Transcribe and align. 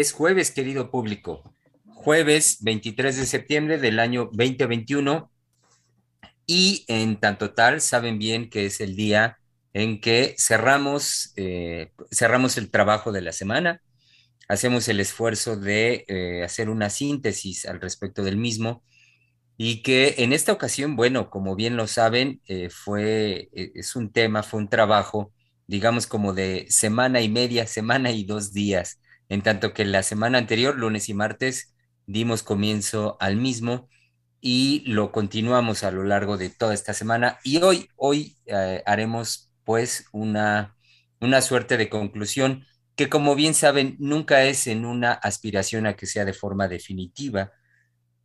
Es 0.00 0.12
jueves, 0.12 0.50
querido 0.50 0.90
público. 0.90 1.42
Jueves 1.84 2.56
23 2.62 3.18
de 3.18 3.26
septiembre 3.26 3.76
del 3.76 3.98
año 3.98 4.30
2021. 4.32 5.30
Y 6.46 6.86
en 6.88 7.20
tanto 7.20 7.52
tal, 7.52 7.82
saben 7.82 8.18
bien 8.18 8.48
que 8.48 8.64
es 8.64 8.80
el 8.80 8.96
día 8.96 9.36
en 9.74 10.00
que 10.00 10.34
cerramos, 10.38 11.34
eh, 11.36 11.92
cerramos 12.10 12.56
el 12.56 12.70
trabajo 12.70 13.12
de 13.12 13.20
la 13.20 13.32
semana. 13.32 13.82
Hacemos 14.48 14.88
el 14.88 15.00
esfuerzo 15.00 15.56
de 15.58 16.06
eh, 16.08 16.44
hacer 16.44 16.70
una 16.70 16.88
síntesis 16.88 17.66
al 17.66 17.78
respecto 17.78 18.22
del 18.22 18.38
mismo. 18.38 18.82
Y 19.58 19.82
que 19.82 20.14
en 20.16 20.32
esta 20.32 20.52
ocasión, 20.54 20.96
bueno, 20.96 21.28
como 21.28 21.56
bien 21.56 21.76
lo 21.76 21.86
saben, 21.86 22.40
eh, 22.46 22.70
fue, 22.70 23.50
es 23.52 23.94
un 23.96 24.10
tema, 24.10 24.44
fue 24.44 24.60
un 24.60 24.70
trabajo, 24.70 25.34
digamos, 25.66 26.06
como 26.06 26.32
de 26.32 26.64
semana 26.70 27.20
y 27.20 27.28
media, 27.28 27.66
semana 27.66 28.12
y 28.12 28.24
dos 28.24 28.54
días 28.54 28.98
en 29.30 29.42
tanto 29.42 29.72
que 29.72 29.86
la 29.86 30.02
semana 30.02 30.38
anterior, 30.38 30.76
lunes 30.76 31.08
y 31.08 31.14
martes, 31.14 31.74
dimos 32.06 32.42
comienzo 32.42 33.16
al 33.20 33.36
mismo 33.36 33.88
y 34.40 34.82
lo 34.86 35.12
continuamos 35.12 35.84
a 35.84 35.92
lo 35.92 36.04
largo 36.04 36.36
de 36.36 36.50
toda 36.50 36.74
esta 36.74 36.92
semana. 36.92 37.38
Y 37.44 37.62
hoy, 37.62 37.88
hoy 37.96 38.36
eh, 38.46 38.82
haremos 38.84 39.52
pues 39.64 40.06
una, 40.12 40.76
una 41.20 41.40
suerte 41.42 41.76
de 41.76 41.88
conclusión 41.88 42.66
que 42.96 43.08
como 43.08 43.34
bien 43.34 43.54
saben, 43.54 43.96
nunca 43.98 44.42
es 44.44 44.66
en 44.66 44.84
una 44.84 45.12
aspiración 45.12 45.86
a 45.86 45.96
que 45.96 46.06
sea 46.06 46.24
de 46.26 46.34
forma 46.34 46.68
definitiva, 46.68 47.52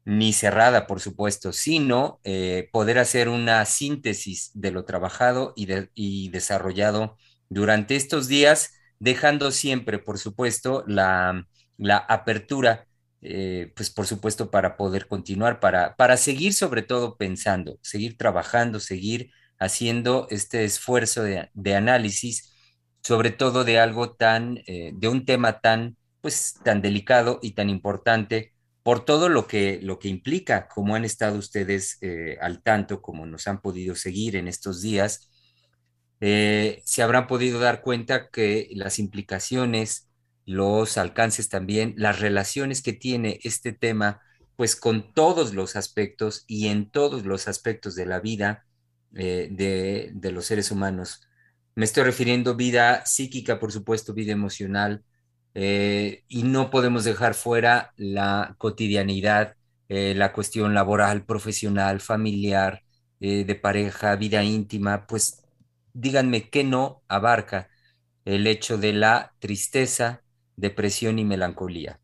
ni 0.05 0.33
cerrada, 0.33 0.87
por 0.87 0.99
supuesto, 0.99 1.53
sino 1.53 2.19
eh, 2.23 2.69
poder 2.73 2.99
hacer 2.99 3.29
una 3.29 3.63
síntesis 3.65 4.51
de 4.53 4.71
lo 4.71 4.83
trabajado 4.83 5.53
y, 5.55 5.67
y 5.93 6.29
desarrollado 6.29 7.17
durante 7.47 7.95
estos 7.95 8.27
días 8.27 8.74
dejando 8.99 9.51
siempre, 9.51 9.99
por 9.99 10.17
supuesto, 10.17 10.83
la, 10.87 11.45
apertura, 12.07 12.87
eh, 13.21 13.71
pues 13.75 13.89
por 13.89 14.07
supuesto, 14.07 14.51
para 14.51 14.77
poder 14.77 15.07
continuar, 15.07 15.59
para, 15.59 15.95
para 15.95 16.17
seguir 16.17 16.53
sobre 16.53 16.81
todo 16.81 17.17
pensando, 17.17 17.79
seguir 17.81 18.17
trabajando, 18.17 18.79
seguir 18.79 19.31
haciendo 19.59 20.27
este 20.29 20.63
esfuerzo 20.63 21.23
de, 21.23 21.75
análisis, 21.75 22.53
sobre 23.03 23.31
todo 23.31 23.63
de 23.63 23.79
algo 23.79 24.13
tan, 24.13 24.59
eh, 24.67 24.91
de 24.93 25.07
un 25.07 25.25
tema 25.25 25.59
tan, 25.59 25.97
pues 26.21 26.55
tan 26.63 26.81
delicado 26.81 27.39
y 27.41 27.51
tan 27.51 27.69
importante 27.69 28.53
por 28.83 29.03
todo 29.03 29.29
lo 29.29 29.47
que, 29.47 29.79
lo 29.81 29.97
que 29.97 30.09
implica, 30.09 30.67
como 30.67 30.95
han 30.95 31.05
estado 31.05 31.39
ustedes 31.39 31.97
eh, 32.01 32.37
al 32.39 32.61
tanto, 32.61 33.01
como 33.01 33.25
nos 33.25 33.47
han 33.47 33.61
podido 33.61 33.95
seguir 33.95 34.35
en 34.35 34.47
estos 34.47 34.81
días, 34.81 35.29
eh, 36.21 36.81
se 36.85 37.03
habrán 37.03 37.27
podido 37.27 37.59
dar 37.59 37.81
cuenta 37.81 38.29
que 38.29 38.69
las 38.73 38.99
implicaciones, 38.99 40.09
los 40.45 40.97
alcances 40.97 41.49
también, 41.49 41.93
las 41.97 42.19
relaciones 42.19 42.81
que 42.81 42.93
tiene 42.93 43.39
este 43.43 43.73
tema, 43.73 44.21
pues 44.55 44.75
con 44.75 45.13
todos 45.13 45.53
los 45.53 45.75
aspectos 45.75 46.45
y 46.47 46.67
en 46.67 46.89
todos 46.89 47.25
los 47.25 47.47
aspectos 47.47 47.95
de 47.95 48.05
la 48.05 48.19
vida 48.19 48.65
eh, 49.15 49.49
de, 49.51 50.31
los 50.31 50.45
seres 50.45 50.71
humanos. 50.71 51.21
Me 51.75 51.85
estoy 51.85 52.03
refiriendo 52.03 52.55
vida 52.55 53.05
psíquica, 53.05 53.59
por 53.59 53.71
supuesto, 53.71 54.13
vida 54.13 54.31
emocional, 54.31 55.03
eh, 55.53 56.23
y 56.27 56.43
no 56.43 56.69
podemos 56.69 57.03
dejar 57.03 57.33
fuera 57.33 57.93
la 57.97 58.55
cotidianidad, 58.57 59.55
la 59.87 60.33
cuestión 60.33 60.73
laboral, 60.73 61.25
profesional, 61.25 62.01
familiar, 62.01 62.81
de 63.19 63.59
pareja, 63.61 64.15
vida 64.15 64.43
íntima, 64.43 65.05
pues 65.05 65.44
díganme 65.95 66.49
qué 66.49 66.63
no 66.63 67.01
abarca 67.07 67.69
el 68.25 68.45
hecho 68.47 68.77
de 68.77 68.93
la 68.93 69.33
tristeza, 69.39 70.21
depresión 70.55 71.17
y 71.17 71.25
melancolía. 71.25 71.99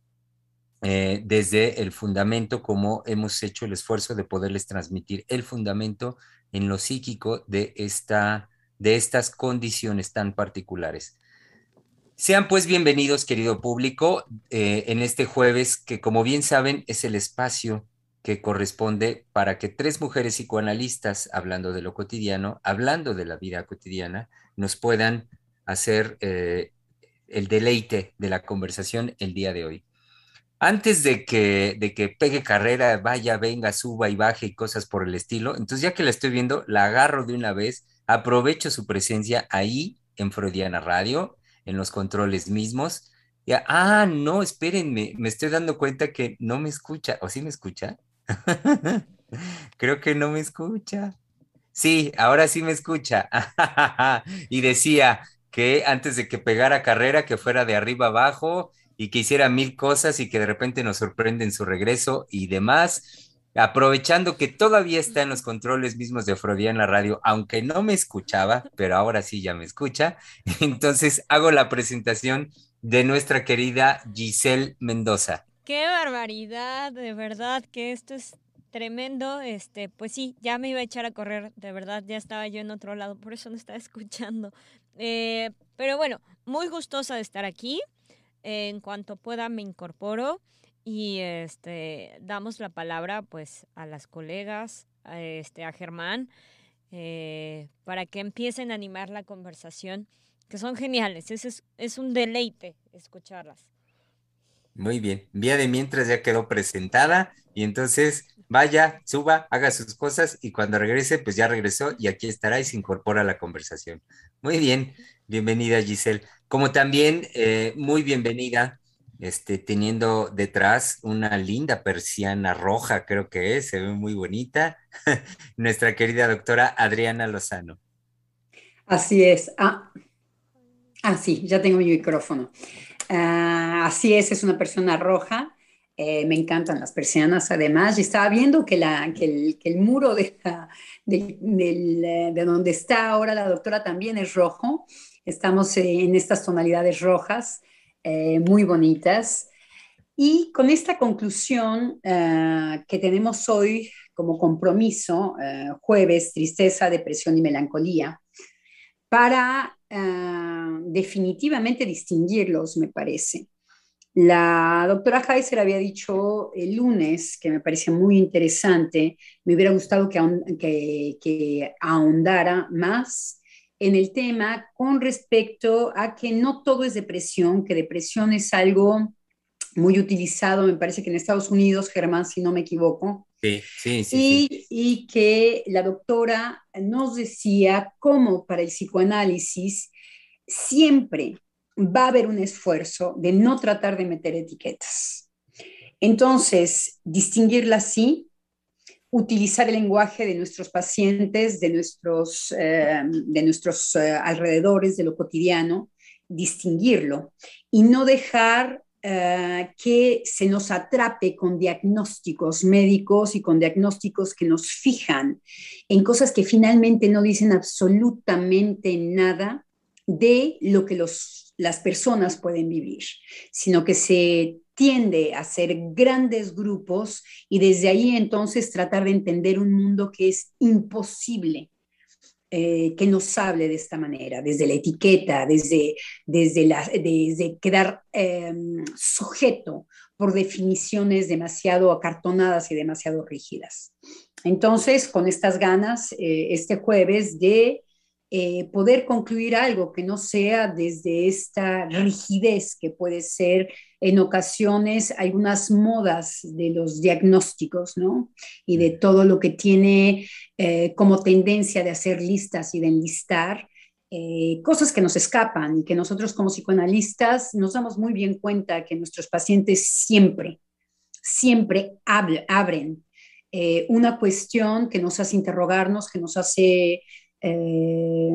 Eh, 0.81 1.22
desde 1.25 1.81
el 1.81 1.91
fundamento, 1.91 2.63
como 2.63 3.03
hemos 3.06 3.44
hecho 3.44 3.66
el 3.66 3.74
esfuerzo 3.74 4.16
de 4.16 4.24
poderles 4.24 4.66
transmitir 4.66 5.25
el 5.28 5.44
fundamento 5.44 6.18
en 6.52 6.68
lo 6.68 6.78
psíquico 6.79 7.44
de, 7.47 7.74
esta, 7.75 8.50
de 8.79 8.96
estas 8.96 9.29
condiciones 9.29 10.13
tan 10.13 10.34
particulares. 10.34 11.18
Sean 12.16 12.47
pues 12.47 12.66
bienvenidos, 12.66 13.25
querido 13.25 13.62
público, 13.62 14.25
eh, 14.50 14.85
en 14.88 15.02
este 15.02 15.25
jueves 15.25 15.78
que, 15.78 16.02
como 16.02 16.23
bien 16.23 16.44
saben, 16.44 16.84
es 16.88 17.03
el 17.03 17.16
espacio 17.16 17.85
que 18.24 18.42
corresponde 18.42 19.26
para 19.34 19.58
que 19.58 19.70
tres 19.70 20.02
mujeres 20.02 20.36
psicoanalistas, 20.36 21.30
hablando 21.34 21.74
de 21.74 21.82
lo 21.82 21.94
cotidiano, 21.94 22.59
hablando 22.64 23.14
de 23.14 23.26
la 23.26 23.38
vida 23.38 23.66
cotidiana, 23.66 24.30
nos 24.56 24.76
puedan 24.76 25.30
hacer 25.66 26.18
eh, 26.22 26.72
el 27.28 27.48
deleite 27.48 28.14
de 28.18 28.30
la 28.30 28.44
conversación 28.44 29.16
el 29.20 29.34
día 29.34 29.54
de 29.54 29.66
hoy. 29.66 29.86
Antes 30.59 31.02
de 31.02 31.26
que, 31.26 31.76
de 31.80 31.96
que 31.96 32.09
pegue 32.09 32.44
carrera, 32.44 32.98
vaya, 32.98 33.38
venga, 33.38 33.74
suba 33.74 34.09
y 34.09 34.16
baje 34.16 34.46
y 34.46 34.56
cosas 34.56 34.86
por 34.86 35.08
el 35.08 35.16
estilo, 35.16 35.58
entonces 35.58 35.82
ya 35.82 35.94
que 35.96 36.03
la 36.03 36.12
estoy 36.12 36.30
viendo, 36.30 36.64
la 36.68 36.86
agarro 36.86 37.26
de 37.26 37.34
una 37.34 37.53
vez, 37.53 37.88
aprovecho 38.06 38.70
su 38.70 38.86
presencia 38.86 39.48
ahí 39.50 39.98
en 40.18 40.32
Freudiana 40.32 40.80
Radio, 40.80 41.38
en 41.66 41.78
los 41.78 41.90
controles 41.90 42.48
mismos. 42.48 43.12
Ya, 43.48 43.64
ah, 43.68 44.06
no, 44.06 44.44
espérenme, 44.44 45.14
me 45.18 45.30
estoy 45.30 45.50
dando 45.50 45.80
cuenta 45.80 46.12
que 46.14 46.36
no 46.40 46.59
me 46.59 46.70
escucha, 46.70 47.18
¿o 47.22 47.30
sí 47.30 47.42
me 47.42 47.50
escucha? 47.50 47.98
Creo 49.78 50.00
que 50.00 50.16
no 50.16 50.30
me 50.32 50.40
escucha. 50.40 51.18
Sí, 51.72 52.12
ahora 52.18 52.48
sí 52.48 52.64
me 52.64 52.72
escucha. 52.72 53.30
y 54.50 54.62
decía 54.62 55.22
que 55.52 55.84
antes 55.86 56.16
de 56.16 56.28
que 56.28 56.38
pegara 56.38 56.84
carrera, 56.84 57.26
que 57.26 57.38
fuera 57.38 57.66
de 57.66 57.76
arriba 57.76 58.08
abajo 58.08 58.72
y 58.98 59.09
que 59.09 59.20
hiciera 59.20 59.50
mil 59.50 59.76
cosas 59.76 60.20
y 60.20 60.30
que 60.30 60.40
de 60.40 60.46
repente 60.46 60.84
nos 60.84 60.98
sorprende 60.98 61.46
en 61.46 61.52
su 61.52 61.66
regreso 61.66 62.28
y 62.30 62.48
demás. 62.48 63.38
Aprovechando 63.56 64.38
que 64.38 64.48
todavía 64.48 65.00
está 65.00 65.22
en 65.22 65.30
los 65.30 65.42
controles 65.42 65.98
mismos 65.98 66.26
de 66.26 66.34
Afrodía 66.34 66.70
en 66.70 66.78
la 66.78 66.88
radio, 66.88 67.20
aunque 67.24 67.62
no 67.62 67.84
me 67.84 67.94
escuchaba, 67.94 68.64
pero 68.76 68.96
ahora 68.96 69.22
sí 69.22 69.42
ya 69.42 69.53
me 69.53 69.66
escucha. 69.66 70.18
Entonces 70.62 71.26
hago 71.30 71.52
la 71.52 71.68
presentación 71.70 72.52
de 72.82 73.03
nuestra 73.03 73.44
querida 73.46 74.02
Giselle 74.14 74.76
Mendoza. 74.80 75.46
Qué 75.63 75.85
barbaridad, 75.85 76.91
de 76.91 77.13
verdad 77.13 77.63
que 77.72 77.91
esto 77.91 78.16
es 78.16 78.35
tremendo. 78.72 79.41
Este, 79.41 79.89
pues 79.89 80.11
sí, 80.11 80.35
ya 80.41 80.57
me 80.57 80.69
iba 80.69 80.79
a 80.79 80.83
echar 80.83 81.05
a 81.05 81.11
correr, 81.11 81.53
de 81.55 81.72
verdad, 81.72 82.03
ya 82.05 82.17
estaba 82.17 82.47
yo 82.47 82.61
en 82.61 82.72
otro 82.72 82.95
lado, 82.95 83.16
por 83.16 83.33
eso 83.33 83.49
no 83.49 83.55
estaba 83.55 83.77
escuchando. 83.77 84.51
Eh, 84.95 85.51
pero 85.75 85.97
bueno, 85.97 86.19
muy 86.45 86.67
gustosa 86.67 87.16
de 87.16 87.22
estar 87.22 87.45
aquí. 87.45 87.79
en 88.43 88.79
cuanto 88.81 89.17
pueda 89.17 89.49
me 89.49 89.61
incorporo 89.61 90.41
y 90.84 91.19
este 91.19 92.17
damos 92.22 92.59
la 92.59 92.69
palabra 92.69 93.22
pues 93.22 93.67
a 93.75 93.85
las 93.85 94.07
colegas, 94.07 94.87
a, 95.03 95.22
este, 95.22 95.64
a 95.64 95.72
Germán, 95.72 96.29
eh, 96.91 97.69
para 97.84 98.07
que 98.07 98.19
empiecen 98.19 98.72
a 98.72 98.75
animar 98.75 99.11
la 99.11 99.23
conversación, 99.23 100.07
que 100.49 100.57
son 100.57 100.75
geniales. 100.75 101.29
Es, 101.29 101.64
es 101.78 101.97
un 101.99 102.14
deleite 102.14 102.75
escucharlas. 102.93 103.67
Muy 104.76 105.00
bien. 105.00 105.28
Vía 105.34 105.58
de 105.58 105.68
mientras 105.68 106.08
ya 106.08 106.22
quedó 106.22 106.47
presentada 106.47 107.34
y 107.53 107.64
entonces 107.64 108.28
vaya, 108.47 109.02
suba, 109.06 109.47
haga 109.50 109.72
sus 109.72 109.96
cosas 109.96 110.38
y 110.41 110.52
cuando 110.52 110.78
regrese, 110.78 111.20
pues 111.20 111.35
ya 111.35 111.47
regresó 111.47 111.96
y 111.97 112.08
aquí 112.08 112.28
estará 112.28 112.59
y 112.59 112.64
se 112.64 112.78
incorpora 112.78 113.22
a 113.22 113.23
la 113.23 113.38
conversación. 113.38 114.02
Muy 114.41 114.59
bien. 114.59 114.94
Bienvenida, 115.28 115.82
Giselle. 115.82 116.23
Como 116.50 116.72
también 116.72 117.28
eh, 117.34 117.73
muy 117.78 118.03
bienvenida, 118.03 118.82
este, 119.22 119.58
teniendo 119.58 120.29
detrás 120.29 120.97
una 121.03 121.38
linda 121.38 121.84
persiana 121.84 122.53
roja, 122.53 123.06
creo 123.06 123.29
que 123.29 123.56
es, 123.56 123.70
se 123.70 123.79
ve 123.79 123.94
muy 123.94 124.16
bonita, 124.16 124.78
nuestra 125.58 125.96
querida 125.96 126.28
doctora 126.28 126.76
Adriana 126.78 127.28
Lozano. 127.28 127.79
Así 128.88 129.24
es. 129.24 129.52
Ah, 129.58 129.94
ah 131.03 131.17
sí, 131.17 131.47
ya 131.47 131.62
tengo 131.62 131.78
mi 131.78 131.85
micrófono. 131.85 132.52
Ah, 133.13 133.87
así 133.87 134.13
es, 134.13 134.31
es 134.31 134.41
una 134.41 134.58
persona 134.58 134.96
roja. 134.96 135.53
Eh, 135.97 136.25
me 136.28 136.35
encantan 136.35 136.79
las 136.79 136.93
persianas 136.93 137.52
además. 137.52 137.97
Y 137.97 138.02
estaba 138.02 138.29
viendo 138.29 138.66
que, 138.66 138.75
el, 138.75 139.78
muro 139.78 140.16
de, 140.16 140.37
de 141.05 142.46
donde 142.46 142.72
está 142.72 143.09
ahora 143.09 143.35
la 143.35 143.49
doctora 143.49 143.84
también 143.84 144.17
es 144.17 144.34
rojo. 144.34 144.85
Estamos 145.25 145.75
en 145.75 146.16
estas 146.16 146.46
tonalidades 146.46 147.02
rojas 147.02 147.61
muy 148.03 148.63
bonitas. 148.63 149.49
Y 150.16 150.52
con 150.53 150.69
esta 150.69 150.97
conclusión 150.97 151.99
que 152.02 152.99
tenemos 152.99 153.49
hoy 153.49 153.91
como 154.14 154.37
compromiso, 154.37 155.35
jueves, 155.81 156.34
tristeza, 156.34 156.90
depresión 156.90 157.37
y 157.37 157.41
melancolía, 157.41 158.22
para 159.09 159.78
ah, 159.91 160.79
definitivamente 160.85 161.85
distinguirlos, 161.85 162.78
me 162.78 162.88
parece. 162.88 163.47
La 164.14 164.85
doctora 164.90 165.22
Heiser 165.22 165.59
había 165.59 165.78
dicho 165.78 166.52
el 166.53 166.76
lunes, 166.76 167.38
que 167.40 167.49
me 167.49 167.61
parece 167.61 167.91
muy 167.91 168.17
interesante, 168.17 169.17
me 169.46 169.55
hubiera 169.55 169.72
gustado 169.72 170.09
que, 170.09 171.17
que, 171.22 171.73
ahondara 171.79 172.67
más 172.72 173.41
en 173.79 173.96
el 173.96 174.11
tema 174.11 174.66
con 174.73 174.99
respecto 174.99 175.93
a 175.96 176.14
que 176.16 176.34
no 176.34 176.61
todo 176.61 176.84
es 176.84 176.93
depresión, 176.93 177.64
que 177.64 177.73
depresión 177.73 178.34
es 178.34 178.53
algo 178.53 179.14
muy 179.76 180.00
utilizado, 180.00 180.68
me 180.68 180.76
parece 180.76 181.03
que 181.03 181.09
en 181.09 181.16
Estados 181.16 181.50
Unidos, 181.50 181.90
Germán, 181.90 182.26
si 182.26 182.41
no 182.41 182.52
me 182.52 182.62
equivoco, 182.62 183.28
Sí, 183.41 183.64
sí, 183.79 184.03
sí 184.03 184.68
y, 184.70 185.08
que 185.08 185.64
la 185.66 185.82
doctora 185.82 186.64
nos 186.79 187.16
decía 187.16 187.91
cómo 187.97 188.46
para 188.46 188.62
el 188.62 188.68
psicoanálisis 188.68 189.90
siempre 190.46 191.40
va 191.76 192.06
a 192.06 192.08
haber 192.09 192.28
un 192.28 192.38
esfuerzo 192.38 193.16
de 193.18 193.32
no 193.32 193.59
tratar 193.59 193.97
de 193.97 194.06
meter 194.06 194.35
etiquetas. 194.35 195.29
Entonces, 196.00 197.00
distinguirla 197.03 197.78
así, 197.78 198.29
utilizar 199.09 199.67
el 199.70 199.76
lenguaje 199.76 200.28
de 200.28 200.35
nuestros 200.35 200.70
pacientes, 200.70 201.59
de 201.59 201.70
nuestros, 201.72 202.53
eh, 202.58 203.02
de 203.03 203.41
nuestros 203.41 203.96
eh, 203.96 204.12
alrededores, 204.12 204.97
de 204.97 205.03
lo 205.03 205.16
cotidiano, 205.16 205.90
distinguirlo 206.28 207.34
y 207.72 207.84
no 207.84 208.06
dejar 208.06 208.84
eh, 209.03 209.74
que 209.82 210.22
se 210.26 210.46
nos 210.46 210.70
atrape 210.70 211.36
con 211.36 211.58
diagnósticos 211.58 212.64
médicos 212.64 213.36
y 213.36 213.42
con 213.42 213.58
diagnósticos 213.58 214.36
que 214.36 214.46
nos 214.46 214.68
fijan 214.68 215.42
en 215.90 216.03
cosas 216.03 216.32
que 216.32 216.44
finalmente 216.44 217.09
no 217.09 217.24
dicen 217.24 217.52
absolutamente 217.52 218.96
nada 218.98 219.66
de 220.06 220.58
lo 220.62 220.86
que 220.86 220.98
las 220.98 221.80
personas 221.80 222.38
pueden 222.38 222.70
vivir, 222.70 223.03
sino 223.52 223.84
que 223.84 223.96
se 223.96 224.58
tiende 224.76 225.34
a 225.34 225.40
hacer 225.40 225.76
grandes 225.94 226.53
grupos 226.53 227.24
y 227.50 227.59
desde 227.59 227.90
ahí 227.90 228.16
entonces 228.16 228.72
tratar 228.72 229.06
de 229.06 229.12
entender 229.12 229.59
un 229.59 229.74
mundo 229.74 230.12
que 230.12 230.30
es 230.30 230.53
imposible 230.59 231.72
eh, 232.53 232.96
que 232.98 233.08
nos 233.08 233.38
hable 233.38 233.70
de 233.70 233.76
esta 233.76 233.98
manera, 233.98 234.42
desde 234.42 234.68
la 234.68 234.74
etiqueta, 234.74 235.46
desde, 235.46 235.96
desde, 236.26 236.66
la, 236.66 236.84
quedar 237.62 238.02
em, 238.12 238.84
sujeto 238.98 239.88
por 240.18 240.34
definiciones 240.34 241.30
demasiado 241.30 241.94
acartonadas 241.94 242.70
y 242.70 242.76
demasiado 242.76 243.26
rígidas. 243.26 243.94
Entonces, 244.44 245.08
con 245.08 245.30
estas 245.30 245.59
ganas, 245.59 246.12
eh, 246.14 246.48
este 246.52 246.76
jueves 246.76 247.40
de 247.40 247.86
eh, 248.32 248.70
poder 248.72 249.06
concluir 249.06 249.56
algo 249.56 249.94
que 249.94 250.03
no 250.03 250.18
sea 250.18 250.68
desde 250.68 251.28
esta 251.28 251.86
rigidez 251.88 252.78
que 252.80 252.90
puede 252.90 253.22
ser 253.22 253.70
en 254.02 254.18
ocasiones 254.20 255.14
algunas 255.18 255.70
modas 255.70 256.39
de 256.44 256.72
los 256.72 257.01
diagnósticos, 257.01 257.98
¿no? 257.98 258.32
Y 258.65 258.77
de 258.77 258.89
todo 258.89 259.24
lo 259.24 259.39
que 259.39 259.51
tiene 259.51 260.27
eh, 260.58 260.94
como 260.96 261.22
tendencia 261.22 261.84
de 261.84 261.92
hacer 261.92 262.22
listas 262.22 262.74
y 262.74 262.80
de 262.80 262.88
enlistar. 262.88 263.70
Eh, 264.10 264.60
cosas 264.63 264.92
que 264.92 265.00
nos 265.00 265.15
escapan 265.15 265.77
y 265.77 265.86
que 265.86 265.96
nosotros 265.96 266.34
como 266.34 266.50
psicoanalistas 266.50 267.53
nos 267.53 267.74
damos 267.74 267.98
muy 267.98 268.12
bien 268.12 268.39
cuenta 268.39 268.84
que 268.84 268.96
nuestros 268.96 269.27
pacientes 269.27 269.88
siempre, 269.88 270.60
siempre 271.22 271.94
abren 272.06 273.06
una 273.89 274.18
cuestión 274.18 274.88
que 274.88 275.01
nos 275.01 275.20
hace 275.20 275.36
interrogarnos, 275.36 276.10
que 276.10 276.22
nos 276.22 276.38
hace 276.38 277.01
eh, 277.41 278.32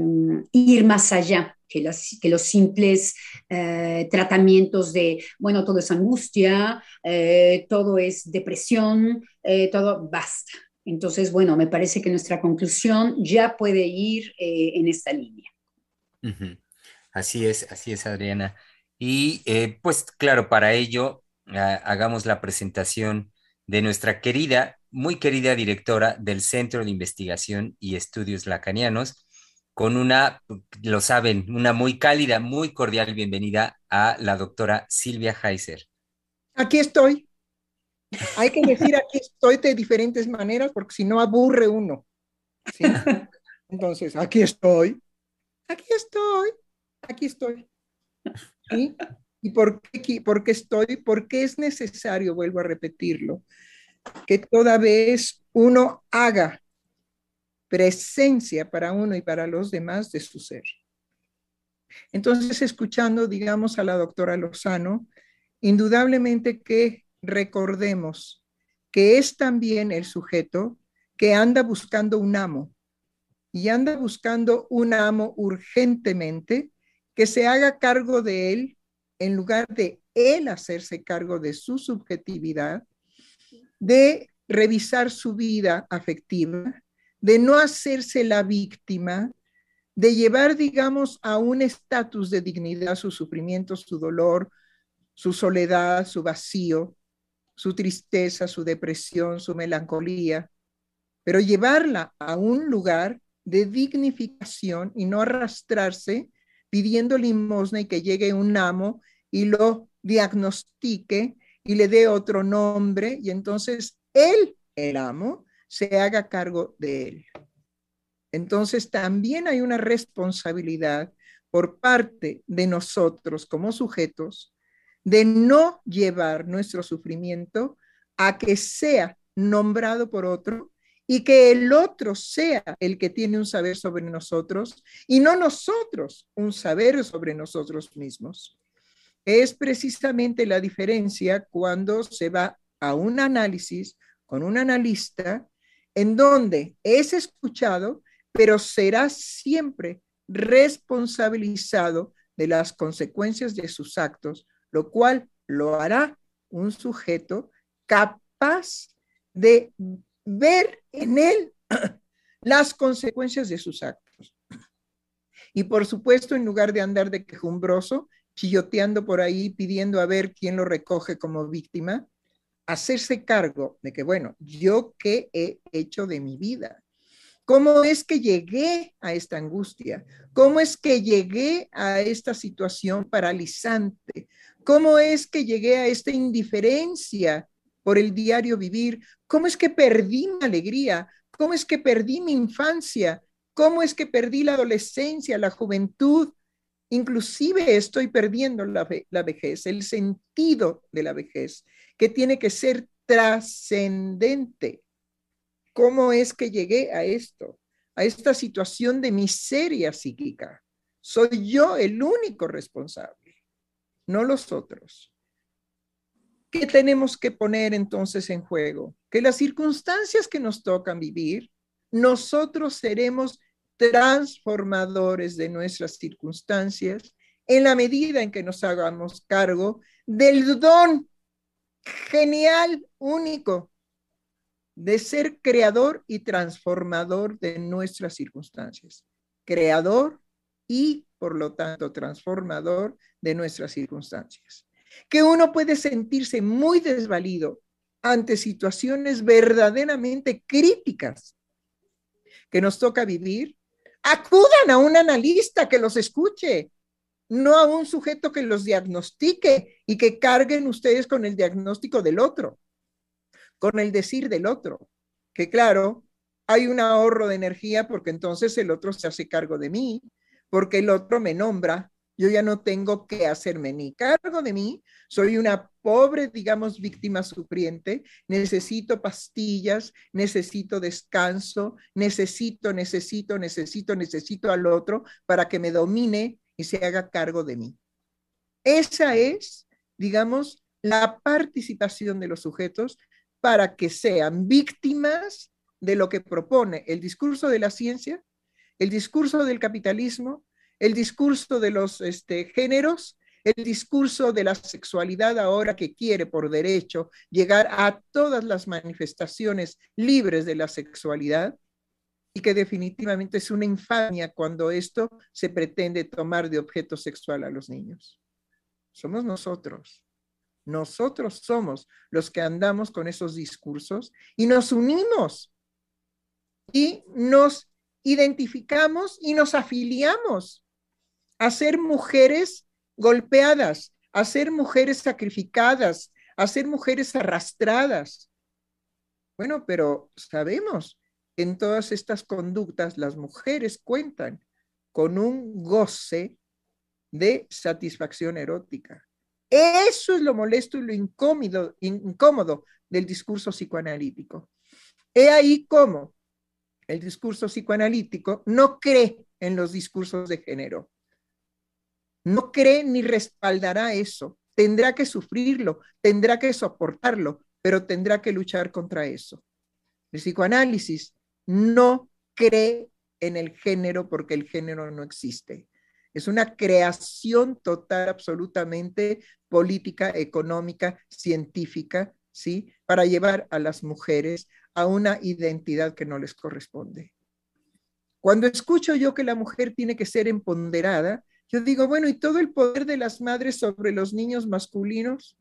ir 0.52 0.84
más 0.84 1.12
allá 1.12 1.56
que, 1.68 1.80
los 1.80 2.42
simples 2.42 3.14
eh, 3.48 4.08
tratamientos 4.10 4.92
de, 4.92 5.24
bueno, 5.38 5.64
todo 5.64 5.78
es 5.78 5.90
angustia, 5.90 6.82
eh, 7.02 7.66
todo 7.68 7.98
es 7.98 8.30
depresión, 8.30 9.24
todo 9.70 10.08
basta. 10.08 10.52
Entonces, 10.84 11.30
bueno, 11.32 11.56
me 11.56 11.66
parece 11.66 12.02
que 12.02 12.10
nuestra 12.10 12.40
conclusión 12.40 13.16
ya 13.24 13.56
puede 13.56 13.86
ir 13.86 14.32
en 14.38 14.88
esta 14.88 15.12
línea. 15.12 15.50
Así 17.12 17.46
es, 17.46 17.70
así 17.70 17.92
es, 17.92 18.06
Adriana. 18.06 18.56
Y 18.98 19.42
pues 19.82 20.04
claro, 20.18 20.48
para 20.48 20.72
ello 20.72 21.22
ah, 21.46 21.80
hagamos 21.84 22.26
la 22.26 22.40
presentación 22.40 23.32
de 23.66 23.82
nuestra 23.82 24.20
querida 24.20 24.78
muy 24.96 25.16
querida 25.16 25.54
directora 25.54 26.16
del 26.18 26.40
Centro 26.40 26.82
de 26.82 26.90
Investigación 26.90 27.76
y 27.78 27.96
Estudios 27.96 28.46
Lacanianos, 28.46 29.28
con 29.74 29.94
una, 29.98 30.42
lo 30.82 31.02
saben, 31.02 31.44
una 31.54 31.74
muy 31.74 31.98
cálida, 31.98 32.40
muy 32.40 32.72
cordial 32.72 33.12
bienvenida 33.12 33.78
a 33.90 34.16
la 34.18 34.38
doctora 34.38 34.86
Silvia 34.88 35.36
Heiser. 35.42 35.82
Aquí 36.54 36.78
estoy. 36.78 37.28
Hay 38.38 38.48
que 38.48 38.62
decir 38.62 38.96
aquí 38.96 39.18
estoy 39.18 39.58
de 39.58 39.74
diferentes 39.74 40.26
maneras 40.26 40.70
porque 40.72 40.94
si 40.94 41.04
no 41.04 41.20
aburre 41.20 41.68
uno. 41.68 42.06
Entonces, 43.68 44.16
aquí 44.16 44.40
estoy. 44.40 44.98
Aquí 45.68 45.84
estoy. 45.94 46.50
Aquí 47.02 47.26
estoy. 47.26 47.68
¿Y 49.42 49.50
por 49.50 49.82
qué, 49.82 50.22
por 50.22 50.42
qué 50.42 50.52
estoy? 50.52 50.96
Porque 51.04 51.42
es 51.42 51.58
necesario, 51.58 52.34
vuelvo 52.34 52.60
a 52.60 52.62
repetirlo, 52.62 53.42
que 54.26 54.38
toda 54.38 54.78
vez 54.78 55.44
uno 55.52 56.04
haga 56.10 56.60
presencia 57.68 58.70
para 58.70 58.92
uno 58.92 59.16
y 59.16 59.22
para 59.22 59.46
los 59.46 59.70
demás 59.70 60.10
de 60.12 60.20
su 60.20 60.38
ser. 60.38 60.62
Entonces, 62.12 62.62
escuchando, 62.62 63.26
digamos, 63.26 63.78
a 63.78 63.84
la 63.84 63.96
doctora 63.96 64.36
Lozano, 64.36 65.06
indudablemente 65.60 66.60
que 66.62 67.04
recordemos 67.22 68.44
que 68.90 69.18
es 69.18 69.36
también 69.36 69.92
el 69.92 70.04
sujeto 70.04 70.78
que 71.16 71.34
anda 71.34 71.62
buscando 71.62 72.18
un 72.18 72.36
amo 72.36 72.72
y 73.52 73.68
anda 73.68 73.96
buscando 73.96 74.66
un 74.70 74.94
amo 74.94 75.34
urgentemente 75.36 76.70
que 77.14 77.26
se 77.26 77.46
haga 77.46 77.78
cargo 77.78 78.22
de 78.22 78.52
él 78.52 78.78
en 79.18 79.34
lugar 79.34 79.66
de 79.68 80.00
él 80.14 80.48
hacerse 80.48 81.02
cargo 81.02 81.38
de 81.38 81.54
su 81.54 81.78
subjetividad 81.78 82.84
de 83.78 84.28
revisar 84.48 85.10
su 85.10 85.34
vida 85.34 85.86
afectiva, 85.90 86.82
de 87.20 87.38
no 87.38 87.54
hacerse 87.54 88.24
la 88.24 88.42
víctima, 88.42 89.30
de 89.94 90.14
llevar, 90.14 90.56
digamos, 90.56 91.18
a 91.22 91.38
un 91.38 91.62
estatus 91.62 92.30
de 92.30 92.40
dignidad 92.40 92.94
su 92.96 93.10
sufrimiento, 93.10 93.76
su 93.76 93.98
dolor, 93.98 94.50
su 95.14 95.32
soledad, 95.32 96.06
su 96.06 96.22
vacío, 96.22 96.96
su 97.54 97.74
tristeza, 97.74 98.46
su 98.46 98.62
depresión, 98.62 99.40
su 99.40 99.54
melancolía, 99.54 100.50
pero 101.24 101.40
llevarla 101.40 102.14
a 102.18 102.36
un 102.36 102.70
lugar 102.70 103.20
de 103.44 103.64
dignificación 103.64 104.92
y 104.94 105.06
no 105.06 105.22
arrastrarse 105.22 106.28
pidiendo 106.68 107.16
limosna 107.16 107.80
y 107.80 107.86
que 107.86 108.02
llegue 108.02 108.32
un 108.34 108.56
amo 108.56 109.00
y 109.30 109.46
lo 109.46 109.88
diagnostique 110.02 111.36
y 111.66 111.74
le 111.74 111.88
dé 111.88 112.08
otro 112.08 112.42
nombre 112.42 113.18
y 113.20 113.30
entonces 113.30 113.98
él, 114.14 114.56
el 114.76 114.96
amo, 114.96 115.46
se 115.68 115.98
haga 115.98 116.28
cargo 116.28 116.76
de 116.78 117.08
él. 117.08 117.26
Entonces 118.32 118.90
también 118.90 119.48
hay 119.48 119.60
una 119.60 119.76
responsabilidad 119.76 121.12
por 121.50 121.78
parte 121.78 122.42
de 122.46 122.66
nosotros 122.66 123.46
como 123.46 123.72
sujetos 123.72 124.54
de 125.04 125.24
no 125.24 125.80
llevar 125.84 126.46
nuestro 126.46 126.82
sufrimiento 126.82 127.78
a 128.16 128.38
que 128.38 128.56
sea 128.56 129.16
nombrado 129.34 130.10
por 130.10 130.24
otro 130.24 130.72
y 131.06 131.22
que 131.22 131.52
el 131.52 131.72
otro 131.72 132.14
sea 132.14 132.64
el 132.80 132.98
que 132.98 133.10
tiene 133.10 133.38
un 133.38 133.46
saber 133.46 133.76
sobre 133.76 134.04
nosotros 134.04 134.82
y 135.06 135.20
no 135.20 135.36
nosotros 135.36 136.28
un 136.34 136.52
saber 136.52 137.04
sobre 137.04 137.34
nosotros 137.34 137.96
mismos 137.96 138.58
es 139.26 139.54
precisamente 139.54 140.46
la 140.46 140.60
diferencia 140.60 141.44
cuando 141.50 142.04
se 142.04 142.30
va 142.30 142.58
a 142.80 142.94
un 142.94 143.18
análisis 143.18 143.98
con 144.24 144.42
un 144.42 144.56
analista 144.56 145.46
en 145.94 146.16
donde 146.16 146.76
es 146.82 147.12
escuchado, 147.12 148.02
pero 148.32 148.58
será 148.58 149.08
siempre 149.08 150.00
responsabilizado 150.28 152.14
de 152.36 152.46
las 152.46 152.72
consecuencias 152.72 153.56
de 153.56 153.66
sus 153.66 153.98
actos, 153.98 154.46
lo 154.70 154.90
cual 154.90 155.28
lo 155.48 155.80
hará 155.80 156.16
un 156.48 156.70
sujeto 156.70 157.50
capaz 157.86 158.88
de 159.32 159.72
ver 160.24 160.82
en 160.92 161.18
él 161.18 161.52
las 162.42 162.74
consecuencias 162.74 163.48
de 163.48 163.58
sus 163.58 163.82
actos. 163.82 164.34
Y 165.52 165.64
por 165.64 165.86
supuesto, 165.86 166.36
en 166.36 166.44
lugar 166.44 166.72
de 166.72 166.82
andar 166.82 167.10
de 167.10 167.24
quejumbroso, 167.24 168.08
chilloteando 168.36 169.04
por 169.04 169.20
ahí, 169.20 169.50
pidiendo 169.50 170.00
a 170.00 170.06
ver 170.06 170.32
quién 170.34 170.56
lo 170.56 170.64
recoge 170.64 171.18
como 171.18 171.48
víctima, 171.48 172.06
hacerse 172.66 173.24
cargo 173.24 173.78
de 173.82 173.92
que, 173.92 174.02
bueno, 174.02 174.36
yo 174.38 174.94
qué 174.98 175.30
he 175.32 175.60
hecho 175.72 176.06
de 176.06 176.20
mi 176.20 176.36
vida. 176.36 176.82
¿Cómo 177.44 177.84
es 177.84 178.02
que 178.02 178.20
llegué 178.20 178.94
a 179.00 179.14
esta 179.14 179.36
angustia? 179.36 180.04
¿Cómo 180.32 180.58
es 180.58 180.76
que 180.76 181.00
llegué 181.02 181.68
a 181.72 182.00
esta 182.00 182.34
situación 182.34 183.08
paralizante? 183.08 184.28
¿Cómo 184.64 184.98
es 184.98 185.28
que 185.28 185.44
llegué 185.44 185.76
a 185.76 185.86
esta 185.86 186.10
indiferencia 186.10 187.48
por 187.84 187.98
el 187.98 188.12
diario 188.12 188.58
vivir? 188.58 188.98
¿Cómo 189.28 189.46
es 189.46 189.56
que 189.56 189.70
perdí 189.70 190.26
mi 190.26 190.44
alegría? 190.44 191.08
¿Cómo 191.30 191.54
es 191.54 191.64
que 191.64 191.78
perdí 191.78 192.20
mi 192.20 192.32
infancia? 192.32 193.22
¿Cómo 193.54 193.80
es 193.80 193.94
que 193.94 194.08
perdí 194.08 194.42
la 194.42 194.54
adolescencia, 194.54 195.38
la 195.38 195.50
juventud? 195.50 196.32
Inclusive 196.96 197.76
estoy 197.76 198.08
perdiendo 198.08 198.64
la, 198.64 198.88
la 199.10 199.22
vejez, 199.22 199.66
el 199.66 199.82
sentido 199.82 200.82
de 200.90 201.02
la 201.02 201.12
vejez, 201.12 201.66
que 201.98 202.08
tiene 202.08 202.38
que 202.38 202.48
ser 202.48 202.88
trascendente. 203.04 204.82
¿Cómo 205.74 206.10
es 206.10 206.32
que 206.32 206.50
llegué 206.50 206.90
a 206.92 207.04
esto? 207.04 207.58
A 207.96 208.04
esta 208.04 208.32
situación 208.32 209.02
de 209.02 209.12
miseria 209.12 209.92
psíquica. 209.92 210.62
Soy 211.02 211.46
yo 211.46 211.76
el 211.76 212.02
único 212.02 212.48
responsable, 212.48 213.44
no 214.06 214.24
los 214.24 214.50
otros. 214.50 215.12
¿Qué 216.50 216.66
tenemos 216.66 217.18
que 217.18 217.30
poner 217.30 217.74
entonces 217.74 218.30
en 218.30 218.40
juego? 218.40 218.96
Que 219.10 219.20
las 219.20 219.36
circunstancias 219.36 220.28
que 220.28 220.40
nos 220.40 220.62
tocan 220.62 220.98
vivir, 220.98 221.50
nosotros 221.92 222.74
seremos 222.74 223.38
transformadores 223.76 225.36
de 225.36 225.48
nuestras 225.48 225.96
circunstancias 225.96 227.14
en 227.46 227.64
la 227.64 227.74
medida 227.74 228.22
en 228.22 228.30
que 228.30 228.42
nos 228.42 228.64
hagamos 228.64 229.22
cargo 229.26 229.80
del 230.06 230.58
don 230.58 231.08
genial, 232.10 232.86
único, 232.98 233.70
de 234.74 234.98
ser 234.98 235.40
creador 235.40 236.04
y 236.06 236.20
transformador 236.20 237.38
de 237.38 237.58
nuestras 237.58 238.14
circunstancias. 238.14 239.04
Creador 239.44 240.20
y, 240.68 241.06
por 241.18 241.36
lo 241.36 241.54
tanto, 241.54 241.92
transformador 241.92 242.96
de 243.20 243.34
nuestras 243.34 243.72
circunstancias. 243.72 244.66
Que 245.08 245.22
uno 245.22 245.52
puede 245.52 245.76
sentirse 245.76 246.42
muy 246.42 246.80
desvalido 246.80 247.60
ante 248.02 248.36
situaciones 248.36 249.24
verdaderamente 249.24 250.44
críticas 250.46 251.36
que 252.50 252.60
nos 252.60 252.78
toca 252.78 253.04
vivir. 253.04 253.55
Acudan 254.08 254.70
a 254.70 254.78
un 254.78 254.96
analista 254.96 255.68
que 255.68 255.80
los 255.80 255.96
escuche, 255.96 256.70
no 257.28 257.56
a 257.56 257.66
un 257.66 257.86
sujeto 257.86 258.30
que 258.30 258.42
los 258.42 258.62
diagnostique 258.62 259.82
y 259.84 259.98
que 259.98 260.20
carguen 260.20 260.68
ustedes 260.68 261.08
con 261.08 261.24
el 261.24 261.34
diagnóstico 261.34 262.02
del 262.02 262.20
otro, 262.20 262.60
con 263.58 263.80
el 263.80 263.90
decir 263.90 264.28
del 264.28 264.46
otro. 264.46 264.88
Que 265.34 265.50
claro, 265.50 266.04
hay 266.46 266.68
un 266.68 266.78
ahorro 266.78 267.26
de 267.26 267.34
energía 267.34 267.88
porque 267.88 268.10
entonces 268.10 268.56
el 268.58 268.70
otro 268.70 268.92
se 268.92 269.08
hace 269.08 269.26
cargo 269.26 269.58
de 269.58 269.70
mí, 269.70 270.00
porque 270.50 270.78
el 270.78 270.90
otro 270.90 271.18
me 271.18 271.34
nombra. 271.34 271.90
Yo 272.16 272.28
ya 272.30 272.42
no 272.42 272.60
tengo 272.60 273.06
que 273.06 273.26
hacerme 273.26 273.72
ni 273.72 273.92
cargo 273.92 274.40
de 274.42 274.52
mí. 274.52 274.82
Soy 275.08 275.36
una 275.36 275.70
pobre, 275.82 276.28
digamos, 276.28 276.80
víctima 276.80 277.22
sufriente. 277.22 278.04
Necesito 278.26 279.02
pastillas, 279.02 279.92
necesito 280.12 280.80
descanso, 280.80 281.76
necesito, 281.94 282.72
necesito, 282.72 283.38
necesito, 283.38 283.96
necesito 283.96 284.50
al 284.50 284.66
otro 284.66 285.04
para 285.26 285.48
que 285.48 285.58
me 285.58 285.70
domine 285.70 286.38
y 286.56 286.64
se 286.64 286.84
haga 286.84 287.10
cargo 287.10 287.44
de 287.44 287.56
mí. 287.56 287.78
Esa 288.64 289.14
es, 289.14 289.68
digamos, 289.98 290.64
la 290.82 291.20
participación 291.22 292.18
de 292.18 292.28
los 292.28 292.40
sujetos 292.40 292.98
para 293.40 293.76
que 293.76 293.90
sean 293.90 294.48
víctimas 294.48 295.52
de 295.80 295.96
lo 295.96 296.08
que 296.08 296.20
propone 296.20 296.84
el 296.86 297.00
discurso 297.00 297.48
de 297.48 297.58
la 297.58 297.70
ciencia, 297.70 298.22
el 298.78 298.90
discurso 298.90 299.44
del 299.44 299.58
capitalismo, 299.58 300.44
el 300.78 300.94
discurso 300.94 301.60
de 301.60 301.70
los 301.70 302.00
este, 302.00 302.46
géneros, 302.46 303.18
el 303.44 303.64
discurso 303.64 304.32
de 304.32 304.44
la 304.44 304.54
sexualidad 304.54 305.38
ahora 305.38 305.76
que 305.76 305.94
quiere 305.94 306.26
por 306.26 306.50
derecho 306.50 307.10
llegar 307.30 307.68
a 307.70 308.00
todas 308.10 308.42
las 308.42 308.66
manifestaciones 308.66 309.78
libres 309.94 310.44
de 310.44 310.56
la 310.56 310.66
sexualidad 310.66 311.56
y 312.34 312.40
que 312.40 312.54
definitivamente 312.54 313.38
es 313.38 313.50
una 313.50 313.64
infamia 313.64 314.32
cuando 314.32 314.70
esto 314.70 315.08
se 315.32 315.48
pretende 315.48 316.04
tomar 316.04 316.50
de 316.50 316.58
objeto 316.58 316.96
sexual 316.96 317.44
a 317.44 317.50
los 317.50 317.70
niños. 317.70 318.20
Somos 318.92 319.24
nosotros. 319.24 320.02
Nosotros 320.66 321.40
somos 321.44 321.88
los 322.10 322.30
que 322.30 322.40
andamos 322.40 322.90
con 322.90 323.06
esos 323.06 323.36
discursos 323.36 324.12
y 324.36 324.46
nos 324.46 324.72
unimos 324.72 325.52
y 326.72 327.04
nos 327.14 327.70
identificamos 328.02 329.18
y 329.20 329.34
nos 329.34 329.54
afiliamos 329.54 330.65
a 331.38 331.50
ser 331.50 331.78
mujeres 331.78 332.66
golpeadas, 332.96 333.94
a 334.12 334.24
ser 334.24 334.50
mujeres 334.50 334.98
sacrificadas, 334.98 336.12
a 336.36 336.46
ser 336.46 336.66
mujeres 336.66 337.14
arrastradas. 337.14 338.30
Bueno, 339.36 339.66
pero 339.66 340.10
sabemos 340.16 340.98
en 341.36 341.58
todas 341.58 341.92
estas 341.92 342.24
conductas 342.24 342.96
las 342.96 343.16
mujeres 343.16 343.78
cuentan 343.82 344.42
con 344.92 345.18
un 345.18 345.62
goce 345.62 346.36
de 347.10 347.46
satisfacción 347.50 348.38
erótica. 348.38 349.04
Eso 349.50 350.14
es 350.14 350.22
lo 350.22 350.34
molesto 350.34 350.78
y 350.78 350.82
lo 350.82 350.92
incómodo, 350.92 351.76
incómodo 351.80 352.64
del 352.88 353.06
discurso 353.06 353.50
psicoanalítico. 353.50 354.50
He 355.14 355.30
ahí 355.30 355.66
cómo 355.66 356.14
el 356.88 357.00
discurso 357.00 357.46
psicoanalítico 357.46 358.42
no 358.46 358.78
cree 358.78 359.26
en 359.40 359.56
los 359.56 359.72
discursos 359.72 360.28
de 360.28 360.38
género. 360.38 360.90
No 362.26 362.50
cree 362.50 362.82
ni 362.82 363.02
respaldará 363.02 363.94
eso. 363.94 364.36
Tendrá 364.56 364.96
que 364.96 365.06
sufrirlo, 365.06 365.78
tendrá 366.00 366.40
que 366.40 366.52
soportarlo, 366.52 367.40
pero 367.62 367.86
tendrá 367.86 368.20
que 368.20 368.32
luchar 368.32 368.72
contra 368.72 369.06
eso. 369.06 369.44
El 370.10 370.18
psicoanálisis 370.18 371.14
no 371.46 372.10
cree 372.34 372.88
en 373.20 373.36
el 373.36 373.56
género 373.56 374.08
porque 374.08 374.34
el 374.34 374.48
género 374.48 374.90
no 374.90 375.04
existe. 375.04 375.68
Es 376.14 376.26
una 376.26 376.56
creación 376.56 377.60
total, 377.62 378.08
absolutamente 378.08 379.20
política, 379.48 380.10
económica, 380.10 380.98
científica, 381.08 382.12
¿sí? 382.32 382.74
Para 382.86 383.04
llevar 383.04 383.46
a 383.50 383.60
las 383.60 383.84
mujeres 383.84 384.48
a 384.74 384.86
una 384.86 385.20
identidad 385.22 385.94
que 385.94 386.06
no 386.06 386.18
les 386.18 386.34
corresponde. 386.34 387.12
Cuando 388.20 388.48
escucho 388.48 388.96
yo 388.96 389.14
que 389.14 389.22
la 389.22 389.36
mujer 389.36 389.74
tiene 389.76 389.94
que 389.94 390.06
ser 390.06 390.26
empoderada, 390.26 391.22
yo 391.48 391.60
digo, 391.60 391.86
bueno, 391.86 392.08
¿y 392.08 392.14
todo 392.14 392.38
el 392.38 392.52
poder 392.52 392.86
de 392.86 392.96
las 392.96 393.20
madres 393.20 393.58
sobre 393.58 393.92
los 393.92 394.12
niños 394.12 394.46
masculinos? 394.46 395.36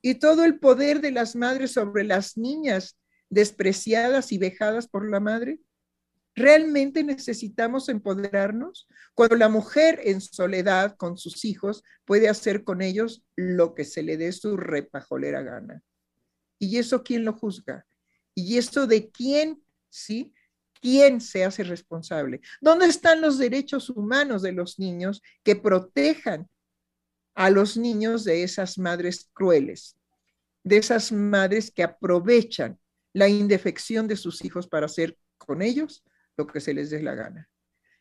¿Y 0.00 0.14
todo 0.14 0.44
el 0.44 0.60
poder 0.60 1.00
de 1.00 1.10
las 1.10 1.34
madres 1.34 1.72
sobre 1.72 2.04
las 2.04 2.36
niñas 2.36 2.96
despreciadas 3.30 4.30
y 4.32 4.38
vejadas 4.38 4.86
por 4.86 5.10
la 5.10 5.18
madre? 5.18 5.58
¿Realmente 6.36 7.02
necesitamos 7.02 7.88
empoderarnos? 7.88 8.86
Cuando 9.14 9.34
la 9.34 9.48
mujer 9.48 10.00
en 10.04 10.20
soledad 10.20 10.96
con 10.96 11.18
sus 11.18 11.44
hijos 11.44 11.82
puede 12.04 12.28
hacer 12.28 12.62
con 12.62 12.80
ellos 12.80 13.24
lo 13.34 13.74
que 13.74 13.84
se 13.84 14.04
le 14.04 14.16
dé 14.16 14.30
su 14.30 14.56
repajolera 14.56 15.42
gana. 15.42 15.82
¿Y 16.60 16.78
eso 16.78 17.02
quién 17.02 17.24
lo 17.24 17.32
juzga? 17.32 17.86
¿Y 18.36 18.56
eso 18.56 18.86
de 18.86 19.10
quién, 19.10 19.60
sí? 19.90 20.32
¿Quién 20.80 21.20
se 21.20 21.44
hace 21.44 21.64
responsable? 21.64 22.40
¿Dónde 22.60 22.86
están 22.86 23.20
los 23.20 23.38
derechos 23.38 23.90
humanos 23.90 24.42
de 24.42 24.52
los 24.52 24.78
niños 24.78 25.22
que 25.42 25.56
protejan 25.56 26.48
a 27.34 27.50
los 27.50 27.76
niños 27.76 28.24
de 28.24 28.42
esas 28.42 28.78
madres 28.78 29.30
crueles, 29.32 29.96
de 30.64 30.78
esas 30.78 31.12
madres 31.12 31.70
que 31.70 31.84
aprovechan 31.84 32.78
la 33.12 33.28
indefección 33.28 34.08
de 34.08 34.16
sus 34.16 34.44
hijos 34.44 34.66
para 34.66 34.86
hacer 34.86 35.16
con 35.36 35.62
ellos 35.62 36.04
lo 36.36 36.46
que 36.46 36.60
se 36.60 36.74
les 36.74 36.90
dé 36.90 37.02
la 37.02 37.14
gana. 37.14 37.48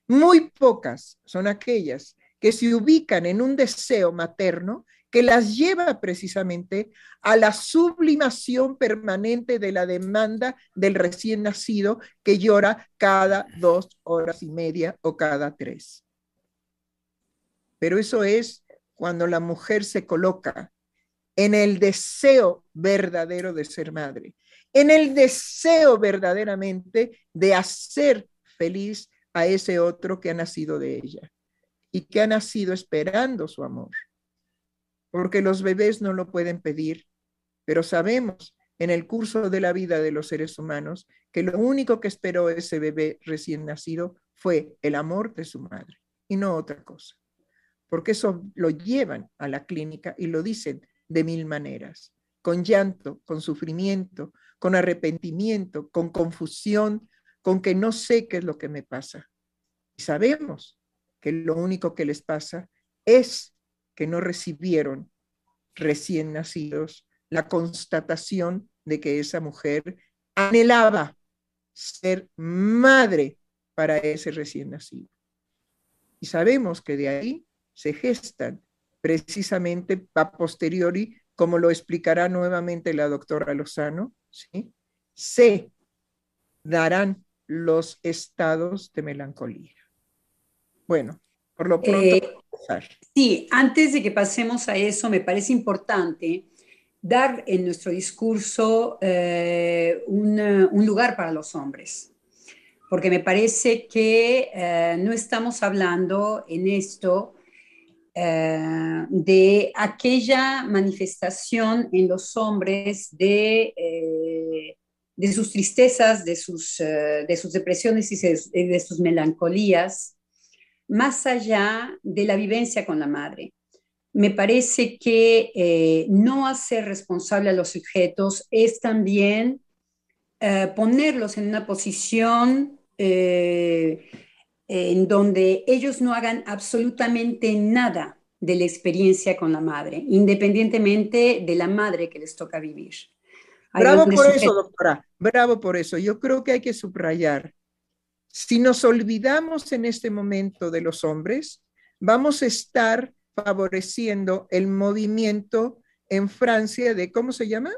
Muy 0.08 0.50
pocas 0.50 1.20
son 1.26 1.48
aquellas 1.48 2.16
que 2.40 2.52
se 2.52 2.74
ubican 2.74 3.26
en 3.26 3.42
un 3.42 3.56
deseo 3.56 4.12
materno 4.12 4.86
que 5.10 5.24
las 5.24 5.56
lleva 5.56 6.00
precisamente 6.02 6.92
a 7.22 7.38
la 7.38 7.54
sublimación 7.54 8.78
permanente 8.78 9.60
de 9.60 9.72
la 9.72 9.86
demanda 9.86 10.56
del 10.76 10.96
recién 10.96 11.44
nacido 11.44 12.00
que 12.24 12.38
llora 12.38 12.90
cada 12.98 13.48
dos 13.58 13.90
horas 14.04 14.44
y 14.44 14.50
media 14.50 14.98
o 15.02 15.16
cada 15.16 15.56
tres. 15.56 16.04
Pero 17.80 17.98
eso 17.98 18.24
es 18.24 18.66
cuando 18.96 19.28
la 19.28 19.40
mujer 19.40 19.84
se 19.86 20.06
coloca 20.06 20.72
en 21.36 21.54
el 21.54 21.80
deseo 21.80 22.66
verdadero 22.74 23.54
de 23.54 23.64
ser 23.64 23.92
madre, 23.92 24.34
en 24.74 24.90
el 24.90 25.14
deseo 25.14 25.98
verdaderamente 25.98 27.20
de 27.32 27.54
hacer 27.54 28.28
feliz 28.58 29.10
a 29.34 29.46
ese 29.46 29.80
otro 29.80 30.20
que 30.20 30.32
ha 30.32 30.34
nacido 30.34 30.80
de 30.80 30.98
ella 30.98 31.32
y 31.92 32.02
que 32.02 32.22
ha 32.22 32.28
nacido 32.28 32.74
esperando 32.74 33.48
su 33.48 33.64
amor. 33.64 33.92
Porque 35.12 35.42
los 35.42 35.62
bebés 35.62 36.02
no 36.02 36.14
lo 36.14 36.32
pueden 36.32 36.62
pedir, 36.62 37.06
pero 37.66 37.84
sabemos 37.84 38.56
en 38.80 38.90
el 38.90 39.08
curso 39.08 39.50
de 39.50 39.62
la 39.62 39.74
vida 39.74 40.00
de 40.00 40.12
los 40.12 40.28
seres 40.28 40.60
humanos 40.60 41.08
que 41.32 41.44
lo 41.44 41.58
único 41.58 42.00
que 42.00 42.08
esperó 42.08 42.50
ese 42.50 42.80
bebé 42.80 43.20
recién 43.26 43.66
nacido 43.66 44.16
fue 44.34 44.76
el 44.82 44.96
amor 44.96 45.34
de 45.34 45.46
su 45.46 45.60
madre 45.60 45.98
y 46.28 46.36
no 46.36 46.56
otra 46.56 46.84
cosa. 46.84 47.16
Porque 47.90 48.12
eso 48.12 48.44
lo 48.56 48.70
llevan 48.70 49.30
a 49.38 49.48
la 49.48 49.66
clínica 49.66 50.14
y 50.18 50.28
lo 50.28 50.44
dicen 50.44 50.86
de 51.08 51.24
mil 51.24 51.46
maneras, 51.46 52.14
con 52.42 52.64
llanto, 52.64 53.22
con 53.26 53.42
sufrimiento, 53.42 54.34
con 54.60 54.76
arrepentimiento, 54.76 55.90
con 55.90 56.10
confusión, 56.10 57.10
con 57.42 57.62
que 57.62 57.76
no 57.76 57.92
sé 57.92 58.28
qué 58.28 58.38
es 58.38 58.44
lo 58.44 58.58
que 58.58 58.68
me 58.70 58.84
pasa. 58.84 59.30
Y 59.96 60.04
sabemos 60.04 60.80
que 61.22 61.32
lo 61.32 61.56
único 61.56 61.96
que 61.96 62.06
les 62.06 62.22
pasa 62.22 62.70
es 63.06 63.56
que 63.98 64.06
no 64.06 64.22
recibieron 64.22 65.12
recién 65.74 66.32
nacidos 66.32 67.08
la 67.30 67.48
constatación 67.48 68.70
de 68.86 69.00
que 69.00 69.20
esa 69.20 69.40
mujer 69.42 69.98
anhelaba 70.36 71.18
ser 71.74 72.30
madre 72.36 73.40
para 73.74 73.98
ese 73.98 74.30
recién 74.30 74.70
nacido. 74.70 75.10
Y 76.20 76.28
sabemos 76.28 76.84
que 76.84 76.96
de 76.96 77.10
ahí 77.10 77.48
se 77.74 77.92
gestan 77.94 78.62
precisamente 79.02 80.08
a 80.14 80.32
posteriori, 80.32 81.20
como 81.34 81.58
lo 81.58 81.72
explicará 81.72 82.30
nuevamente 82.30 82.94
la 82.94 83.08
doctora 83.08 83.56
Lozano, 83.56 84.14
se 85.16 85.72
darán 86.64 87.26
los 87.48 88.00
estados 88.04 88.94
de 88.94 89.02
melancolía. 89.02 89.74
Bueno, 90.86 91.20
por 91.56 91.68
lo 91.68 91.82
pronto. 91.82 92.00
Eh, 92.00 92.38
sí, 93.14 93.48
antes 93.52 93.94
de 93.94 94.04
que 94.04 94.12
pasemos 94.12 94.68
a 94.68 94.76
eso, 94.76 95.10
me 95.10 95.22
parece 95.22 95.54
importante 95.54 96.46
dar 97.02 97.44
en 97.48 97.64
nuestro 97.64 97.92
discurso 97.92 98.98
eh, 99.02 100.04
un, 100.08 100.86
lugar 100.86 101.16
para 101.16 101.32
los 101.32 101.56
hombres, 101.56 102.12
porque 102.90 103.10
me 103.10 103.22
parece 103.22 103.88
que 103.88 104.50
eh, 104.54 104.98
no 105.00 105.14
estamos 105.14 105.64
hablando 105.64 106.44
en 106.50 106.68
esto 106.68 107.36
eh, 108.14 109.06
de 109.10 109.72
aquella 109.76 110.64
manifestación 110.64 111.90
en 111.94 112.08
los 112.10 112.36
hombres 112.36 113.10
de, 113.12 114.76
de 115.16 115.34
sus 115.34 115.52
tristezas, 115.52 116.26
de 116.26 116.36
sus, 116.36 116.78
de 116.78 117.38
sus 117.40 117.54
depresiones 117.54 118.12
y 118.12 118.68
de 118.68 118.80
sus 118.80 119.00
melancolías, 119.00 120.17
más 120.88 121.26
allá 121.26 121.98
de 122.04 122.26
la 122.26 122.36
vivencia 122.36 122.86
con 122.86 123.00
la 123.00 123.08
madre 123.08 123.54
me 124.18 124.32
parece 124.32 124.98
que 124.98 125.52
eh, 125.54 126.08
no 126.10 126.48
hacer 126.48 126.86
responsable 126.86 127.52
a 127.52 127.54
los 127.54 127.70
sujetos 127.70 128.48
es 128.50 128.80
también 128.80 129.62
eh, 130.40 130.74
ponerlos 130.76 131.38
en 131.38 131.48
una 131.50 131.68
posición 131.68 132.80
eh, 132.98 134.10
en 134.68 135.08
donde 135.08 135.64
ellos 135.68 136.02
no 136.02 136.16
hagan 136.16 136.44
absolutamente 136.48 137.54
nada 137.60 138.20
de 138.40 138.56
la 138.56 138.64
experiencia 138.64 139.38
con 139.38 139.52
la 139.52 139.62
madre, 139.62 140.04
independientemente 140.10 141.44
de 141.46 141.56
la 141.56 141.68
madre 141.68 142.10
que 142.10 142.18
les 142.18 142.36
toca 142.36 142.60
vivir. 142.60 142.96
Bravo 143.72 144.06
por 144.10 144.32
eso, 144.32 144.52
doctora, 144.52 145.06
bravo 145.20 145.60
por 145.60 145.78
eso. 145.78 146.00
Yo 146.00 146.20
creo 146.20 146.44
que 146.44 146.54
hay 146.54 146.62
que 146.62 146.74
subrayar. 146.74 147.54
Si 148.28 148.60
nos 148.60 148.84
olvidamos 148.84 149.72
en 149.72 149.86
este 149.86 150.10
momento 150.10 150.72
de 150.72 150.82
los 150.82 151.04
hombres, 151.04 151.64
vamos 152.00 152.42
a 152.42 152.46
estar 152.46 153.14
favoreciendo 153.36 154.48
el 154.50 154.68
movimiento 154.68 155.82
en 156.10 156.30
Francia 156.30 156.94
de, 156.94 157.12
¿cómo 157.12 157.32
se 157.32 157.48
llama? 157.48 157.72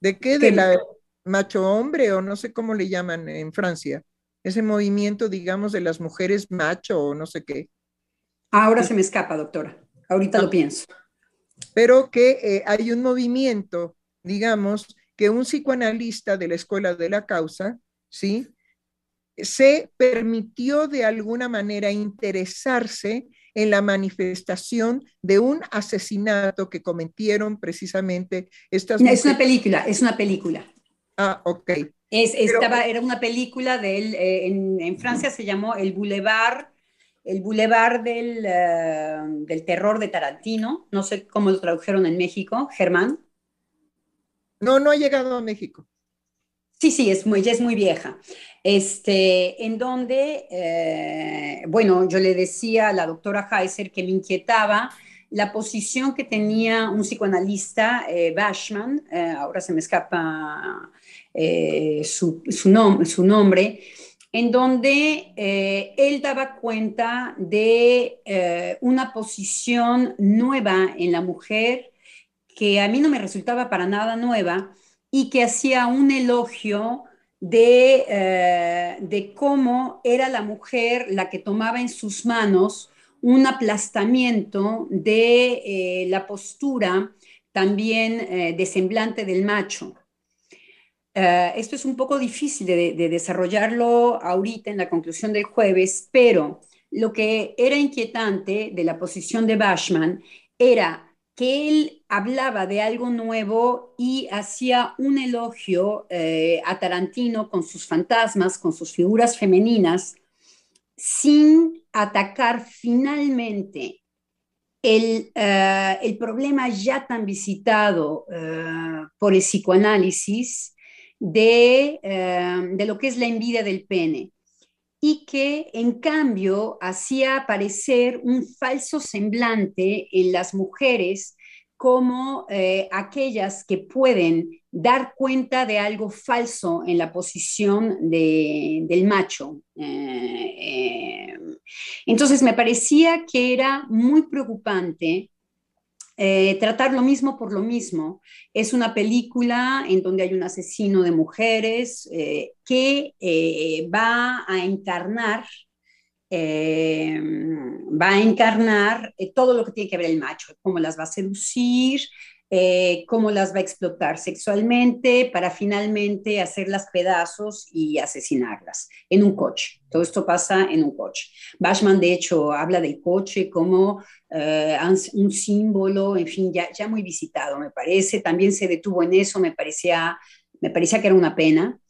¿De 0.00 0.18
qué? 0.18 0.38
De 0.38 0.50
la 0.50 0.78
macho 1.24 1.68
hombre 1.68 2.12
o 2.12 2.22
no 2.22 2.36
sé 2.36 2.52
cómo 2.52 2.74
le 2.74 2.88
llaman 2.88 3.28
en 3.28 3.52
Francia. 3.52 4.02
Ese 4.42 4.62
movimiento, 4.62 5.28
digamos, 5.28 5.72
de 5.72 5.80
las 5.80 6.00
mujeres 6.00 6.50
macho 6.50 7.00
o 7.02 7.14
no 7.14 7.26
sé 7.26 7.44
qué. 7.44 7.68
Ahora 8.52 8.82
se 8.82 8.94
me 8.94 9.00
escapa, 9.00 9.36
doctora. 9.36 9.76
Ahorita 10.08 10.40
lo 10.40 10.48
pienso. 10.48 10.84
Pero 11.74 12.10
que 12.10 12.38
eh, 12.42 12.62
hay 12.66 12.92
un 12.92 13.02
movimiento, 13.02 13.96
digamos, 14.22 14.86
que 15.16 15.30
un 15.30 15.42
psicoanalista 15.42 16.36
de 16.36 16.48
la 16.48 16.54
escuela 16.54 16.94
de 16.94 17.10
la 17.10 17.26
causa, 17.26 17.78
¿sí? 18.08 18.48
Se 19.36 19.90
permitió 19.96 20.88
de 20.88 21.04
alguna 21.04 21.48
manera 21.48 21.90
interesarse 21.90 23.26
en 23.56 23.70
la 23.70 23.80
manifestación 23.80 25.02
de 25.22 25.38
un 25.38 25.62
asesinato 25.70 26.68
que 26.68 26.82
cometieron 26.82 27.58
precisamente 27.58 28.50
estas 28.70 29.00
Es 29.00 29.24
una 29.24 29.38
película, 29.38 29.84
es 29.86 30.02
una 30.02 30.16
película. 30.16 30.70
Ah, 31.16 31.40
ok. 31.44 31.70
Es, 32.10 32.34
estaba, 32.34 32.84
era 32.84 33.00
una 33.00 33.18
película 33.18 33.78
de 33.78 33.98
él, 33.98 34.14
eh, 34.14 34.46
en, 34.46 34.98
Francia 34.98 35.30
se 35.30 35.44
llamó 35.44 35.74
El 35.74 35.94
Boulevard, 35.94 36.66
el 37.24 37.40
Boulevard 37.40 38.02
del, 38.02 38.44
eh, 38.46 39.16
del 39.24 39.64
Terror 39.64 39.98
de 39.98 40.08
Tarantino, 40.08 40.86
no 40.92 41.02
sé 41.02 41.26
cómo 41.26 41.50
lo 41.50 41.58
tradujeron 41.58 42.04
en 42.06 42.18
México, 42.18 42.68
Germán. 42.72 43.20
No, 44.60 44.78
no 44.78 44.90
ha 44.90 44.96
llegado 44.96 45.34
a 45.34 45.40
México. 45.40 45.86
Sí, 46.86 46.92
sí, 46.92 47.10
es 47.10 47.26
muy, 47.26 47.42
ya 47.42 47.50
es 47.50 47.60
muy 47.60 47.74
vieja. 47.74 48.16
Este, 48.62 49.64
en 49.64 49.76
donde, 49.76 50.46
eh, 50.48 51.64
bueno, 51.66 52.08
yo 52.08 52.20
le 52.20 52.32
decía 52.32 52.90
a 52.90 52.92
la 52.92 53.08
doctora 53.08 53.48
Heiser 53.50 53.90
que 53.90 54.04
me 54.04 54.10
inquietaba 54.10 54.90
la 55.30 55.52
posición 55.52 56.14
que 56.14 56.22
tenía 56.22 56.88
un 56.88 57.00
psicoanalista, 57.00 58.04
eh, 58.08 58.32
Bashman, 58.36 59.02
eh, 59.10 59.34
ahora 59.36 59.60
se 59.60 59.72
me 59.72 59.80
escapa 59.80 60.92
su, 62.04 62.44
su, 62.48 63.24
nombre, 63.24 63.80
en 64.30 64.52
donde 64.52 65.32
él 65.96 66.22
daba 66.22 66.54
cuenta 66.54 67.34
de 67.36 68.78
una 68.80 69.12
posición 69.12 70.14
nueva 70.18 70.94
en 70.96 71.10
la 71.10 71.20
mujer 71.20 71.90
que 72.54 72.80
a 72.80 72.86
mí 72.86 73.00
no 73.00 73.08
me 73.08 73.18
resultaba 73.18 73.68
para 73.68 73.88
nada 73.88 74.14
nueva, 74.14 74.70
y 75.10 75.30
que 75.30 75.44
hacía 75.44 75.86
un 75.86 76.10
elogio 76.10 77.04
de, 77.40 78.04
eh, 78.08 78.96
de 79.00 79.34
cómo 79.34 80.00
era 80.04 80.28
la 80.28 80.42
mujer 80.42 81.06
la 81.10 81.28
que 81.30 81.38
tomaba 81.38 81.80
en 81.80 81.88
sus 81.88 82.24
manos 82.26 82.90
un 83.20 83.46
aplastamiento 83.46 84.86
de 84.90 85.62
eh, 85.64 86.06
la 86.08 86.26
postura 86.26 87.14
también 87.52 88.20
eh, 88.20 88.54
de 88.56 88.66
semblante 88.66 89.24
del 89.24 89.44
macho. 89.44 89.94
esto 91.14 91.76
es 91.76 91.84
un 91.86 91.96
poco 91.96 92.18
difícil 92.18 92.66
de, 92.66 92.92
de, 92.92 93.08
desarrollarlo 93.08 94.22
ahorita 94.22 94.70
en 94.70 94.76
la 94.76 94.90
conclusión 94.90 95.32
del 95.32 95.44
jueves, 95.44 96.10
pero 96.12 96.60
lo 96.90 97.10
que 97.10 97.54
era 97.56 97.74
inquietante 97.74 98.70
de 98.74 98.84
la 98.84 98.98
posición 98.98 99.46
de 99.46 99.56
Bashman 99.56 100.22
era 100.58 101.15
que 101.36 101.68
él 101.68 102.02
hablaba 102.08 102.66
de 102.66 102.80
algo 102.80 103.10
nuevo 103.10 103.94
y 103.98 104.26
hacía 104.32 104.94
un 104.96 105.18
elogio 105.18 106.06
eh, 106.08 106.62
a 106.64 106.78
Tarantino 106.80 107.50
con 107.50 107.62
sus 107.62 107.86
fantasmas, 107.86 108.58
con 108.58 108.72
sus 108.72 108.92
figuras 108.92 109.38
femeninas, 109.38 110.16
sin 110.96 111.84
atacar 111.92 112.64
finalmente 112.64 114.02
el, 114.82 115.30
eh, 115.34 116.16
problema 116.18 116.70
ya 116.70 117.06
tan 117.06 117.26
visitado 117.26 118.24
eh, 118.32 119.06
por 119.18 119.34
el 119.34 119.40
psicoanálisis 119.40 120.74
de, 121.18 121.98
de 122.76 122.86
lo 122.86 122.98
que 122.98 123.08
es 123.08 123.16
la 123.18 123.26
envidia 123.26 123.62
del 123.62 123.86
pene 123.86 124.32
y 125.08 125.24
que 125.24 125.70
en 125.72 126.00
cambio 126.00 126.78
hacía 126.80 127.36
aparecer 127.36 128.18
un 128.24 128.44
falso 128.44 128.98
semblante 128.98 130.08
en 130.10 130.32
las 130.32 130.52
mujeres 130.52 131.36
como 131.76 132.44
eh, 132.48 132.88
aquellas 132.90 133.64
que 133.64 133.78
pueden 133.78 134.50
dar 134.72 135.12
cuenta 135.16 135.64
de 135.64 135.78
algo 135.78 136.10
falso 136.10 136.82
en 136.84 136.98
la 136.98 137.12
posición 137.12 138.10
del 138.10 139.04
macho. 139.06 139.62
Eh, 139.76 140.56
eh, 140.58 141.34
entonces 142.04 142.42
me 142.42 142.54
parecía 142.54 143.26
que 143.30 143.52
era 143.52 143.86
muy 143.88 144.22
preocupante 144.22 145.30
eh, 146.16 146.56
tratar 146.58 146.92
lo 146.92 147.02
mismo 147.02 147.36
por 147.38 147.52
lo 147.52 147.60
mismo. 147.60 148.22
Es 148.54 148.72
una 148.72 148.94
película 148.94 149.84
en 149.88 150.02
donde 150.02 150.22
hay 150.22 150.34
un 150.34 150.42
asesino 150.42 151.02
de 151.02 151.10
mujeres 151.10 152.08
eh, 152.12 152.52
que 152.64 153.14
eh, 153.20 153.88
va 153.94 154.44
a 154.48 154.64
encarnar 154.64 155.44
va 156.28 158.08
a 158.08 158.20
encarnar 158.20 159.14
todo 159.32 159.54
lo 159.54 159.64
que 159.64 159.70
tiene 159.70 159.88
que 159.88 159.96
ver 159.96 160.10
el 160.10 160.18
macho, 160.18 160.54
cómo 160.60 160.80
las 160.80 160.98
va 160.98 161.04
a 161.04 161.06
seducir, 161.06 162.00
eh, 162.48 163.04
cómo 163.08 163.30
las 163.32 163.52
va 163.52 163.58
a 163.58 163.62
explotar 163.62 164.18
sexualmente 164.18 165.30
para 165.32 165.50
finalmente 165.50 166.40
hacerlas 166.40 166.86
pedazos 166.92 167.66
y 167.72 167.98
asesinarlas 167.98 168.88
en 169.10 169.24
un 169.24 169.34
coche. 169.34 169.80
Todo 169.90 170.02
esto 170.02 170.24
pasa 170.24 170.68
en 170.70 170.84
un 170.84 170.96
coche. 170.96 171.28
Bashman, 171.58 171.98
de 171.98 172.12
hecho, 172.12 172.52
habla 172.52 172.80
del 172.80 173.00
coche 173.00 173.50
como 173.50 174.02
un 174.30 175.32
símbolo, 175.32 176.16
en 176.16 176.26
fin, 176.26 176.52
ya, 176.52 176.68
ya 176.72 176.88
muy 176.88 177.02
visitado, 177.02 177.58
me 177.58 177.70
parece. 177.70 178.20
También 178.20 178.52
se 178.52 178.68
detuvo 178.68 179.02
en 179.02 179.14
eso, 179.14 179.40
me 179.40 179.52
parecía, 179.52 180.18
me 180.60 180.70
parecía 180.70 181.00
que 181.00 181.08
era 181.08 181.16
una 181.16 181.34
pena. 181.34 181.80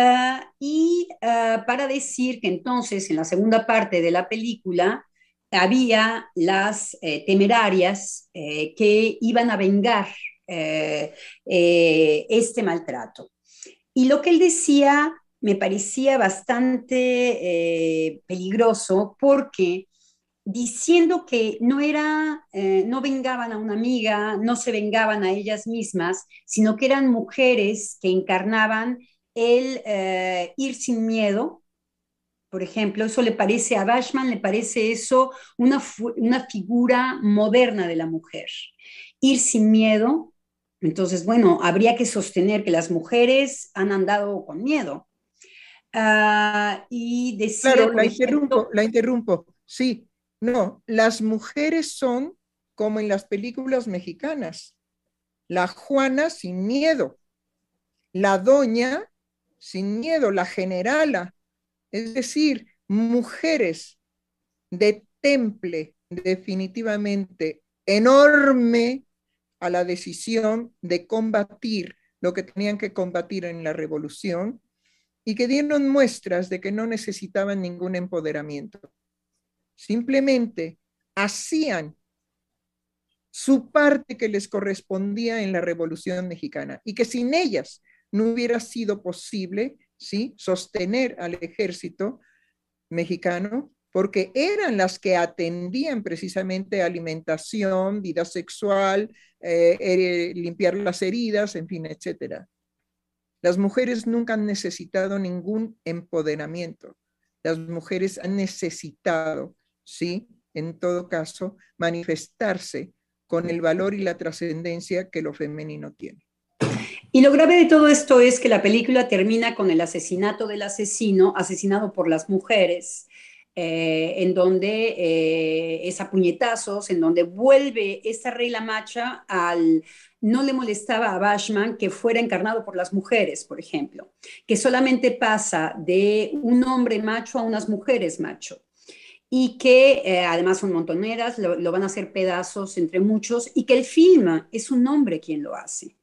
Ah, 0.00 0.52
y 0.60 1.08
ah, 1.22 1.64
para 1.66 1.88
decir 1.88 2.40
que 2.40 2.46
entonces 2.46 3.10
en 3.10 3.16
la 3.16 3.24
segunda 3.24 3.66
parte 3.66 4.00
de 4.00 4.12
la 4.12 4.28
película 4.28 5.07
había 5.50 6.28
las 6.34 6.96
eh, 7.00 7.24
temerarias 7.26 8.28
eh, 8.34 8.74
que 8.74 9.18
iban 9.20 9.50
a 9.50 9.56
vengar 9.56 10.08
eh, 10.46 11.14
este 11.44 12.62
maltrato. 12.62 13.30
Y 13.94 14.06
lo 14.06 14.22
que 14.22 14.30
él 14.30 14.38
decía 14.38 15.12
me 15.40 15.54
parecía 15.54 16.18
bastante 16.18 18.22
peligroso 18.26 19.16
porque 19.20 19.86
diciendo 20.44 21.24
que 21.26 21.58
no 21.60 21.80
era, 21.80 22.44
no 22.52 23.00
vengaban 23.00 23.52
a 23.52 23.58
una 23.58 23.74
amiga, 23.74 24.36
no 24.36 24.56
se 24.56 24.72
vengaban 24.72 25.22
a 25.22 25.30
ellas 25.30 25.68
mismas, 25.68 26.26
sino 26.44 26.76
que 26.76 26.86
eran 26.86 27.12
mujeres 27.12 27.98
que 28.00 28.10
encarnaban 28.10 28.98
el 29.34 29.80
ir 30.56 30.74
sin 30.74 31.06
miedo, 31.06 31.62
por 32.50 32.62
ejemplo, 32.62 33.04
eso 33.04 33.22
le 33.22 33.32
parece 33.32 33.76
a 33.76 33.84
Bashman, 33.84 34.30
le 34.30 34.38
parece 34.38 34.90
eso 34.92 35.32
una, 35.58 35.82
una 36.16 36.46
figura 36.46 37.18
moderna 37.22 37.86
de 37.86 37.96
la 37.96 38.06
mujer. 38.06 38.46
Ir 39.20 39.38
sin 39.38 39.70
miedo, 39.70 40.32
entonces, 40.80 41.24
bueno, 41.24 41.58
habría 41.62 41.96
que 41.96 42.06
sostener 42.06 42.64
que 42.64 42.70
las 42.70 42.90
mujeres 42.90 43.70
han 43.74 43.92
andado 43.92 44.44
con 44.46 44.62
miedo. 44.62 45.08
Ah, 45.92 46.86
y 46.90 47.36
decía, 47.38 47.72
claro, 47.72 47.92
la 47.92 48.04
interrumpo, 48.04 48.68
la 48.72 48.84
interrumpo. 48.84 49.46
Sí, 49.64 50.08
no, 50.40 50.82
las 50.86 51.20
mujeres 51.22 51.92
son 51.96 52.36
como 52.74 53.00
en 53.00 53.08
las 53.08 53.24
películas 53.24 53.88
mexicanas. 53.88 54.76
La 55.48 55.66
Juana 55.66 56.30
sin 56.30 56.66
miedo, 56.66 57.18
la 58.12 58.38
doña 58.38 59.10
sin 59.58 60.00
miedo, 60.00 60.30
la 60.30 60.44
generala, 60.44 61.34
es 61.92 62.14
decir, 62.14 62.68
mujeres 62.86 63.98
de 64.70 65.06
temple 65.20 65.94
definitivamente 66.10 67.62
enorme 67.86 69.04
a 69.60 69.70
la 69.70 69.84
decisión 69.84 70.74
de 70.82 71.06
combatir 71.06 71.96
lo 72.20 72.32
que 72.32 72.42
tenían 72.42 72.78
que 72.78 72.92
combatir 72.92 73.44
en 73.44 73.64
la 73.64 73.72
revolución 73.72 74.60
y 75.24 75.34
que 75.34 75.46
dieron 75.46 75.88
muestras 75.88 76.48
de 76.48 76.60
que 76.60 76.72
no 76.72 76.86
necesitaban 76.86 77.60
ningún 77.60 77.96
empoderamiento. 77.96 78.92
Simplemente 79.74 80.78
hacían 81.14 81.96
su 83.30 83.70
parte 83.70 84.16
que 84.16 84.28
les 84.28 84.48
correspondía 84.48 85.42
en 85.42 85.52
la 85.52 85.60
revolución 85.60 86.28
mexicana 86.28 86.80
y 86.84 86.94
que 86.94 87.04
sin 87.04 87.34
ellas 87.34 87.82
no 88.10 88.24
hubiera 88.32 88.58
sido 88.58 89.02
posible 89.02 89.76
¿sí? 89.98 90.34
sostener 90.38 91.16
al 91.18 91.34
ejército 91.34 92.20
mexicano 92.90 93.72
porque 93.90 94.30
eran 94.34 94.76
las 94.76 94.98
que 94.98 95.16
atendían 95.16 96.02
precisamente 96.02 96.82
alimentación, 96.82 98.02
vida 98.02 98.24
sexual, 98.24 99.12
eh, 99.40 99.76
eh, 99.80 100.32
limpiar 100.34 100.74
las 100.74 101.02
heridas, 101.02 101.56
en 101.56 101.66
fin, 101.66 101.86
etcétera. 101.86 102.48
Las 103.42 103.56
mujeres 103.56 104.06
nunca 104.06 104.34
han 104.34 104.46
necesitado 104.46 105.18
ningún 105.18 105.78
empoderamiento. 105.84 106.96
Las 107.42 107.58
mujeres 107.58 108.18
han 108.18 108.36
necesitado, 108.36 109.56
sí, 109.84 110.28
en 110.54 110.78
todo 110.78 111.08
caso, 111.08 111.56
manifestarse 111.76 112.92
con 113.26 113.48
el 113.48 113.60
valor 113.60 113.94
y 113.94 113.98
la 113.98 114.16
trascendencia 114.18 115.08
que 115.08 115.22
lo 115.22 115.32
femenino 115.32 115.92
tiene. 115.92 116.27
Y 117.10 117.22
lo 117.22 117.32
grave 117.32 117.56
de 117.56 117.64
todo 117.64 117.88
esto 117.88 118.20
es 118.20 118.38
que 118.38 118.50
la 118.50 118.60
película 118.60 119.08
termina 119.08 119.54
con 119.54 119.70
el 119.70 119.80
asesinato 119.80 120.46
del 120.46 120.62
asesino, 120.62 121.32
asesinado 121.36 121.92
por 121.92 122.06
las 122.06 122.28
mujeres, 122.28 123.08
eh, 123.54 124.22
en 124.22 124.34
donde 124.34 124.94
eh, 124.96 125.88
es 125.88 126.00
a 126.00 126.10
puñetazos, 126.10 126.90
en 126.90 127.00
donde 127.00 127.22
vuelve 127.24 128.00
esta 128.04 128.30
regla 128.30 128.60
macha 128.60 129.24
al... 129.26 129.82
No 130.20 130.42
le 130.42 130.52
molestaba 130.52 131.14
a 131.14 131.18
Bashman 131.18 131.76
que 131.76 131.90
fuera 131.90 132.20
encarnado 132.20 132.64
por 132.64 132.76
las 132.76 132.92
mujeres, 132.92 133.44
por 133.44 133.58
ejemplo, 133.60 134.12
que 134.46 134.56
solamente 134.56 135.12
pasa 135.12 135.74
de 135.78 136.32
un 136.42 136.62
hombre 136.64 137.00
macho 137.00 137.38
a 137.38 137.42
unas 137.42 137.68
mujeres 137.68 138.18
macho 138.18 138.60
y 139.30 139.58
que 139.58 140.02
eh, 140.04 140.24
además 140.24 140.58
son 140.58 140.72
montoneras, 140.72 141.38
lo, 141.38 141.54
lo, 141.54 141.72
van 141.72 141.82
a 141.84 141.86
hacer 141.86 142.12
pedazos 142.12 142.78
entre 142.78 143.00
muchos, 143.00 143.50
y 143.54 143.64
que 143.64 143.76
el 143.76 143.84
film 143.84 144.42
es 144.50 144.70
un 144.70 144.86
hombre 144.86 145.20
quien 145.20 145.42
lo 145.42 145.54
hace. 145.54 145.97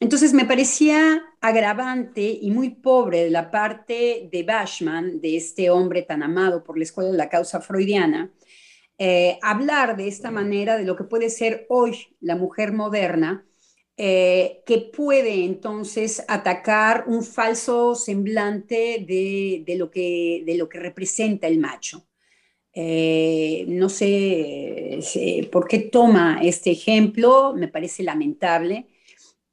Entonces 0.00 0.32
me 0.32 0.44
parecía 0.44 1.22
agravante 1.40 2.38
y 2.40 2.50
muy 2.50 2.70
pobre 2.70 3.24
de 3.24 3.30
la 3.30 3.50
parte 3.50 4.28
de 4.30 4.42
Bashman, 4.42 5.20
de 5.20 5.36
este 5.36 5.70
hombre 5.70 6.02
tan 6.02 6.22
amado 6.22 6.62
por 6.62 6.78
la 6.78 6.84
escuela 6.84 7.10
de 7.10 7.16
la 7.16 7.28
causa 7.28 7.60
freudiana, 7.60 8.32
eh, 8.98 9.38
hablar 9.42 9.96
de 9.96 10.08
esta 10.08 10.30
manera 10.30 10.76
de 10.76 10.84
lo 10.84 10.96
que 10.96 11.04
puede 11.04 11.30
ser 11.30 11.66
hoy 11.68 11.96
la 12.20 12.36
mujer 12.36 12.72
moderna, 12.72 13.44
eh, 13.96 14.62
que 14.64 14.78
puede 14.78 15.44
entonces 15.44 16.24
atacar 16.28 17.04
un 17.08 17.24
falso 17.24 17.96
semblante 17.96 19.04
de, 19.06 19.74
lo, 19.76 19.90
que, 19.90 20.42
de 20.46 20.56
lo 20.56 20.68
que 20.68 20.78
representa 20.78 21.48
el 21.48 21.58
macho. 21.58 22.06
Eh, 22.72 23.64
no 23.66 23.88
sé 23.88 25.00
por 25.50 25.66
qué 25.66 25.78
toma 25.80 26.38
este 26.42 26.70
ejemplo, 26.70 27.54
me 27.56 27.66
parece 27.66 28.04
lamentable 28.04 28.86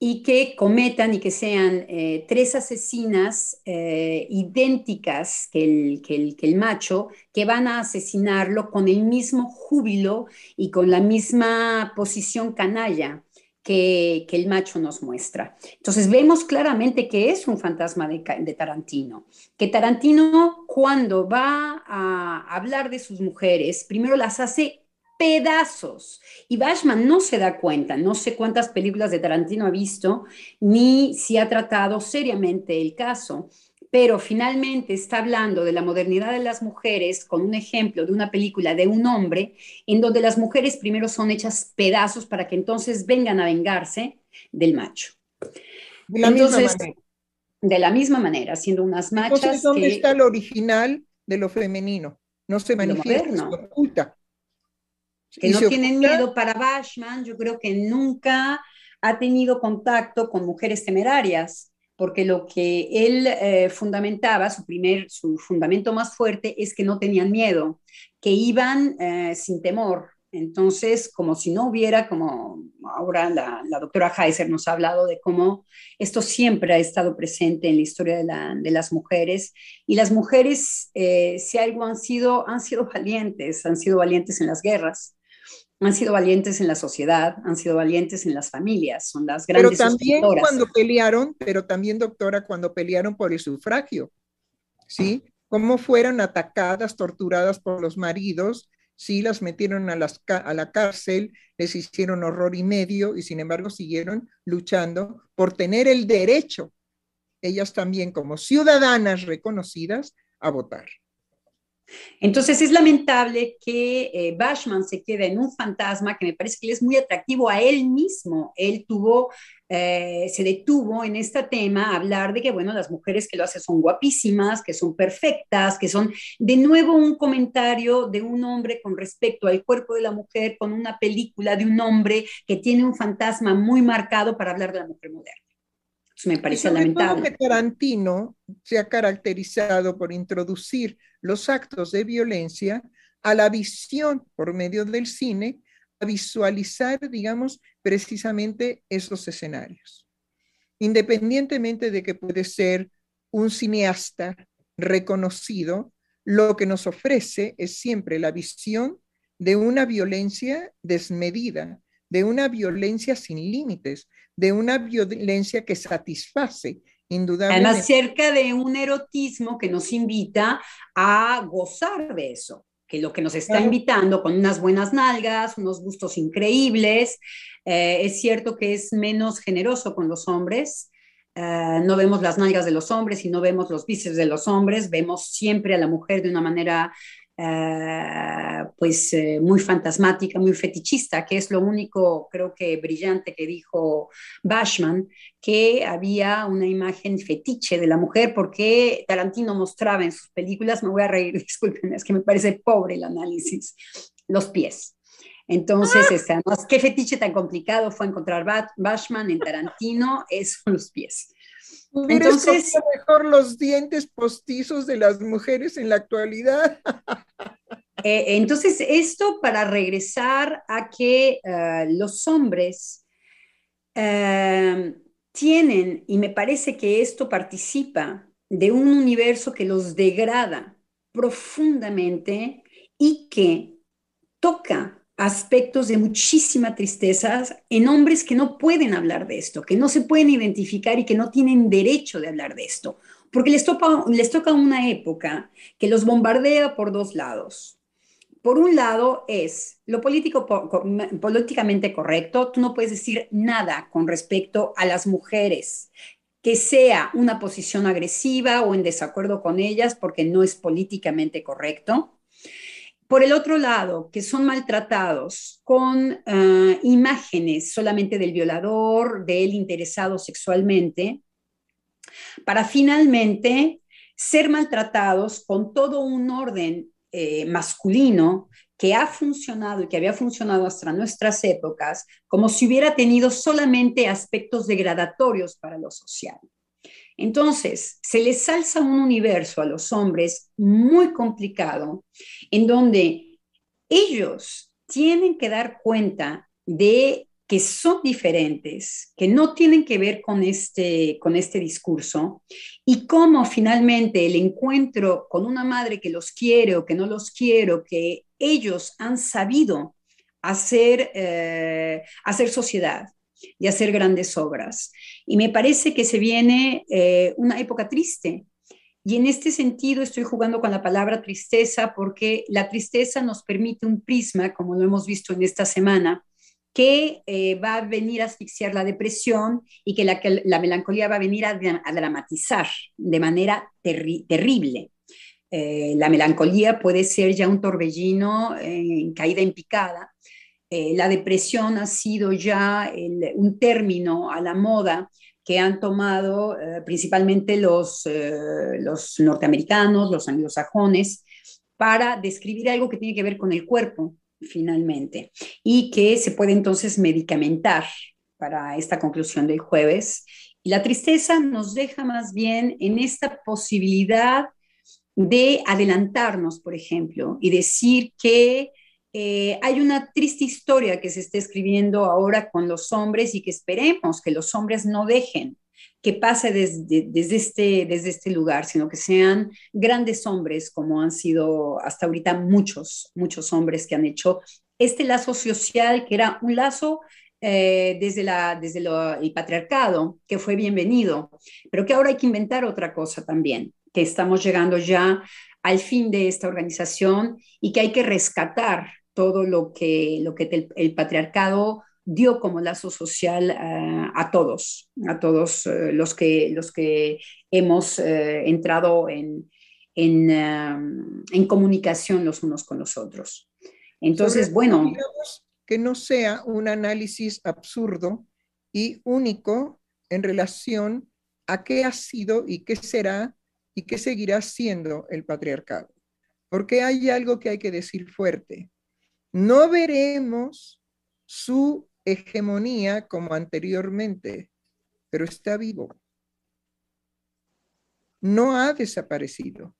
y 0.08 0.22
que 0.22 0.56
cometan 0.56 1.16
y 1.16 1.20
que 1.20 1.32
sean 1.32 1.84
eh, 1.90 2.26
tres 2.28 2.54
asesinas 2.54 3.60
eh, 3.66 4.28
idénticas 4.30 5.50
que 5.52 5.64
el, 5.64 6.02
que, 6.04 6.36
el, 6.46 6.56
macho, 6.58 7.08
que 7.34 7.44
van 7.44 7.68
a 7.68 7.80
asesinarlo 7.80 8.70
con 8.70 8.88
el 8.88 9.02
mismo 9.02 9.50
júbilo 9.50 10.28
y 10.56 10.70
con 10.70 10.92
la 10.92 11.00
misma 11.00 11.94
posición 11.96 12.54
canalla 12.54 13.24
que, 13.64 14.28
el 14.32 14.48
macho 14.48 14.78
nos 14.78 15.02
muestra. 15.02 15.58
Entonces 15.78 16.08
vemos 16.08 16.44
claramente 16.44 17.08
que 17.08 17.32
es 17.32 17.48
un 17.48 17.58
fantasma 17.58 18.08
de, 18.08 18.24
de 18.42 18.54
Tarantino, 18.54 19.26
que 19.58 19.70
Tarantino 19.70 20.66
cuando 20.68 21.28
va 21.28 21.84
a 21.88 22.46
hablar 22.56 22.92
de 22.92 23.00
sus 23.00 23.22
mujeres, 23.22 23.84
primero 23.90 24.16
las 24.16 24.40
hace 24.40 24.85
pedazos. 25.18 26.22
Y 26.48 26.58
Bashman 26.58 27.08
no 27.08 27.20
se 27.20 27.38
da 27.38 27.58
cuenta, 27.58 27.98
no 27.98 28.16
sé 28.16 28.36
cuántas 28.36 28.70
películas 28.70 29.12
de 29.12 29.20
Tarantino 29.20 29.66
ha 29.66 29.72
visto, 29.72 30.26
ni 30.60 31.14
si 31.14 31.38
ha 31.38 31.50
tratado 31.50 32.02
seriamente 32.02 32.82
el 32.82 32.96
caso, 32.96 33.50
pero 33.92 34.20
finalmente 34.20 34.94
está 34.94 35.20
hablando 35.20 35.64
de 35.64 35.72
la 35.72 35.82
modernidad 35.82 36.32
de 36.32 36.40
las 36.40 36.62
mujeres 36.62 37.24
con 37.24 37.42
un 37.42 37.54
ejemplo 37.54 38.06
de 38.06 38.12
una 38.12 38.30
película 38.30 38.76
de 38.76 38.88
un 38.88 39.06
hombre 39.06 39.56
en 39.88 40.02
donde 40.02 40.22
las 40.22 40.38
mujeres 40.38 40.78
primero 40.78 41.08
son 41.08 41.32
hechas 41.32 41.72
pedazos 41.76 42.26
para 42.26 42.48
que 42.48 42.56
entonces 42.56 43.06
vengan 43.06 43.40
a 43.40 43.46
vengarse 43.46 44.20
del 44.52 44.74
macho. 44.74 45.14
De 46.08 46.20
la 46.20 46.32
misma 46.32 46.50
manera. 46.60 46.96
De 47.62 47.80
la 47.80 47.92
misma 47.92 48.20
manera, 48.20 48.56
siendo 48.56 48.84
unas 48.84 49.12
machas. 49.12 49.40
Entonces, 49.40 49.62
¿dónde 49.64 49.88
está 49.88 50.12
el 50.12 50.22
original 50.22 51.04
de 51.26 51.38
lo 51.38 51.50
femenino? 51.50 52.20
No 52.48 52.60
se 52.60 52.76
manifiesta, 52.76 53.36
se 53.36 53.44
oculta 53.44 54.16
que 55.40 55.50
no 55.50 55.60
tienen 55.60 56.00
miedo 56.00 56.34
para 56.34 56.54
Bashman, 56.54 57.26
yo 57.26 57.38
creo 57.38 57.60
que 57.60 57.74
nunca 57.76 58.62
ha 59.02 59.20
tenido 59.20 59.60
contacto 59.60 60.30
con 60.30 60.46
mujeres 60.46 60.86
temerarias, 60.86 61.72
porque 61.96 62.26
lo 62.26 62.46
que 62.46 62.90
él 62.92 63.28
eh, 63.28 63.70
fundamentaba, 63.70 64.50
su 64.50 64.66
primer, 64.66 65.10
su 65.10 65.38
fundamento 65.38 65.94
más 65.94 66.16
fuerte 66.16 66.62
es 66.62 66.74
que 66.74 66.84
no 66.84 67.00
tenían 67.00 67.32
miedo, 67.32 67.80
que 68.20 68.32
iban 68.32 68.96
eh, 69.00 69.36
sin 69.36 69.62
temor. 69.62 70.10
Entonces, 70.32 71.10
como 71.14 71.36
si 71.36 71.52
no 71.52 71.70
hubiera, 71.70 72.10
como 72.10 72.62
ahora 72.94 73.30
la, 73.30 73.62
doctora 73.80 74.12
Heiser 74.18 74.50
nos 74.50 74.68
ha 74.68 74.74
hablado 74.74 75.06
de 75.06 75.20
cómo 75.22 75.66
esto 75.98 76.22
siempre 76.22 76.74
ha 76.74 76.78
estado 76.78 77.16
presente 77.16 77.70
en 77.70 77.78
la 77.78 77.82
historia 77.82 78.18
de, 78.18 78.72
las 78.72 78.92
mujeres, 78.92 79.54
y 79.88 79.96
las 79.96 80.12
mujeres, 80.12 80.92
eh, 80.94 81.38
si 81.40 81.58
algo 81.58 81.86
han 81.86 81.96
sido, 81.96 82.46
han 82.50 82.60
sido 82.60 82.90
valientes, 82.94 83.66
han 83.66 83.78
sido 83.78 84.00
valientes 84.00 84.42
en 84.42 84.48
las 84.48 84.62
guerras, 84.62 85.15
han 85.80 85.94
sido 85.94 86.14
valientes 86.14 86.62
en 86.62 86.68
la 86.68 86.76
sociedad, 86.76 87.38
han 87.44 87.58
sido 87.58 87.76
valientes 87.76 88.26
en 88.26 88.34
las 88.34 88.50
familias, 88.50 89.10
son 89.10 89.26
las 89.26 89.46
grandes 89.46 89.78
Pero 89.78 89.90
también 89.90 90.22
cuando 90.22 90.68
pelearon, 90.68 91.36
pero 91.38 91.66
también 91.66 92.00
doctora, 92.00 92.46
cuando 92.46 92.74
pelearon 92.74 93.16
por 93.16 93.34
el 93.34 93.40
sufragio, 93.40 94.12
¿sí? 94.88 95.24
cómo 95.48 95.78
fueron 95.78 96.22
atacadas, 96.22 96.96
torturadas 96.96 97.60
por 97.60 97.82
los 97.82 97.98
maridos, 97.98 98.70
sí 98.96 99.22
las 99.22 99.42
metieron 99.42 99.90
a, 99.90 99.96
las, 99.96 100.22
a 100.28 100.54
la 100.54 100.72
cárcel, 100.72 101.34
les 101.58 101.76
hicieron 101.76 102.24
horror 102.24 102.56
y 102.56 102.64
medio 102.64 103.16
y 103.16 103.22
sin 103.22 103.40
embargo 103.40 103.70
siguieron 103.70 104.30
luchando 104.46 105.24
por 105.36 105.54
tener 105.54 105.88
el 105.88 106.08
derecho, 106.08 106.74
ellas 107.42 107.74
también 107.74 108.12
como 108.12 108.38
ciudadanas 108.38 109.24
reconocidas, 109.24 110.16
a 110.40 110.50
votar. 110.50 110.86
Entonces 112.20 112.62
es 112.62 112.72
lamentable 112.72 113.58
que 113.64 114.12
eh, 114.14 114.36
Bashman 114.38 114.84
se 114.84 115.04
quede 115.04 115.28
en 115.28 115.40
un 115.40 115.52
fantasma 115.52 116.18
que 116.18 116.26
me 116.28 116.34
parece 116.34 116.58
que 116.60 116.72
es 116.72 116.82
muy 116.82 116.96
atractivo 116.96 117.50
a 117.50 117.62
él 117.62 117.88
mismo. 117.88 118.54
Él 118.56 118.86
tuvo, 118.88 119.32
eh, 119.70 120.28
se 120.34 120.44
detuvo 120.44 121.04
en 121.04 121.16
este 121.16 121.44
tema 121.44 121.92
a 121.92 121.98
hablar 121.98 122.34
de 122.34 122.42
que, 122.42 122.52
bueno, 122.52 122.74
las 122.74 122.90
mujeres 122.90 123.28
que 123.28 123.38
lo 123.38 123.44
hacen 123.44 123.62
son 123.62 123.82
guapísimas, 123.82 124.64
que 124.64 124.74
son 124.74 124.96
perfectas, 124.96 125.78
que 125.78 125.88
son 125.88 126.14
de 126.40 126.58
nuevo 126.58 126.96
un 126.96 127.16
comentario 127.16 128.08
de 128.08 128.22
un 128.22 128.44
hombre 128.44 128.80
con 128.84 128.98
respecto 128.98 129.48
al 129.48 129.64
cuerpo 129.64 129.96
de 129.96 130.02
la 130.02 130.12
mujer, 130.12 130.58
con 130.60 130.74
una 130.74 130.98
película 131.00 131.56
de 131.56 131.66
un 131.66 131.80
hombre 131.80 132.26
que 132.48 132.58
tiene 132.58 132.84
un 132.84 132.96
fantasma 132.96 133.54
muy 133.54 133.82
marcado 133.82 134.38
para 134.38 134.52
hablar 134.52 134.74
de 134.74 134.80
la 134.80 134.88
mujer 134.88 135.12
moderna 135.12 135.45
me 136.28 136.38
parece 136.38 136.72
lamentable. 136.72 137.24
que 137.24 137.38
Tarantino 137.38 138.38
se 138.64 138.78
ha 138.78 138.88
caracterizado 138.88 139.98
por 139.98 140.12
introducir 140.12 140.98
los 141.22 141.50
actos 141.50 141.92
de 141.92 142.04
violencia 142.04 142.84
a 143.24 143.34
la 143.34 143.50
visión 143.50 144.24
por 144.36 144.54
medio 144.54 144.86
del 144.86 145.08
cine, 145.08 145.60
a 146.00 146.06
visualizar, 146.06 147.10
digamos, 147.10 147.62
precisamente 147.82 148.84
esos 148.90 149.28
escenarios. 149.28 150.08
Independientemente 150.80 151.90
de 151.90 152.04
que 152.04 152.16
puede 152.16 152.44
ser 152.44 152.90
un 153.32 153.50
cineasta 153.50 154.36
reconocido, 154.78 155.94
lo 156.24 156.56
que 156.56 156.66
nos 156.66 156.88
ofrece 156.88 157.56
es 157.58 157.80
siempre 157.80 158.20
la 158.20 158.32
visión 158.32 159.00
de 159.38 159.56
una 159.56 159.86
violencia 159.86 160.72
desmedida, 160.82 161.80
de 162.10 162.24
una 162.24 162.48
violencia 162.48 163.16
sin 163.16 163.38
límites, 163.38 164.08
de 164.36 164.52
una 164.52 164.78
violencia 164.78 165.66
que 165.66 165.76
satisface 165.76 166.80
indudablemente. 167.10 167.68
Además, 167.68 167.86
cerca 167.86 168.32
de 168.32 168.54
un 168.54 168.76
erotismo 168.76 169.58
que 169.58 169.70
nos 169.70 169.94
invita 169.94 170.62
a 170.96 171.46
gozar 171.50 172.16
de 172.16 172.32
eso, 172.32 172.66
que 172.88 173.02
lo 173.02 173.14
que 173.14 173.22
nos 173.22 173.36
está 173.36 173.60
invitando 173.60 174.22
con 174.22 174.34
unas 174.34 174.60
buenas 174.60 174.94
nalgas, 174.94 175.58
unos 175.58 175.82
gustos 175.82 176.18
increíbles. 176.18 177.20
Eh, 177.64 178.02
es 178.04 178.22
cierto 178.22 178.58
que 178.58 178.74
es 178.74 178.94
menos 178.94 179.40
generoso 179.40 179.96
con 179.96 180.08
los 180.08 180.28
hombres. 180.28 180.92
Eh, 181.36 181.82
no 181.84 181.98
vemos 181.98 182.22
las 182.22 182.38
nalgas 182.38 182.66
de 182.66 182.72
los 182.72 182.92
hombres 182.92 183.26
y 183.26 183.30
no 183.30 183.42
vemos 183.42 183.70
los 183.70 183.86
bíceps 183.86 184.16
de 184.16 184.26
los 184.26 184.48
hombres, 184.48 184.90
vemos 184.90 185.32
siempre 185.32 185.76
a 185.76 185.78
la 185.78 185.88
mujer 185.88 186.22
de 186.22 186.30
una 186.30 186.40
manera 186.40 186.94
eh, 187.38 188.64
pues 188.78 189.14
eh, 189.14 189.40
muy 189.42 189.60
fantasmática, 189.60 190.40
muy 190.40 190.54
fetichista, 190.54 191.26
que 191.26 191.38
es 191.38 191.52
lo 191.52 191.60
único, 191.60 192.30
creo 192.32 192.54
que 192.56 192.78
brillante 192.78 193.34
que 193.36 193.46
dijo 193.46 194.10
Bashman, 194.44 195.10
que 195.42 195.86
había 195.86 196.46
una 196.46 196.66
imagen 196.66 197.20
fetiche 197.20 197.78
de 197.78 197.88
la 197.88 197.98
mujer, 197.98 198.34
porque 198.34 199.04
Tarantino 199.08 199.54
mostraba 199.54 200.04
en 200.04 200.12
sus 200.12 200.30
películas, 200.30 200.82
me 200.82 200.90
voy 200.90 201.02
a 201.04 201.08
reír, 201.08 201.34
disculpen, 201.46 201.94
es 201.94 202.04
que 202.04 202.14
me 202.14 202.22
parece 202.22 202.62
pobre 202.64 202.96
el 202.96 203.04
análisis, 203.04 203.76
los 204.28 204.48
pies. 204.48 204.96
Entonces, 205.48 206.10
este, 206.10 206.34
además, 206.34 206.66
qué 206.68 206.80
fetiche 206.80 207.18
tan 207.18 207.32
complicado 207.32 207.92
fue 207.92 208.08
encontrar 208.08 208.46
Bashman 208.78 209.30
en 209.30 209.40
Tarantino, 209.40 210.26
es 210.30 210.62
los 210.66 210.90
pies. 210.90 211.35
Entonces, 211.96 212.74
mejor 212.94 213.26
los 213.26 213.58
dientes 213.58 214.08
postizos 214.08 214.86
de 214.86 214.98
las 214.98 215.22
mujeres 215.22 215.78
en 215.78 215.90
la 215.90 215.96
actualidad. 215.96 216.80
Eh, 218.04 218.38
entonces, 218.38 218.82
esto 218.88 219.40
para 219.42 219.66
regresar 219.66 220.64
a 220.68 220.92
que 220.92 221.40
eh, 221.44 221.88
los 221.90 222.28
hombres 222.28 223.04
eh, 223.96 224.94
tienen, 225.32 226.04
y 226.06 226.20
me 226.20 226.30
parece 226.30 226.78
que 226.78 227.02
esto 227.02 227.28
participa 227.28 228.30
de 228.48 228.72
un 228.72 228.90
universo 228.90 229.54
que 229.54 229.66
los 229.66 229.96
degrada 229.96 230.78
profundamente 231.14 232.64
y 233.00 233.28
que 233.30 233.80
toca 234.40 235.05
aspectos 235.18 235.88
de 235.88 235.98
muchísima 235.98 236.76
tristeza 236.76 237.44
en 237.70 237.88
hombres 237.88 238.24
que 238.24 238.36
no 238.36 238.58
pueden 238.58 238.94
hablar 238.94 239.28
de 239.28 239.38
esto, 239.38 239.62
que 239.62 239.78
no 239.78 239.88
se 239.88 240.02
pueden 240.02 240.30
identificar 240.30 241.00
y 241.00 241.06
que 241.06 241.16
no 241.16 241.32
tienen 241.32 241.70
derecho 241.70 242.20
de 242.20 242.28
hablar 242.28 242.56
de 242.56 242.66
esto, 242.66 243.00
porque 243.32 243.52
les 243.52 243.64
toca, 243.64 244.04
les 244.08 244.30
toca 244.30 244.52
una 244.52 244.90
época 244.90 245.52
que 245.78 245.88
los 245.88 246.06
bombardea 246.06 246.76
por 246.76 246.92
dos 246.92 247.16
lados. 247.16 247.80
Por 248.42 248.60
un 248.60 248.76
lado 248.76 249.26
es 249.28 249.80
lo 249.86 250.02
político, 250.02 250.46
políticamente 251.20 251.94
correcto, 251.94 252.52
tú 252.52 252.62
no 252.62 252.74
puedes 252.74 252.92
decir 252.92 253.28
nada 253.32 253.90
con 253.92 254.08
respecto 254.08 254.74
a 254.78 254.86
las 254.86 255.08
mujeres, 255.08 255.92
que 256.44 256.56
sea 256.56 257.10
una 257.16 257.40
posición 257.40 257.88
agresiva 257.88 258.62
o 258.62 258.76
en 258.76 258.84
desacuerdo 258.84 259.42
con 259.42 259.60
ellas 259.60 259.96
porque 259.96 260.26
no 260.26 260.44
es 260.44 260.56
políticamente 260.56 261.42
correcto 261.42 262.15
por 263.08 263.24
el 263.24 263.34
otro 263.34 263.58
lado, 263.58 264.10
que 264.12 264.22
son 264.22 264.46
maltratados 264.46 265.62
con 265.64 266.24
eh, 266.26 266.80
imágenes 266.84 267.74
solamente 267.74 268.18
del 268.18 268.34
violador, 268.34 269.26
del 269.26 269.54
interesado 269.54 270.18
sexualmente, 270.18 271.22
para 272.46 272.66
finalmente 272.66 273.82
ser 274.16 274.50
maltratados 274.50 275.44
con 275.46 275.74
todo 275.74 276.00
un 276.00 276.30
orden 276.30 276.90
eh, 277.12 277.46
masculino 277.46 278.50
que 278.78 278.94
ha 278.94 279.08
funcionado 279.08 279.84
y 279.84 279.88
que 279.88 279.98
había 279.98 280.14
funcionado 280.14 280.66
hasta 280.66 280.92
nuestras 280.92 281.44
épocas, 281.44 282.06
como 282.28 282.50
si 282.50 282.68
hubiera 282.68 282.96
tenido 282.96 283.30
solamente 283.30 284.08
aspectos 284.08 284.68
degradatorios 284.68 285.56
para 285.56 285.78
lo 285.78 285.92
social. 285.92 286.38
Entonces, 287.18 288.00
se 288.02 288.20
les 288.20 288.48
alza 288.50 288.82
un 288.82 289.00
universo 289.00 289.62
a 289.62 289.66
los 289.66 289.92
hombres 289.92 290.52
muy 290.58 291.14
complicado, 291.14 292.04
en 292.52 292.68
donde 292.68 293.40
ellos 293.90 294.72
tienen 294.88 295.38
que 295.38 295.50
dar 295.50 295.80
cuenta 295.82 296.50
de 296.66 297.28
que 297.48 297.60
son 297.60 298.02
diferentes, 298.04 299.14
que 299.16 299.28
no 299.28 299.54
tienen 299.54 299.86
que 299.86 299.98
ver 300.00 300.22
con 300.22 300.42
este, 300.44 301.20
con 301.20 301.36
este 301.36 301.60
discurso, 301.60 302.44
y 302.84 303.06
cómo 303.06 303.46
finalmente 303.46 304.26
el 304.26 304.36
encuentro 304.36 305.28
con 305.30 305.46
una 305.46 305.64
madre 305.64 306.00
que 306.00 306.10
los 306.10 306.32
quiere 306.32 306.76
o 306.76 306.86
que 306.86 306.96
no 306.96 307.06
los 307.06 307.32
quiere, 307.32 307.74
que 307.88 308.26
ellos 308.40 308.96
han 308.98 309.18
sabido 309.18 309.96
hacer, 310.42 311.12
eh, 311.14 312.04
hacer 312.24 312.50
sociedad, 312.50 313.06
y 313.60 313.68
hacer 313.68 313.92
grandes 313.92 314.38
obras. 314.38 314.92
Y 315.26 315.38
me 315.38 315.50
parece 315.50 315.94
que 315.94 316.06
se 316.06 316.20
viene 316.20 316.86
eh, 316.90 317.34
una 317.38 317.60
época 317.60 317.90
triste. 317.90 318.46
Y 319.04 319.18
en 319.18 319.28
este 319.28 319.52
sentido 319.52 320.02
estoy 320.02 320.24
jugando 320.24 320.60
con 320.60 320.72
la 320.72 320.82
palabra 320.82 321.22
tristeza 321.22 321.94
porque 321.96 322.44
la 322.48 322.70
tristeza 322.70 323.22
nos 323.22 323.44
permite 323.44 323.86
un 323.86 324.02
prisma, 324.02 324.54
como 324.54 324.76
lo 324.76 324.84
hemos 324.84 325.06
visto 325.06 325.34
en 325.34 325.44
esta 325.44 325.66
semana, 325.66 326.26
que 326.76 327.22
eh, 327.26 327.56
va 327.56 327.76
a 327.76 327.82
venir 327.82 328.22
a 328.22 328.26
asfixiar 328.26 328.74
la 328.74 328.84
depresión 328.84 329.62
y 329.86 329.96
que 329.96 330.04
la, 330.04 330.20
la 330.44 330.60
melancolía 330.60 331.08
va 331.08 331.16
a 331.16 331.20
venir 331.20 331.46
a, 331.46 331.54
dramatizar 331.54 332.68
de 332.98 333.20
manera 333.20 333.72
terrible. 333.82 334.92
Eh, 335.52 335.94
la 335.96 336.10
melancolía 336.10 336.80
puede 336.80 337.06
ser 337.06 337.34
ya 337.34 337.48
un 337.48 337.62
torbellino 337.62 338.58
en 338.60 339.14
caída 339.14 339.42
en 339.42 339.54
picada, 339.54 340.14
eh, 340.78 340.94
la 340.94 341.08
depresión 341.08 341.78
ha 341.78 341.86
sido 341.86 342.34
ya 342.34 342.92
un 343.36 343.58
término 343.60 344.30
a 344.30 344.42
la 344.42 344.54
moda 344.54 345.10
que 345.46 345.58
han 345.58 345.80
tomado 345.80 346.60
eh, 346.60 346.82
principalmente 346.86 347.56
los, 347.56 348.06
eh, 348.06 348.78
los 348.82 349.18
norteamericanos, 349.20 350.12
los 350.12 350.28
anglosajones, 350.28 351.24
para 351.78 352.20
describir 352.20 352.70
algo 352.70 352.90
que 352.90 352.98
tiene 352.98 353.16
que 353.16 353.24
ver 353.24 353.38
con 353.38 353.54
el 353.54 353.66
cuerpo, 353.66 354.16
finalmente, 354.42 355.32
y 355.64 355.92
que 355.92 356.18
se 356.18 356.32
puede 356.32 356.52
entonces 356.52 357.00
medicamentar 357.00 357.86
para 358.36 358.76
esta 358.76 359.00
conclusión 359.00 359.48
del 359.48 359.60
jueves. 359.60 360.26
Y 360.62 360.72
la 360.72 360.84
tristeza 360.84 361.40
nos 361.40 361.74
deja 361.74 362.04
más 362.04 362.34
bien 362.34 362.76
en 362.82 363.00
esta 363.00 363.40
posibilidad 363.46 364.48
de 365.16 365.64
adelantarnos, 365.68 366.60
por 366.60 366.76
ejemplo, 366.76 367.38
y 367.40 367.50
decir 367.50 368.12
que 368.22 368.72
eh, 369.18 369.60
hay 369.62 369.80
una 369.80 370.12
triste 370.12 370.44
historia 370.44 371.00
que 371.00 371.10
se 371.10 371.22
está 371.22 371.38
escribiendo 371.38 372.04
ahora 372.04 372.50
con 372.50 372.68
los 372.68 372.92
hombres 372.92 373.34
y 373.34 373.42
que 373.42 373.50
esperemos 373.50 374.22
que 374.22 374.32
los 374.32 374.54
hombres 374.54 374.86
no 374.86 375.06
dejen 375.06 375.56
que 376.02 376.12
pase 376.12 376.52
desde, 376.52 377.06
desde, 377.08 377.38
este, 377.38 377.86
desde 377.86 378.10
este 378.10 378.30
lugar, 378.30 378.66
sino 378.66 378.90
que 378.90 378.98
sean 378.98 379.52
grandes 379.72 380.28
hombres 380.28 380.70
como 380.70 381.02
han 381.02 381.12
sido 381.12 381.80
hasta 381.80 382.08
ahorita 382.08 382.34
muchos, 382.34 383.14
muchos 383.16 383.54
hombres 383.54 383.88
que 383.88 383.96
han 383.96 384.06
hecho 384.06 384.42
este 384.80 385.06
lazo 385.06 385.34
social 385.34 386.06
que 386.06 386.16
era 386.16 386.38
un 386.42 386.58
lazo 386.58 387.00
eh, 387.40 387.98
desde, 388.02 388.22
la, 388.22 388.56
desde 388.56 388.80
el 388.80 389.32
patriarcado, 389.32 390.20
que 390.28 390.40
fue 390.40 390.58
bienvenido, 390.58 391.32
pero 391.72 391.86
que 391.86 391.94
ahora 391.94 392.10
hay 392.10 392.18
que 392.18 392.28
inventar 392.28 392.66
otra 392.66 392.94
cosa 392.94 393.24
también, 393.24 393.74
que 393.94 394.02
estamos 394.02 394.44
llegando 394.44 394.78
ya 394.78 395.24
al 395.64 395.80
fin 395.80 396.12
de 396.12 396.28
esta 396.28 396.50
organización 396.50 397.38
y 397.62 397.72
que 397.72 397.80
hay 397.80 397.94
que 397.94 398.04
rescatar 398.04 399.05
todo 399.16 399.44
lo 399.44 399.74
que, 399.74 400.20
lo 400.22 400.36
que 400.36 400.70
el, 400.76 400.94
patriarcado 400.94 401.82
dio 402.04 402.40
como 402.40 402.62
lazo 402.62 402.92
social 402.92 403.50
a 403.50 404.30
todos, 404.32 404.92
a 405.08 405.20
todos 405.20 405.66
eh, 405.66 405.92
los, 405.92 406.14
que, 406.14 406.52
los 406.54 406.72
que 406.72 407.20
hemos 407.50 407.98
eh, 407.98 408.48
entrado 408.48 409.10
en, 409.10 409.50
en, 409.96 410.30
en, 411.32 411.48
comunicación 411.48 412.24
los 412.24 412.44
unos 412.44 412.64
con 412.64 412.78
los 412.78 412.98
otros. 412.98 413.50
Entonces, 414.00 414.54
bueno... 414.54 414.94
Que 415.66 415.80
no 415.80 415.96
sea 415.96 416.44
un 416.46 416.68
análisis 416.68 417.42
absurdo 417.44 418.28
y 418.72 419.02
único 419.04 419.82
en 420.12 420.22
relación 420.22 421.10
a 421.48 421.64
qué 421.64 421.86
ha 421.86 421.92
sido 421.92 422.46
y 422.48 422.66
qué 422.66 422.76
será 422.76 423.36
y 423.74 423.84
qué 423.84 423.98
seguirá 423.98 424.42
siendo 424.42 425.08
el 425.10 425.26
patriarcado. 425.26 425.90
Porque 426.50 426.82
hay 426.82 427.10
algo 427.10 427.40
que 427.40 427.50
hay 427.50 427.58
que 427.58 427.72
decir 427.72 428.10
fuerte. 428.12 428.70
No 429.36 429.70
veremos 429.70 430.82
su 431.26 431.90
hegemonía 432.06 433.06
como 433.10 433.34
anteriormente, 433.34 434.50
pero 435.10 435.26
está 435.26 435.58
vivo. 435.58 436.00
No 438.22 438.56
ha 438.56 438.74
desaparecido. 438.74 439.76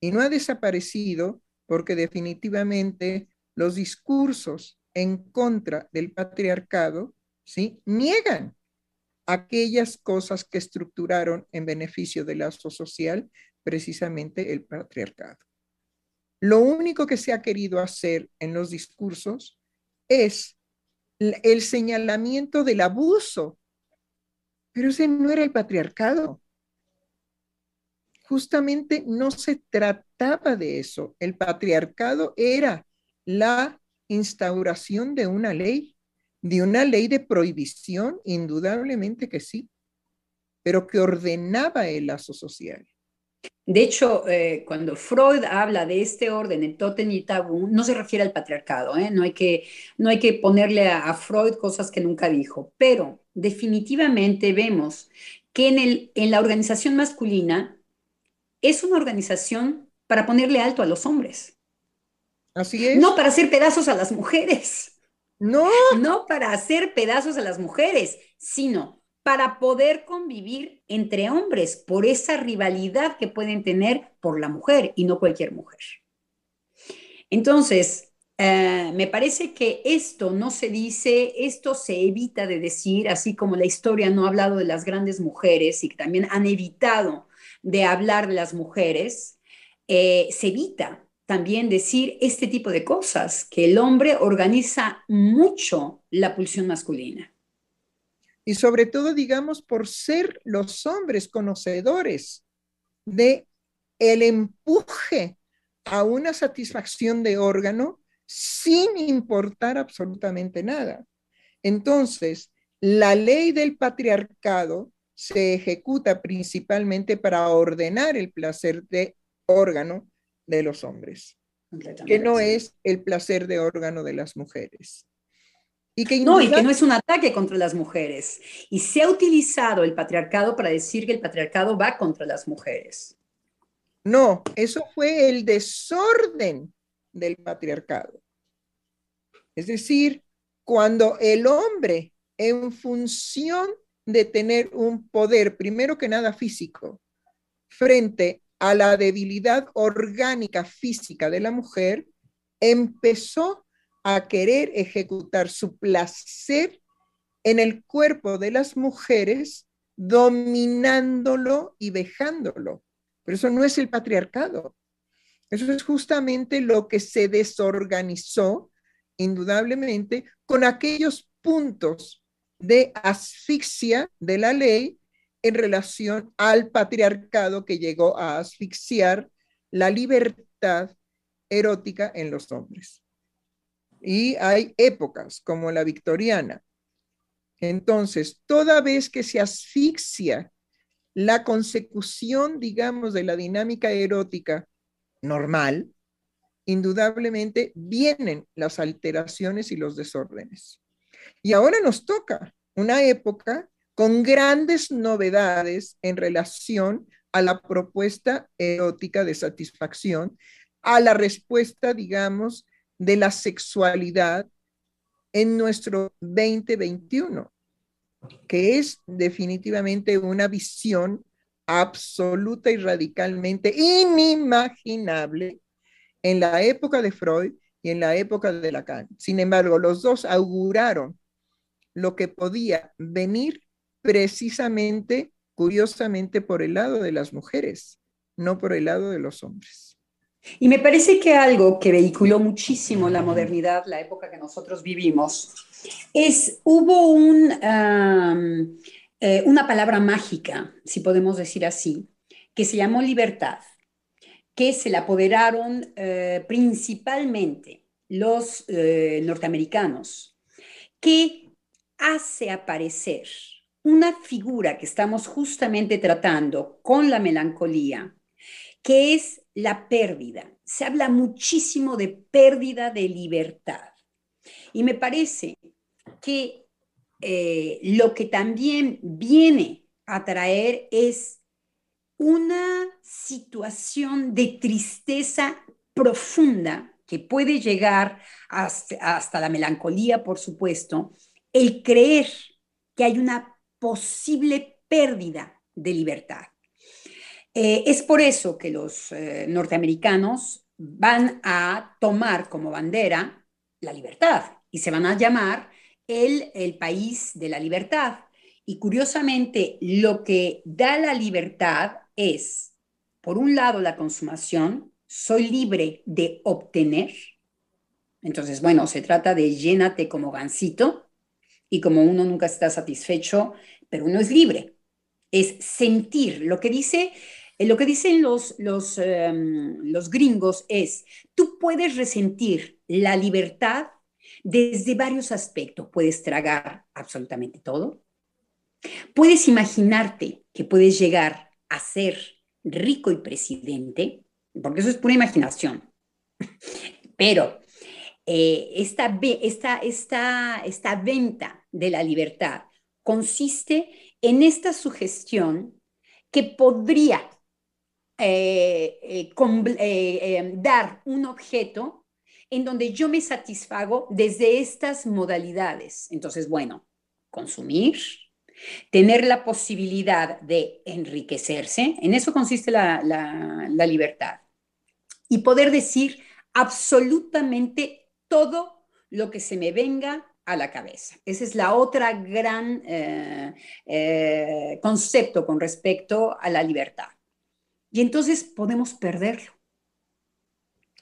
Y 0.00 0.10
no 0.10 0.22
ha 0.22 0.30
desaparecido 0.30 1.42
porque 1.66 1.94
definitivamente 1.94 3.28
los 3.54 3.74
discursos 3.74 4.80
en 4.94 5.18
contra 5.18 5.90
del 5.92 6.14
patriarcado 6.14 7.14
¿sí? 7.44 7.82
niegan 7.84 8.56
aquellas 9.26 9.98
cosas 9.98 10.44
que 10.44 10.56
estructuraron 10.56 11.46
en 11.52 11.66
beneficio 11.66 12.24
del 12.24 12.38
lazo 12.38 12.70
social 12.70 13.30
precisamente 13.64 14.50
el 14.50 14.64
patriarcado. 14.64 15.36
Lo 16.42 16.58
único 16.58 17.06
que 17.06 17.16
se 17.16 17.32
ha 17.32 17.40
querido 17.40 17.78
hacer 17.78 18.28
en 18.40 18.52
los 18.52 18.70
discursos 18.70 19.60
es 20.08 20.58
el 21.20 21.62
señalamiento 21.62 22.64
del 22.64 22.80
abuso, 22.80 23.60
pero 24.72 24.88
ese 24.90 25.06
no 25.06 25.30
era 25.30 25.44
el 25.44 25.52
patriarcado. 25.52 26.42
Justamente 28.24 29.04
no 29.06 29.30
se 29.30 29.62
trataba 29.70 30.56
de 30.56 30.80
eso. 30.80 31.14
El 31.20 31.36
patriarcado 31.36 32.34
era 32.36 32.88
la 33.24 33.80
instauración 34.08 35.14
de 35.14 35.28
una 35.28 35.54
ley 35.54 35.96
de 36.44 36.60
una 36.60 36.84
ley 36.84 37.06
de 37.06 37.20
prohibición, 37.20 38.20
indudablemente 38.24 39.28
que 39.28 39.38
sí, 39.38 39.70
pero 40.64 40.88
que 40.88 40.98
ordenaba 40.98 41.86
el 41.86 42.06
lazo 42.06 42.32
social. 42.34 42.84
De 43.64 43.80
hecho, 43.80 44.28
eh, 44.28 44.64
cuando 44.66 44.96
Freud 44.96 45.44
habla 45.44 45.86
de 45.86 46.02
este 46.02 46.30
orden, 46.30 46.64
el 46.64 46.76
totem 46.76 47.10
y 47.12 47.22
tabú, 47.22 47.68
no 47.68 47.84
se 47.84 47.94
refiere 47.94 48.24
al 48.24 48.32
patriarcado, 48.32 48.96
¿eh? 48.96 49.10
no, 49.12 49.22
hay 49.22 49.32
que, 49.32 49.68
no 49.96 50.10
hay 50.10 50.18
que 50.18 50.32
ponerle 50.32 50.88
a, 50.88 51.14
Freud 51.14 51.54
cosas 51.54 51.90
que 51.90 52.00
nunca 52.00 52.28
dijo, 52.28 52.72
pero 52.76 53.22
definitivamente 53.34 54.52
vemos 54.52 55.10
que 55.52 55.68
en, 55.68 55.78
el, 55.78 56.12
en 56.16 56.32
la 56.32 56.40
organización 56.40 56.96
masculina 56.96 57.80
es 58.62 58.82
una 58.82 58.96
organización 58.96 59.90
para 60.08 60.26
ponerle 60.26 60.60
alto 60.60 60.82
a 60.82 60.86
los 60.86 61.06
hombres. 61.06 61.58
Así 62.54 62.86
es. 62.86 62.98
No 62.98 63.14
para 63.14 63.28
hacer 63.28 63.48
pedazos 63.48 63.88
a 63.88 63.94
las 63.94 64.12
mujeres. 64.12 65.00
No. 65.38 65.68
No 65.98 66.26
para 66.26 66.52
hacer 66.52 66.94
pedazos 66.94 67.36
a 67.36 67.40
las 67.40 67.58
mujeres, 67.58 68.18
sino 68.38 69.01
para 69.22 69.58
poder 69.58 70.04
convivir 70.04 70.82
entre 70.88 71.30
hombres 71.30 71.76
por 71.76 72.06
esa 72.06 72.36
rivalidad 72.36 73.16
que 73.18 73.28
pueden 73.28 73.62
tener 73.62 74.12
por 74.20 74.40
la 74.40 74.48
mujer 74.48 74.92
y 74.96 75.04
no 75.04 75.18
cualquier 75.18 75.52
mujer. 75.52 75.78
Entonces, 77.30 78.12
eh, 78.38 78.90
me 78.94 79.06
parece 79.06 79.54
que 79.54 79.82
esto 79.84 80.30
no 80.30 80.50
se 80.50 80.68
dice, 80.68 81.32
esto 81.38 81.74
se 81.74 82.00
evita 82.00 82.46
de 82.46 82.58
decir, 82.58 83.08
así 83.08 83.36
como 83.36 83.56
la 83.56 83.64
historia 83.66 84.10
no 84.10 84.24
ha 84.24 84.28
hablado 84.28 84.56
de 84.56 84.64
las 84.64 84.84
grandes 84.84 85.20
mujeres 85.20 85.84
y 85.84 85.88
que 85.88 85.96
también 85.96 86.26
han 86.30 86.46
evitado 86.46 87.28
de 87.62 87.84
hablar 87.84 88.26
de 88.26 88.34
las 88.34 88.54
mujeres, 88.54 89.38
eh, 89.86 90.28
se 90.32 90.48
evita 90.48 91.06
también 91.26 91.68
decir 91.68 92.18
este 92.20 92.46
tipo 92.46 92.70
de 92.70 92.84
cosas, 92.84 93.44
que 93.44 93.66
el 93.66 93.78
hombre 93.78 94.16
organiza 94.16 95.04
mucho 95.08 96.02
la 96.10 96.34
pulsión 96.34 96.66
masculina. 96.66 97.31
Y 98.44 98.54
sobre 98.54 98.86
todo, 98.86 99.14
digamos, 99.14 99.62
por 99.62 99.86
ser 99.86 100.40
los 100.44 100.84
hombres 100.86 101.28
conocedores 101.28 102.44
de 103.04 103.46
el 103.98 104.22
empuje 104.22 105.38
a 105.84 106.02
una 106.02 106.32
satisfacción 106.32 107.22
de 107.22 107.38
órgano 107.38 108.00
sin 108.26 108.96
importar 108.96 109.78
absolutamente 109.78 110.62
nada. 110.62 111.04
Entonces, 111.62 112.50
la 112.80 113.14
ley 113.14 113.52
del 113.52 113.76
patriarcado 113.76 114.92
se 115.14 115.54
ejecuta 115.54 116.20
principalmente 116.20 117.16
para 117.16 117.48
ordenar 117.48 118.16
el 118.16 118.32
placer 118.32 118.82
de 118.88 119.16
órgano 119.46 120.08
de 120.46 120.62
los 120.62 120.82
hombres, 120.82 121.38
que 122.06 122.18
no 122.18 122.40
es 122.40 122.74
el 122.82 123.02
placer 123.02 123.46
de 123.46 123.60
órgano 123.60 124.02
de 124.02 124.14
las 124.14 124.36
mujeres. 124.36 125.06
Y 125.94 126.04
que 126.06 126.20
no, 126.20 126.40
y 126.40 126.50
que 126.50 126.62
no 126.62 126.70
es 126.70 126.80
un 126.80 126.92
ataque 126.92 127.32
contra 127.32 127.56
las 127.56 127.74
mujeres. 127.74 128.40
Y 128.70 128.78
se 128.78 129.02
ha 129.02 129.10
utilizado 129.10 129.84
el 129.84 129.94
patriarcado 129.94 130.56
para 130.56 130.70
decir 130.70 131.04
que 131.04 131.12
el 131.12 131.20
patriarcado 131.20 131.76
va 131.76 131.98
contra 131.98 132.24
las 132.24 132.48
mujeres. 132.48 133.18
No, 134.04 134.42
eso 134.56 134.84
fue 134.94 135.28
el 135.28 135.44
desorden 135.44 136.72
del 137.12 137.36
patriarcado. 137.36 138.20
Es 139.54 139.66
decir, 139.66 140.24
cuando 140.64 141.18
el 141.20 141.46
hombre, 141.46 142.12
en 142.38 142.72
función 142.72 143.68
de 144.06 144.24
tener 144.24 144.70
un 144.72 145.08
poder, 145.08 145.56
primero 145.56 145.98
que 145.98 146.08
nada 146.08 146.32
físico, 146.32 147.00
frente 147.68 148.42
a 148.58 148.74
la 148.74 148.96
debilidad 148.96 149.68
orgánica 149.74 150.64
física 150.64 151.28
de 151.30 151.40
la 151.40 151.50
mujer, 151.50 152.06
empezó 152.60 153.66
a 154.02 154.28
querer 154.28 154.70
ejecutar 154.74 155.48
su 155.48 155.76
placer 155.76 156.80
en 157.44 157.58
el 157.58 157.84
cuerpo 157.84 158.38
de 158.38 158.50
las 158.50 158.76
mujeres, 158.76 159.66
dominándolo 159.96 161.76
y 161.78 161.90
dejándolo. 161.90 162.82
Pero 163.24 163.36
eso 163.36 163.50
no 163.50 163.64
es 163.64 163.78
el 163.78 163.88
patriarcado. 163.88 164.76
Eso 165.50 165.70
es 165.70 165.82
justamente 165.82 166.60
lo 166.60 166.88
que 166.88 166.98
se 166.98 167.28
desorganizó, 167.28 168.70
indudablemente, 169.16 170.24
con 170.46 170.64
aquellos 170.64 171.30
puntos 171.42 172.22
de 172.58 172.92
asfixia 172.94 174.10
de 174.18 174.38
la 174.38 174.52
ley 174.52 174.98
en 175.42 175.54
relación 175.54 176.32
al 176.36 176.70
patriarcado 176.70 177.64
que 177.64 177.78
llegó 177.78 178.18
a 178.18 178.38
asfixiar 178.38 179.28
la 179.70 179.90
libertad 179.90 180.96
erótica 181.50 182.10
en 182.14 182.30
los 182.30 182.50
hombres. 182.52 183.01
Y 184.02 184.34
hay 184.36 184.74
épocas 184.76 185.40
como 185.44 185.70
la 185.70 185.84
victoriana. 185.84 186.62
Entonces, 187.60 188.42
toda 188.46 188.80
vez 188.80 189.08
que 189.08 189.22
se 189.22 189.38
asfixia 189.38 190.52
la 191.14 191.44
consecución, 191.44 192.58
digamos, 192.58 193.12
de 193.12 193.22
la 193.22 193.36
dinámica 193.36 193.92
erótica 193.92 194.66
normal, 195.20 195.92
indudablemente 196.64 197.72
vienen 197.76 198.46
las 198.56 198.80
alteraciones 198.80 199.70
y 199.70 199.76
los 199.76 199.94
desórdenes. 199.94 200.80
Y 201.42 201.52
ahora 201.52 201.78
nos 201.82 202.04
toca 202.04 202.54
una 202.74 203.04
época 203.04 203.68
con 203.94 204.22
grandes 204.22 204.90
novedades 204.90 205.98
en 206.02 206.16
relación 206.16 207.06
a 207.32 207.42
la 207.42 207.60
propuesta 207.60 208.48
erótica 208.58 209.24
de 209.24 209.34
satisfacción, 209.34 210.38
a 210.82 211.00
la 211.00 211.14
respuesta, 211.14 211.94
digamos, 211.94 212.66
de 213.02 213.16
la 213.16 213.32
sexualidad 213.32 214.46
en 215.32 215.56
nuestro 215.56 216.12
2021, 216.20 217.52
que 218.46 218.78
es 218.78 219.00
definitivamente 219.06 220.18
una 220.18 220.46
visión 220.46 221.24
absoluta 221.66 222.70
y 222.70 222.76
radicalmente 222.76 223.74
inimaginable 223.74 225.58
en 226.22 226.38
la 226.38 226.62
época 226.62 227.02
de 227.02 227.10
Freud 227.10 227.54
y 227.82 227.90
en 227.90 227.98
la 227.98 228.14
época 228.14 228.52
de 228.52 228.70
Lacan. 228.70 229.08
Sin 229.18 229.40
embargo, 229.40 229.80
los 229.80 230.02
dos 230.02 230.24
auguraron 230.24 231.18
lo 231.94 232.14
que 232.14 232.28
podía 232.28 232.92
venir 232.98 233.64
precisamente, 234.00 235.32
curiosamente, 235.56 236.40
por 236.40 236.62
el 236.62 236.74
lado 236.74 237.02
de 237.02 237.10
las 237.10 237.32
mujeres, 237.32 237.98
no 238.36 238.58
por 238.58 238.72
el 238.72 238.84
lado 238.84 239.10
de 239.10 239.18
los 239.18 239.42
hombres. 239.42 239.98
Y 240.58 240.68
me 240.68 240.78
parece 240.78 241.20
que 241.20 241.34
algo 241.34 241.78
que 241.78 241.92
vehiculó 241.92 242.38
muchísimo 242.38 243.08
la 243.08 243.22
modernidad, 243.22 243.84
la 243.86 244.00
época 244.00 244.30
que 244.30 244.38
nosotros 244.38 244.82
vivimos, 244.82 245.54
es, 246.12 246.60
hubo 246.64 247.08
un, 247.08 247.52
eh, 249.20 249.42
una 249.46 249.66
palabra 249.66 250.00
mágica, 250.00 250.74
si 250.84 251.00
podemos 251.00 251.36
decir 251.36 251.64
así, 251.64 252.08
que 252.54 252.64
se 252.64 252.76
llamó 252.76 253.02
Libertad, 253.02 253.58
que 254.54 254.72
se 254.72 254.90
la 254.90 255.00
apoderaron 255.00 255.92
eh, 255.96 256.44
principalmente 256.46 257.86
los 258.08 258.64
eh, 258.68 259.20
norteamericanos, 259.24 260.36
que 261.00 261.50
hace 261.98 262.50
aparecer 262.50 263.26
una 263.82 264.12
figura 264.12 264.78
que 264.78 264.86
estamos 264.86 265.26
justamente 265.26 265.98
tratando 265.98 266.80
con 266.82 267.10
la 267.10 267.18
melancolía, 267.18 268.14
que 268.82 269.14
es 269.14 269.41
la 269.54 269.88
pérdida. 269.88 270.50
Se 270.64 270.84
habla 270.84 271.08
muchísimo 271.08 271.96
de 271.96 272.08
pérdida 272.08 272.90
de 272.90 273.08
libertad. 273.08 273.90
Y 274.72 274.82
me 274.82 274.94
parece 274.94 275.58
que 276.20 276.66
eh, 277.20 277.80
lo 277.82 278.14
que 278.14 278.26
también 278.26 278.98
viene 279.02 279.86
a 280.06 280.24
traer 280.24 280.88
es 280.90 281.40
una 282.18 282.86
situación 283.02 284.34
de 284.34 284.58
tristeza 284.60 285.64
profunda 285.94 286.92
que 287.06 287.18
puede 287.18 287.60
llegar 287.60 288.22
hasta, 288.48 289.40
la 289.40 289.48
melancolía, 289.48 290.24
por 290.24 290.38
supuesto, 290.38 291.14
el 291.52 291.82
creer 291.82 292.26
que 292.94 293.04
hay 293.04 293.18
una 293.18 293.58
posible 293.78 294.80
pérdida 294.88 295.60
de 295.74 295.92
libertad. 295.92 296.51
Eh, 297.54 297.84
es 297.86 298.02
por 298.02 298.20
eso 298.20 298.56
que 298.56 298.70
los 298.70 299.12
eh, 299.12 299.46
norteamericanos 299.48 300.66
van 300.78 301.40
a 301.44 301.96
tomar 302.00 302.48
como 302.48 302.70
bandera 302.70 303.46
la 303.80 303.92
libertad 303.92 304.44
y 304.70 304.78
se 304.78 304.90
van 304.90 305.04
a 305.06 305.16
llamar 305.18 305.70
el, 306.06 306.50
el 306.54 306.78
país 306.78 307.32
de 307.34 307.48
la 307.50 307.58
libertad. 307.60 308.20
Y 308.64 308.78
curiosamente, 308.78 309.76
lo 309.82 310.24
que 310.24 310.62
da 310.64 310.96
la 310.98 311.14
libertad 311.14 311.96
es, 312.16 312.74
por 313.20 313.36
un 313.38 313.54
lado, 313.54 313.80
la 313.80 313.96
consumación, 313.96 314.92
soy 315.06 315.48
libre 315.50 316.02
de 316.06 316.40
obtener. 316.44 317.12
Entonces, 318.22 318.60
bueno, 318.62 318.86
se 318.86 319.02
trata 319.02 319.34
de 319.34 319.54
llénate 319.56 320.08
como 320.08 320.30
gansito 320.30 321.10
y 321.70 321.80
como 321.80 322.02
uno 322.04 322.24
nunca 322.24 322.46
está 322.46 322.70
satisfecho, 322.70 323.54
pero 323.90 324.06
uno 324.06 324.20
es 324.20 324.30
libre. 324.30 324.76
Es 325.32 325.56
sentir. 325.64 326.42
Lo 326.42 326.60
que 326.60 326.70
dice 326.70 327.12
eh, 327.62 327.66
lo 327.66 327.76
que 327.76 327.86
dicen 327.86 328.22
los, 328.22 328.54
los, 328.58 328.98
em, 328.98 329.78
los 329.84 330.10
gringos 330.10 330.64
es, 330.68 331.04
tú 331.34 331.58
puedes 331.58 331.96
resentir 331.96 332.80
la 332.88 333.16
libertad 333.16 333.88
desde 334.42 334.94
varios 334.94 335.32
aspectos. 335.32 335.88
Puedes 335.92 336.22
tragar 336.22 336.84
absolutamente 336.94 337.60
todo. 337.60 338.02
Puedes 339.14 339.48
imaginarte 339.48 340.42
que 340.52 340.64
puedes 340.64 340.98
llegar 340.98 341.50
a 341.68 341.78
ser 341.78 342.18
rico 342.64 343.10
y 343.10 343.16
presidente, 343.18 344.24
porque 344.60 344.80
eso 344.80 344.90
es 344.90 344.96
pura 344.96 345.14
imaginación. 345.14 345.88
Pero 347.16 347.60
eh, 348.26 348.70
esta, 348.76 349.18
esta, 349.22 349.76
esta, 349.78 350.62
esta 350.64 350.96
venta 350.96 351.64
de 351.70 351.90
la 351.90 352.02
libertad 352.02 352.62
consiste 353.02 353.90
en 354.20 354.42
esta 354.42 354.72
sugestión 354.72 355.80
que 356.30 356.42
podría 356.44 357.28
eh, 358.18 358.98
eh, 359.02 360.52
dar 360.56 361.02
un 361.04 361.26
objeto 361.26 362.06
en 362.50 362.64
donde 362.64 362.92
yo 362.92 363.08
me 363.08 363.20
satisfago 363.20 364.06
desde 364.10 364.58
estas 364.60 365.06
modalidades. 365.06 366.08
Entonces, 366.10 366.48
bueno, 366.48 366.86
consumir, 367.30 367.98
tener 368.90 369.24
la 369.24 369.44
posibilidad 369.44 370.40
de 370.42 370.82
enriquecerse, 370.84 371.96
en 372.00 372.14
eso 372.14 372.32
consiste 372.32 372.70
la, 372.70 373.00
libertad, 373.86 374.40
y 375.28 375.38
poder 375.38 375.70
decir 375.70 376.22
absolutamente 376.52 378.10
todo 378.28 378.86
lo 379.10 379.30
que 379.30 379.40
se 379.40 379.56
me 379.56 379.72
venga 379.72 380.26
a 380.44 380.56
la 380.56 380.70
cabeza. 380.70 381.16
Ese 381.24 381.44
es 381.44 381.54
la 381.54 381.74
otra 381.74 382.12
gran 382.12 382.82
eh, 382.84 383.54
eh, 383.86 384.78
concepto 384.82 385.46
con 385.46 385.58
respecto 385.58 386.36
a 386.38 386.50
la 386.50 386.62
libertad. 386.62 387.08
Y 387.92 388.00
entonces 388.00 388.42
podemos 388.42 388.94
perderlo. 388.94 389.52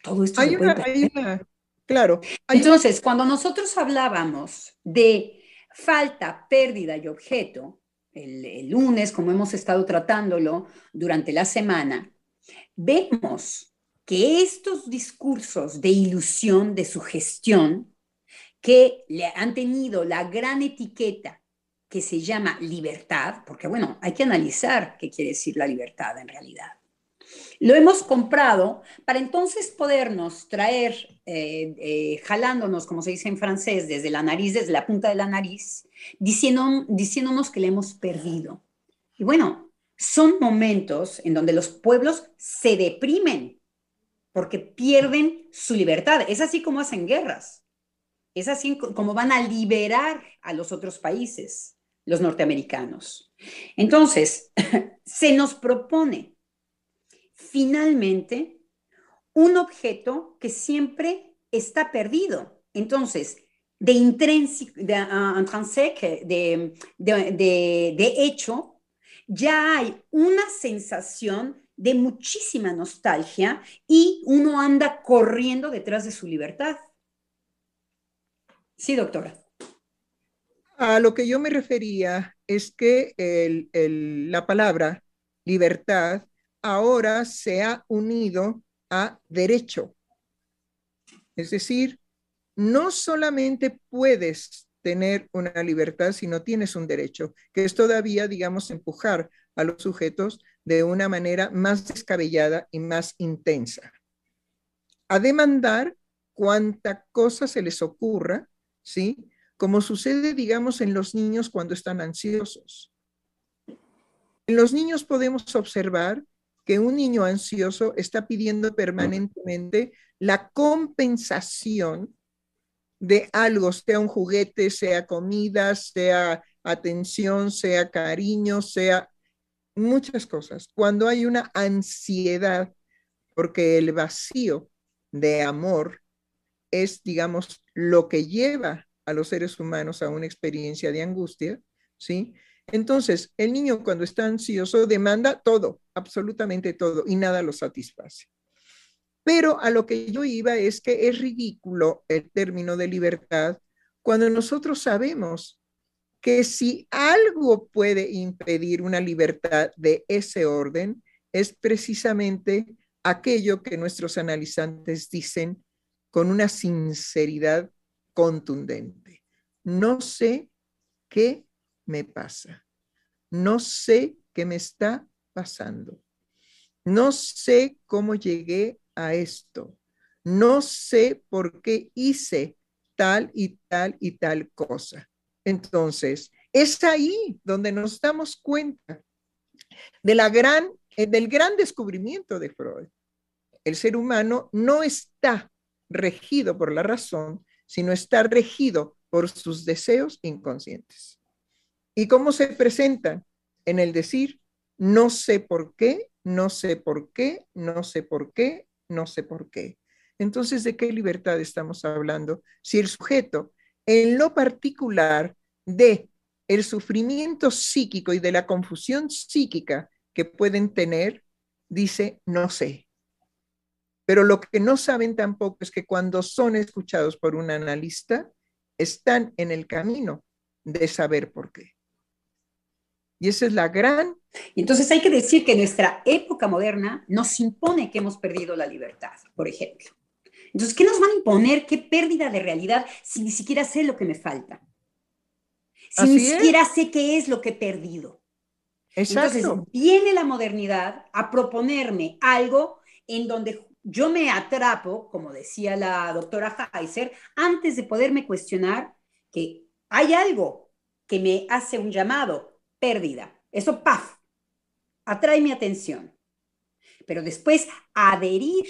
Todo 0.02 0.24
esto 0.24 0.40
hay, 0.40 0.56
una, 0.56 1.46
claro. 1.86 2.20
Entonces, 2.48 3.00
cuando 3.00 3.24
nosotros 3.24 3.76
hablábamos 3.78 4.76
de 4.82 5.40
falta, 5.72 6.46
pérdida 6.50 6.96
y 6.96 7.06
objeto, 7.06 7.80
el, 8.12 8.68
lunes, 8.68 9.12
como 9.12 9.30
hemos 9.30 9.54
estado 9.54 9.84
tratándolo 9.84 10.66
durante 10.92 11.32
la 11.32 11.44
semana, 11.44 12.12
vemos 12.74 13.76
que 14.04 14.42
estos 14.42 14.90
discursos 14.90 15.80
de 15.80 15.90
ilusión, 15.90 16.74
de 16.74 16.84
sugestión, 16.84 17.94
que 18.60 19.04
le 19.08 19.26
han 19.26 19.54
tenido 19.54 20.04
la 20.04 20.24
gran 20.24 20.62
etiqueta 20.62 21.40
que 21.88 22.00
se 22.00 22.20
llama 22.20 22.58
libertad, 22.60 23.42
porque 23.46 23.68
bueno, 23.68 23.98
hay 24.02 24.12
que 24.12 24.24
analizar 24.24 24.96
qué 24.98 25.10
quiere 25.10 25.30
decir 25.30 25.56
la 25.56 25.66
libertad 25.66 26.18
en 26.18 26.28
realidad. 26.28 26.79
Lo 27.58 27.74
hemos 27.74 28.02
comprado 28.02 28.82
para 29.04 29.18
entonces 29.18 29.68
podernos 29.68 30.48
traer, 30.48 31.20
eh, 31.26 31.74
eh, 31.78 32.22
jalándonos, 32.24 32.86
como 32.86 33.02
se 33.02 33.10
dice 33.10 33.28
en 33.28 33.38
francés, 33.38 33.86
desde 33.86 34.10
la 34.10 34.22
nariz, 34.22 34.54
desde 34.54 34.72
la 34.72 34.86
punta 34.86 35.08
de 35.10 35.14
la 35.14 35.26
nariz, 35.26 35.86
diciendo, 36.18 36.86
diciéndonos 36.88 37.50
que 37.50 37.60
le 37.60 37.68
hemos 37.68 37.94
perdido. 37.94 38.64
Y 39.16 39.24
bueno, 39.24 39.70
son 39.98 40.36
momentos 40.40 41.20
en 41.24 41.34
donde 41.34 41.52
los 41.52 41.68
pueblos 41.68 42.30
se 42.38 42.76
deprimen 42.76 43.60
porque 44.32 44.58
pierden 44.58 45.48
su 45.52 45.74
libertad. 45.74 46.24
Es 46.28 46.40
así 46.40 46.62
como 46.62 46.80
hacen 46.80 47.06
guerras. 47.06 47.62
Es 48.34 48.48
así 48.48 48.78
como 48.78 49.12
van 49.12 49.32
a 49.32 49.46
liberar 49.46 50.22
a 50.40 50.52
los 50.52 50.72
otros 50.72 50.98
países, 50.98 51.76
los 52.06 52.20
norteamericanos. 52.20 53.34
Entonces, 53.76 54.52
se 55.04 55.34
nos 55.34 55.54
propone 55.54 56.34
finalmente 57.40 58.60
un 59.32 59.56
objeto 59.56 60.36
que 60.40 60.48
siempre 60.48 61.36
está 61.50 61.90
perdido. 61.90 62.62
Entonces, 62.74 63.38
de 63.78 63.92
intrínseco, 63.92 64.72
de, 64.76 66.74
de, 66.98 67.94
de, 67.96 68.14
hecho, 68.18 68.80
ya 69.26 69.78
hay 69.78 70.02
una 70.10 70.42
sensación 70.50 71.66
de 71.76 71.94
muchísima 71.94 72.72
nostalgia 72.72 73.62
y 73.88 74.22
uno 74.26 74.60
anda 74.60 75.02
corriendo 75.02 75.70
detrás 75.70 76.04
de 76.04 76.10
su 76.10 76.26
libertad. 76.26 76.76
Sí, 78.76 78.96
doctora. 78.96 79.34
A 80.76 81.00
lo 81.00 81.14
que 81.14 81.26
yo 81.26 81.38
me 81.38 81.50
refería 81.50 82.36
es 82.46 82.72
que 82.72 83.14
la 84.28 84.46
palabra 84.46 85.02
libertad 85.44 86.26
ahora 86.62 87.24
se 87.24 87.62
ha 87.62 87.84
unido 87.88 88.62
a 88.90 89.18
derecho. 89.28 89.94
Es 91.36 91.50
decir, 91.50 92.00
no 92.56 92.90
solamente 92.90 93.80
puedes 93.88 94.68
tener 94.82 95.28
una 95.32 95.62
libertad 95.62 96.12
si 96.12 96.26
no 96.26 96.42
tienes 96.42 96.76
un 96.76 96.86
derecho, 96.86 97.34
que 97.52 97.64
es 97.64 97.74
todavía, 97.74 98.28
digamos, 98.28 98.70
empujar 98.70 99.30
a 99.56 99.64
los 99.64 99.82
sujetos 99.82 100.40
de 100.64 100.84
una 100.84 101.08
manera 101.08 101.50
más 101.50 101.86
descabellada 101.88 102.68
y 102.70 102.78
más 102.78 103.14
intensa. 103.18 103.92
A 105.08 105.18
demandar 105.18 105.96
cuanta 106.34 107.06
cosa 107.12 107.46
se 107.46 107.62
les 107.62 107.82
ocurra, 107.82 108.48
¿sí? 108.82 109.30
Como 109.56 109.80
sucede, 109.80 110.34
digamos, 110.34 110.80
en 110.80 110.94
los 110.94 111.14
niños 111.14 111.50
cuando 111.50 111.74
están 111.74 112.00
ansiosos. 112.00 112.92
En 114.46 114.56
los 114.56 114.72
niños 114.72 115.04
podemos 115.04 115.54
observar 115.54 116.24
que 116.64 116.78
un 116.78 116.96
niño 116.96 117.24
ansioso 117.24 117.94
está 117.96 118.26
pidiendo 118.26 118.74
permanentemente 118.74 119.92
la 120.18 120.50
compensación 120.50 122.14
de 123.00 123.28
algo, 123.32 123.72
sea 123.72 123.98
un 123.98 124.08
juguete, 124.08 124.70
sea 124.70 125.06
comida, 125.06 125.74
sea 125.74 126.42
atención, 126.62 127.50
sea 127.50 127.90
cariño, 127.90 128.60
sea 128.60 129.08
muchas 129.74 130.26
cosas. 130.26 130.68
Cuando 130.74 131.08
hay 131.08 131.24
una 131.24 131.50
ansiedad, 131.54 132.72
porque 133.34 133.78
el 133.78 133.92
vacío 133.92 134.70
de 135.12 135.42
amor 135.42 136.02
es, 136.70 137.02
digamos, 137.02 137.62
lo 137.74 138.08
que 138.08 138.26
lleva 138.26 138.86
a 139.06 139.12
los 139.12 139.28
seres 139.28 139.58
humanos 139.58 140.02
a 140.02 140.08
una 140.08 140.26
experiencia 140.26 140.92
de 140.92 141.02
angustia, 141.02 141.60
¿sí? 141.96 142.34
Entonces, 142.66 143.32
el 143.36 143.52
niño 143.52 143.82
cuando 143.82 144.04
está 144.04 144.26
ansioso 144.26 144.86
demanda 144.86 145.40
todo, 145.40 145.80
absolutamente 146.00 146.72
todo, 146.72 147.04
y 147.06 147.16
nada 147.16 147.42
lo 147.42 147.52
satisface. 147.52 148.26
Pero 149.22 149.60
a 149.60 149.70
lo 149.70 149.86
que 149.86 150.10
yo 150.10 150.24
iba 150.24 150.56
es 150.56 150.80
que 150.80 151.08
es 151.08 151.18
ridículo 151.18 152.04
el 152.08 152.30
término 152.30 152.76
de 152.76 152.88
libertad 152.88 153.58
cuando 154.02 154.30
nosotros 154.30 154.80
sabemos 154.82 155.60
que 156.20 156.44
si 156.44 156.86
algo 156.90 157.68
puede 157.68 158.10
impedir 158.10 158.82
una 158.82 159.00
libertad 159.00 159.70
de 159.76 160.04
ese 160.08 160.44
orden, 160.46 161.02
es 161.32 161.54
precisamente 161.54 162.66
aquello 163.02 163.62
que 163.62 163.76
nuestros 163.76 164.18
analizantes 164.18 165.08
dicen 165.10 165.64
con 166.10 166.30
una 166.30 166.48
sinceridad 166.48 167.70
contundente. 168.12 169.22
No 169.64 170.00
sé 170.00 170.50
qué 171.08 171.46
me 171.86 172.04
pasa. 172.04 172.66
No 173.30 173.58
sé 173.58 174.16
qué 174.34 174.44
me 174.44 174.56
está 174.56 175.06
pasando. 175.32 176.00
No 176.84 177.12
sé 177.12 177.78
cómo 177.86 178.14
llegué 178.14 178.80
a 178.94 179.14
esto. 179.14 179.76
No 180.24 180.60
sé 180.60 181.22
por 181.28 181.62
qué 181.62 181.90
hice 181.94 182.56
tal 182.96 183.30
y 183.34 183.58
tal 183.68 183.96
y 184.00 184.18
tal 184.18 184.50
cosa. 184.52 185.08
Entonces, 185.44 186.30
es 186.52 186.82
ahí 186.84 187.40
donde 187.44 187.72
nos 187.72 188.00
damos 188.00 188.36
cuenta 188.36 189.02
de 190.02 190.14
la 190.14 190.28
gran, 190.28 190.70
eh, 190.96 191.06
del 191.06 191.28
gran 191.28 191.56
descubrimiento 191.56 192.38
de 192.38 192.50
Freud. 192.50 192.88
El 193.64 193.76
ser 193.76 193.96
humano 193.96 194.50
no 194.52 194.82
está 194.82 195.50
regido 195.88 196.56
por 196.56 196.72
la 196.72 196.82
razón, 196.82 197.44
sino 197.66 197.92
está 197.92 198.22
regido 198.22 198.96
por 199.10 199.28
sus 199.28 199.64
deseos 199.64 200.18
inconscientes. 200.22 201.20
¿Y 201.94 202.08
cómo 202.08 202.32
se 202.32 202.48
presentan? 202.48 203.24
En 203.64 203.78
el 203.78 203.92
decir, 203.92 204.40
no 204.80 205.10
sé 205.10 205.40
por 205.40 205.76
qué, 205.76 206.10
no 206.24 206.48
sé 206.48 206.76
por 206.76 207.12
qué, 207.12 207.44
no 207.52 207.82
sé 207.84 208.02
por 208.02 208.32
qué, 208.32 208.66
no 208.88 209.06
sé 209.06 209.22
por 209.22 209.50
qué. 209.50 209.78
Entonces, 210.18 210.64
¿de 210.64 210.74
qué 210.74 210.90
libertad 210.90 211.38
estamos 211.38 211.84
hablando? 211.84 212.42
Si 212.62 212.78
el 212.78 212.88
sujeto, 212.88 213.52
en 213.84 214.16
lo 214.16 214.34
particular 214.34 215.36
de 215.66 216.08
el 216.48 216.64
sufrimiento 216.64 217.50
psíquico 217.50 218.14
y 218.14 218.20
de 218.20 218.32
la 218.32 218.46
confusión 218.46 219.10
psíquica 219.10 219.90
que 220.14 220.24
pueden 220.24 220.72
tener, 220.72 221.24
dice, 221.68 222.22
no 222.24 222.48
sé. 222.48 222.88
Pero 224.06 224.24
lo 224.24 224.40
que 224.40 224.60
no 224.60 224.78
saben 224.78 225.14
tampoco 225.14 225.58
es 225.60 225.70
que 225.70 225.84
cuando 225.84 226.22
son 226.22 226.56
escuchados 226.56 227.18
por 227.18 227.36
un 227.36 227.50
analista, 227.50 228.30
están 228.78 229.34
en 229.36 229.50
el 229.50 229.66
camino 229.66 230.24
de 230.64 230.88
saber 230.88 231.32
por 231.32 231.52
qué. 231.52 231.74
Y 233.20 233.28
esa 233.28 233.46
es 233.46 233.52
la 233.52 233.68
gran... 233.68 234.16
Entonces 234.56 234.90
hay 234.90 235.00
que 235.00 235.10
decir 235.10 235.44
que 235.44 235.54
nuestra 235.54 236.02
época 236.04 236.48
moderna 236.48 237.04
nos 237.08 237.38
impone 237.38 237.90
que 237.90 237.98
hemos 237.98 238.16
perdido 238.16 238.56
la 238.56 238.66
libertad, 238.66 239.12
por 239.34 239.46
ejemplo. 239.46 239.90
Entonces, 240.52 240.74
¿qué 240.74 240.84
nos 240.84 240.98
van 240.98 241.10
a 241.10 241.14
imponer? 241.14 241.66
¿Qué 241.66 241.78
pérdida 241.78 242.30
de 242.30 242.40
realidad 242.40 242.86
si 243.02 243.22
ni 243.22 243.30
siquiera 243.30 243.64
sé 243.64 243.84
lo 243.84 243.96
que 243.96 244.04
me 244.04 244.14
falta? 244.14 244.60
si 245.90 246.08
ni 246.08 246.20
siquiera 246.20 246.64
sé 246.64 246.90
qué 246.90 247.18
es 247.18 247.28
lo 247.28 247.40
que 247.40 247.50
he 247.50 247.54
perdido. 247.54 248.22
Exacto. 248.94 249.38
Entonces 249.38 249.72
viene 249.72 250.14
la 250.14 250.24
modernidad 250.24 251.06
a 251.12 251.30
proponerme 251.30 252.16
algo 252.20 252.80
en 253.06 253.26
donde 253.26 253.66
yo 253.82 254.10
me 254.10 254.30
atrapo, 254.30 255.08
como 255.10 255.32
decía 255.32 255.76
la 255.76 256.12
doctora 256.12 256.70
Heiser, 256.72 257.12
antes 257.34 257.76
de 257.76 257.84
poderme 257.84 258.26
cuestionar 258.26 258.94
que 259.32 259.64
hay 259.88 260.12
algo 260.14 260.70
que 261.06 261.18
me 261.18 261.46
hace 261.50 261.78
un 261.78 261.90
llamado, 261.90 262.49
pérdida. 262.80 263.40
Eso, 263.52 263.84
paf, 263.84 264.16
atrae 265.04 265.40
mi 265.40 265.52
atención. 265.52 266.12
Pero 267.06 267.22
después 267.22 267.68
adherir 267.94 268.66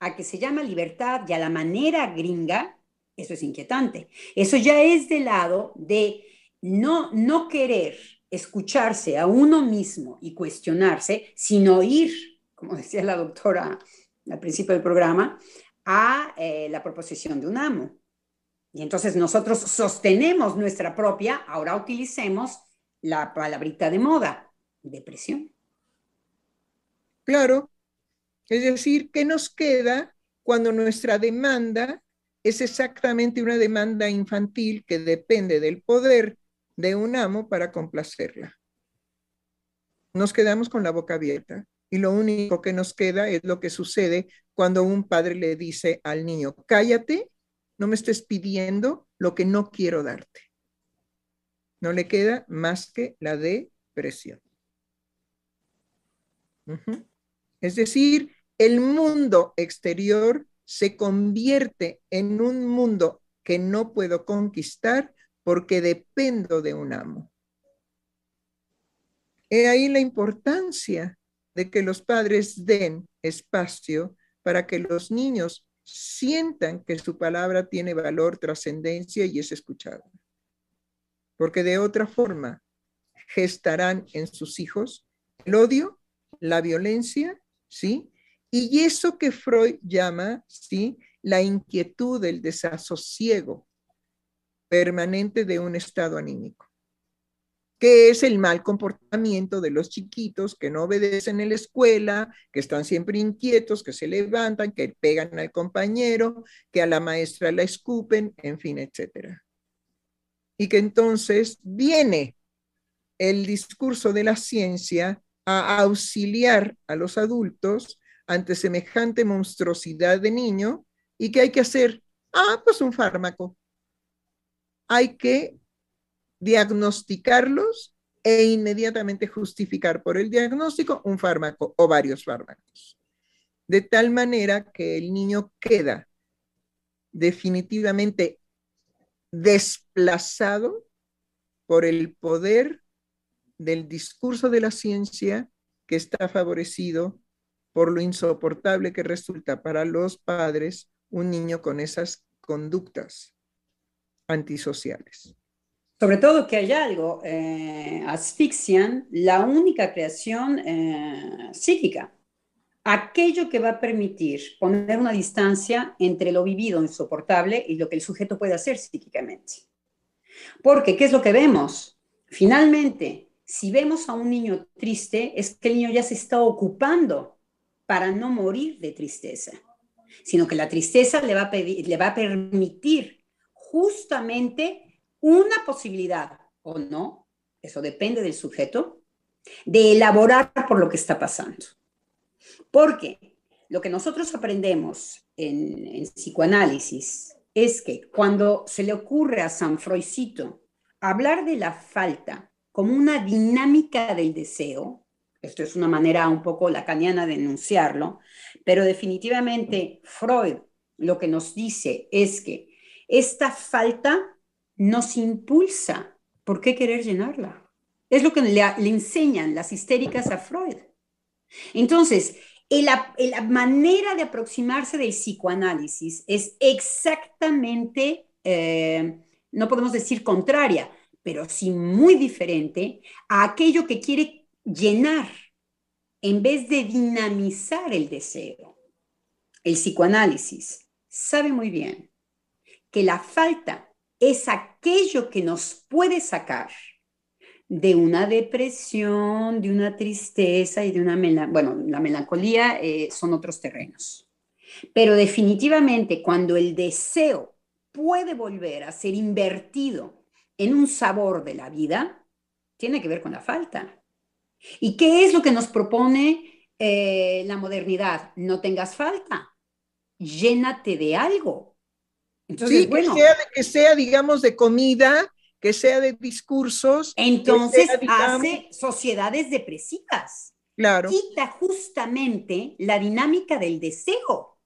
a 0.00 0.16
que 0.16 0.24
se 0.24 0.38
llama 0.38 0.62
libertad 0.62 1.22
y 1.28 1.32
a 1.32 1.38
la 1.38 1.48
manera 1.48 2.08
gringa, 2.08 2.78
eso 3.16 3.34
es 3.34 3.42
inquietante. 3.42 4.08
Eso 4.34 4.56
ya 4.56 4.82
es 4.82 5.08
del 5.08 5.26
lado 5.26 5.72
de 5.76 6.24
no, 6.60 7.10
no 7.12 7.48
querer 7.48 7.98
escucharse 8.30 9.18
a 9.18 9.26
uno 9.26 9.62
mismo 9.62 10.18
y 10.22 10.34
cuestionarse, 10.34 11.32
sino 11.36 11.82
ir, 11.82 12.40
como 12.54 12.74
decía 12.74 13.04
la 13.04 13.16
doctora 13.16 13.78
al 14.30 14.40
principio 14.40 14.72
del 14.72 14.82
programa, 14.82 15.38
a 15.84 16.32
eh, 16.36 16.68
la 16.70 16.82
proposición 16.82 17.40
de 17.40 17.46
un 17.46 17.58
amo. 17.58 17.90
Y 18.72 18.82
entonces 18.82 19.16
nosotros 19.16 19.58
sostenemos 19.58 20.56
nuestra 20.56 20.94
propia, 20.94 21.36
ahora 21.46 21.76
utilicemos 21.76 22.58
la 23.02 23.34
palabrita 23.34 23.90
de 23.90 23.98
moda, 23.98 24.52
depresión. 24.82 25.54
Claro, 27.24 27.70
es 28.48 28.62
decir, 28.64 29.10
¿qué 29.12 29.24
nos 29.24 29.50
queda 29.50 30.16
cuando 30.42 30.72
nuestra 30.72 31.18
demanda 31.18 32.02
es 32.42 32.60
exactamente 32.60 33.42
una 33.42 33.56
demanda 33.56 34.08
infantil 34.08 34.84
que 34.86 34.98
depende 34.98 35.60
del 35.60 35.82
poder 35.82 36.38
de 36.76 36.94
un 36.96 37.16
amo 37.16 37.48
para 37.48 37.70
complacerla. 37.70 38.58
Nos 40.14 40.32
quedamos 40.32 40.68
con 40.68 40.82
la 40.82 40.90
boca 40.90 41.14
abierta 41.14 41.64
y 41.90 41.98
lo 41.98 42.10
único 42.10 42.60
que 42.60 42.72
nos 42.72 42.94
queda 42.94 43.28
es 43.28 43.42
lo 43.44 43.60
que 43.60 43.70
sucede 43.70 44.28
cuando 44.54 44.82
un 44.82 45.08
padre 45.08 45.34
le 45.34 45.56
dice 45.56 46.00
al 46.04 46.24
niño, 46.24 46.54
cállate, 46.66 47.30
no 47.78 47.86
me 47.86 47.94
estés 47.94 48.22
pidiendo 48.22 49.06
lo 49.18 49.34
que 49.34 49.44
no 49.44 49.70
quiero 49.70 50.02
darte. 50.02 50.51
No 51.82 51.92
le 51.92 52.06
queda 52.06 52.44
más 52.46 52.90
que 52.92 53.16
la 53.18 53.36
depresión. 53.36 54.40
Es 57.60 57.74
decir, 57.74 58.36
el 58.56 58.80
mundo 58.80 59.52
exterior 59.56 60.46
se 60.64 60.96
convierte 60.96 62.00
en 62.08 62.40
un 62.40 62.68
mundo 62.68 63.20
que 63.42 63.58
no 63.58 63.92
puedo 63.92 64.24
conquistar 64.24 65.12
porque 65.42 65.80
dependo 65.80 66.62
de 66.62 66.72
un 66.72 66.92
amo. 66.92 67.32
He 69.50 69.66
ahí 69.66 69.88
la 69.88 69.98
importancia 69.98 71.18
de 71.56 71.68
que 71.68 71.82
los 71.82 72.00
padres 72.00 72.64
den 72.64 73.08
espacio 73.22 74.16
para 74.42 74.68
que 74.68 74.78
los 74.78 75.10
niños 75.10 75.66
sientan 75.82 76.84
que 76.84 76.96
su 76.96 77.18
palabra 77.18 77.68
tiene 77.68 77.92
valor, 77.92 78.38
trascendencia 78.38 79.24
y 79.24 79.40
es 79.40 79.50
escuchada. 79.50 80.04
Porque 81.42 81.64
de 81.64 81.76
otra 81.78 82.06
forma 82.06 82.62
gestarán 83.26 84.06
en 84.12 84.28
sus 84.28 84.60
hijos 84.60 85.04
el 85.44 85.56
odio, 85.56 85.98
la 86.38 86.60
violencia, 86.60 87.36
¿sí? 87.66 88.12
Y 88.48 88.78
eso 88.84 89.18
que 89.18 89.32
Freud 89.32 89.80
llama, 89.82 90.44
¿sí? 90.46 90.98
La 91.20 91.42
inquietud, 91.42 92.24
el 92.24 92.42
desasosiego, 92.42 93.66
permanente 94.68 95.44
de 95.44 95.58
un 95.58 95.74
estado 95.74 96.16
anímico, 96.16 96.70
que 97.80 98.10
es 98.10 98.22
el 98.22 98.38
mal 98.38 98.62
comportamiento 98.62 99.60
de 99.60 99.70
los 99.70 99.88
chiquitos 99.88 100.54
que 100.54 100.70
no 100.70 100.84
obedecen 100.84 101.40
en 101.40 101.48
la 101.48 101.56
escuela, 101.56 102.32
que 102.52 102.60
están 102.60 102.84
siempre 102.84 103.18
inquietos, 103.18 103.82
que 103.82 103.92
se 103.92 104.06
levantan, 104.06 104.70
que 104.70 104.94
pegan 105.00 105.36
al 105.40 105.50
compañero, 105.50 106.44
que 106.70 106.82
a 106.82 106.86
la 106.86 107.00
maestra 107.00 107.50
la 107.50 107.64
escupen, 107.64 108.32
en 108.36 108.60
fin, 108.60 108.78
etcétera. 108.78 109.42
Y 110.58 110.68
que 110.68 110.78
entonces 110.78 111.58
viene 111.62 112.36
el 113.18 113.46
discurso 113.46 114.12
de 114.12 114.24
la 114.24 114.36
ciencia 114.36 115.22
a 115.46 115.78
auxiliar 115.78 116.76
a 116.86 116.96
los 116.96 117.18
adultos 117.18 117.98
ante 118.26 118.54
semejante 118.54 119.24
monstruosidad 119.24 120.20
de 120.20 120.30
niño 120.30 120.86
y 121.18 121.30
que 121.30 121.40
hay 121.40 121.50
que 121.50 121.60
hacer, 121.60 122.02
ah, 122.32 122.62
pues 122.64 122.80
un 122.80 122.92
fármaco, 122.92 123.56
hay 124.88 125.16
que 125.16 125.56
diagnosticarlos 126.40 127.94
e 128.24 128.44
inmediatamente 128.44 129.26
justificar 129.26 130.02
por 130.02 130.18
el 130.18 130.30
diagnóstico 130.30 131.00
un 131.04 131.18
fármaco 131.18 131.74
o 131.76 131.88
varios 131.88 132.24
fármacos. 132.24 132.98
De 133.66 133.80
tal 133.80 134.10
manera 134.10 134.70
que 134.72 134.98
el 134.98 135.12
niño 135.12 135.52
queda 135.60 136.08
definitivamente 137.12 138.40
desplazado 139.32 140.84
por 141.66 141.84
el 141.84 142.14
poder 142.14 142.82
del 143.58 143.88
discurso 143.88 144.50
de 144.50 144.60
la 144.60 144.70
ciencia 144.70 145.48
que 145.86 145.96
está 145.96 146.28
favorecido 146.28 147.18
por 147.72 147.90
lo 147.90 148.00
insoportable 148.00 148.92
que 148.92 149.02
resulta 149.02 149.62
para 149.62 149.84
los 149.84 150.18
padres 150.18 150.90
un 151.10 151.30
niño 151.30 151.62
con 151.62 151.80
esas 151.80 152.24
conductas 152.40 153.34
antisociales. 154.28 155.34
Sobre 155.98 156.16
todo 156.16 156.46
que 156.46 156.56
hay 156.56 156.72
algo, 156.72 157.20
eh, 157.24 158.02
asfixian 158.06 159.06
la 159.10 159.40
única 159.44 159.92
creación 159.92 160.58
eh, 160.58 161.50
psíquica, 161.52 162.12
aquello 162.84 163.48
que 163.48 163.58
va 163.58 163.70
a 163.70 163.80
permitir 163.80 164.40
poner 164.58 164.98
una 164.98 165.12
distancia 165.12 165.94
entre 165.98 166.32
lo 166.32 166.42
vivido 166.42 166.82
insoportable 166.82 167.64
y 167.66 167.76
lo 167.76 167.88
que 167.88 167.96
el 167.96 168.02
sujeto 168.02 168.38
puede 168.38 168.54
hacer 168.54 168.78
psíquicamente. 168.78 169.54
Porque, 170.62 170.96
¿qué 170.96 171.04
es 171.04 171.12
lo 171.12 171.22
que 171.22 171.32
vemos? 171.32 172.00
Finalmente, 172.26 173.30
si 173.44 173.70
vemos 173.70 174.08
a 174.08 174.14
un 174.14 174.30
niño 174.30 174.66
triste, 174.78 175.38
es 175.38 175.58
que 175.58 175.68
el 175.68 175.76
niño 175.76 175.90
ya 175.90 176.02
se 176.02 176.14
está 176.14 176.40
ocupando 176.40 177.38
para 177.86 178.10
no 178.10 178.30
morir 178.30 178.78
de 178.80 178.92
tristeza, 178.92 179.52
sino 180.24 180.46
que 180.46 180.54
la 180.54 180.68
tristeza 180.68 181.20
le 181.20 181.34
va 181.34 181.42
a, 181.42 181.52
le 181.52 181.96
va 181.96 182.08
a 182.08 182.14
permitir 182.14 183.24
justamente 183.52 185.02
una 185.20 185.64
posibilidad 185.66 186.38
o 186.62 186.78
no, 186.78 187.28
eso 187.60 187.80
depende 187.80 188.22
del 188.22 188.34
sujeto, 188.34 189.02
de 189.64 189.92
elaborar 189.92 190.52
por 190.66 190.78
lo 190.78 190.88
que 190.88 190.96
está 190.96 191.18
pasando. 191.18 191.66
Porque 192.72 193.36
lo 193.68 193.80
que 193.80 193.90
nosotros 193.90 194.34
aprendemos 194.34 195.28
en, 195.36 196.02
psicoanálisis 196.14 197.36
es 197.54 197.82
que 197.82 198.08
cuando 198.10 198.64
se 198.66 198.82
le 198.82 198.92
ocurre 198.92 199.42
a 199.42 199.50
San 199.50 199.78
Freudcito 199.78 200.64
hablar 201.00 201.44
de 201.44 201.56
la 201.56 201.72
falta 201.72 202.50
como 202.72 202.94
una 202.94 203.22
dinámica 203.24 204.14
del 204.14 204.32
deseo, 204.32 205.06
esto 205.42 205.62
es 205.62 205.76
una 205.76 205.86
manera 205.86 206.28
un 206.28 206.42
poco 206.42 206.70
lacaniana 206.70 207.26
de 207.26 207.34
enunciarlo, 207.34 208.20
pero 208.64 208.84
definitivamente 208.84 210.00
Freud 210.04 210.56
lo 210.96 211.18
que 211.18 211.28
nos 211.28 211.54
dice 211.54 212.08
es 212.10 212.40
que 212.40 212.68
esta 213.06 213.50
falta 213.50 214.38
nos 214.76 215.16
impulsa. 215.18 216.16
¿Por 216.44 216.60
qué 216.60 216.74
querer 216.74 217.04
llenarla? 217.04 217.70
Es 218.08 218.22
lo 218.22 218.32
que 218.32 218.40
le 218.40 218.88
enseñan 218.88 219.54
las 219.54 219.72
histéricas 219.72 220.30
a 220.30 220.38
Freud. 220.38 220.76
Entonces, 221.74 222.36
la, 222.80 223.14
manera 223.42 224.14
de 224.14 224.22
aproximarse 224.22 224.96
del 224.96 225.10
psicoanálisis 225.10 226.24
es 226.26 226.56
exactamente, 226.58 228.30
eh, 228.44 229.18
no 229.50 229.68
podemos 229.68 229.92
decir 229.92 230.22
contraria, 230.22 230.90
pero 231.22 231.46
sí 231.46 231.70
muy 231.70 232.14
diferente 232.14 233.02
a 233.28 233.44
aquello 233.44 233.86
que 233.86 234.00
quiere 234.00 234.46
llenar 234.64 235.30
en 236.22 236.42
vez 236.42 236.66
de 236.70 236.84
dinamizar 236.84 237.92
el 237.92 238.08
deseo. 238.08 238.78
El 239.62 239.74
psicoanálisis 239.74 240.88
sabe 241.08 241.52
muy 241.52 241.68
bien 241.68 242.10
que 242.90 243.02
la 243.02 243.18
falta 243.18 243.92
es 244.18 244.48
aquello 244.48 245.28
que 245.28 245.42
nos 245.42 245.84
puede 245.88 246.20
sacar 246.20 246.70
de 247.72 247.94
una 247.94 248.26
depresión, 248.26 249.62
de 249.62 249.70
una 249.70 249.96
tristeza 249.96 250.84
y 250.84 250.92
de 250.92 251.00
una 251.00 251.16
melancolía. 251.16 251.52
Bueno, 251.52 251.82
la 251.88 252.00
melancolía 252.00 252.78
eh, 252.78 253.08
son 253.10 253.32
otros 253.32 253.62
terrenos. 253.62 254.28
Pero 254.92 255.14
definitivamente 255.14 256.22
cuando 256.22 256.54
el 256.58 256.74
deseo 256.74 257.56
puede 257.90 258.34
volver 258.34 258.84
a 258.84 258.92
ser 258.92 259.14
invertido 259.14 260.22
en 260.58 260.74
un 260.74 260.86
sabor 260.86 261.44
de 261.44 261.54
la 261.54 261.70
vida, 261.70 262.26
tiene 262.76 263.00
que 263.00 263.08
ver 263.08 263.22
con 263.22 263.32
la 263.32 263.40
falta. 263.40 264.04
¿Y 264.78 264.98
qué 264.98 265.24
es 265.24 265.32
lo 265.32 265.40
que 265.40 265.50
nos 265.50 265.66
propone 265.68 266.68
eh, 266.78 267.42
la 267.46 267.56
modernidad? 267.56 268.32
No 268.36 268.60
tengas 268.60 268.96
falta, 268.96 269.56
llénate 270.18 270.98
de 270.98 271.16
algo. 271.16 271.74
Entonces, 272.48 272.86
bueno, 272.86 273.14
que 273.14 273.20
sea, 273.22 273.36
que 273.54 273.62
sea, 273.62 273.94
digamos, 273.94 274.42
de 274.42 274.54
comida, 274.54 275.31
que 275.62 275.72
sea 275.72 276.00
de 276.00 276.12
discursos. 276.12 277.14
Entonces 277.16 277.88
hace 278.08 278.68
sociedades 278.72 279.48
depresivas. 279.48 280.54
Claro. 280.76 281.08
Quita 281.08 281.46
justamente 281.46 282.74
la 282.78 282.98
dinámica 282.98 283.58
del 283.58 283.78
deseo. 283.78 284.58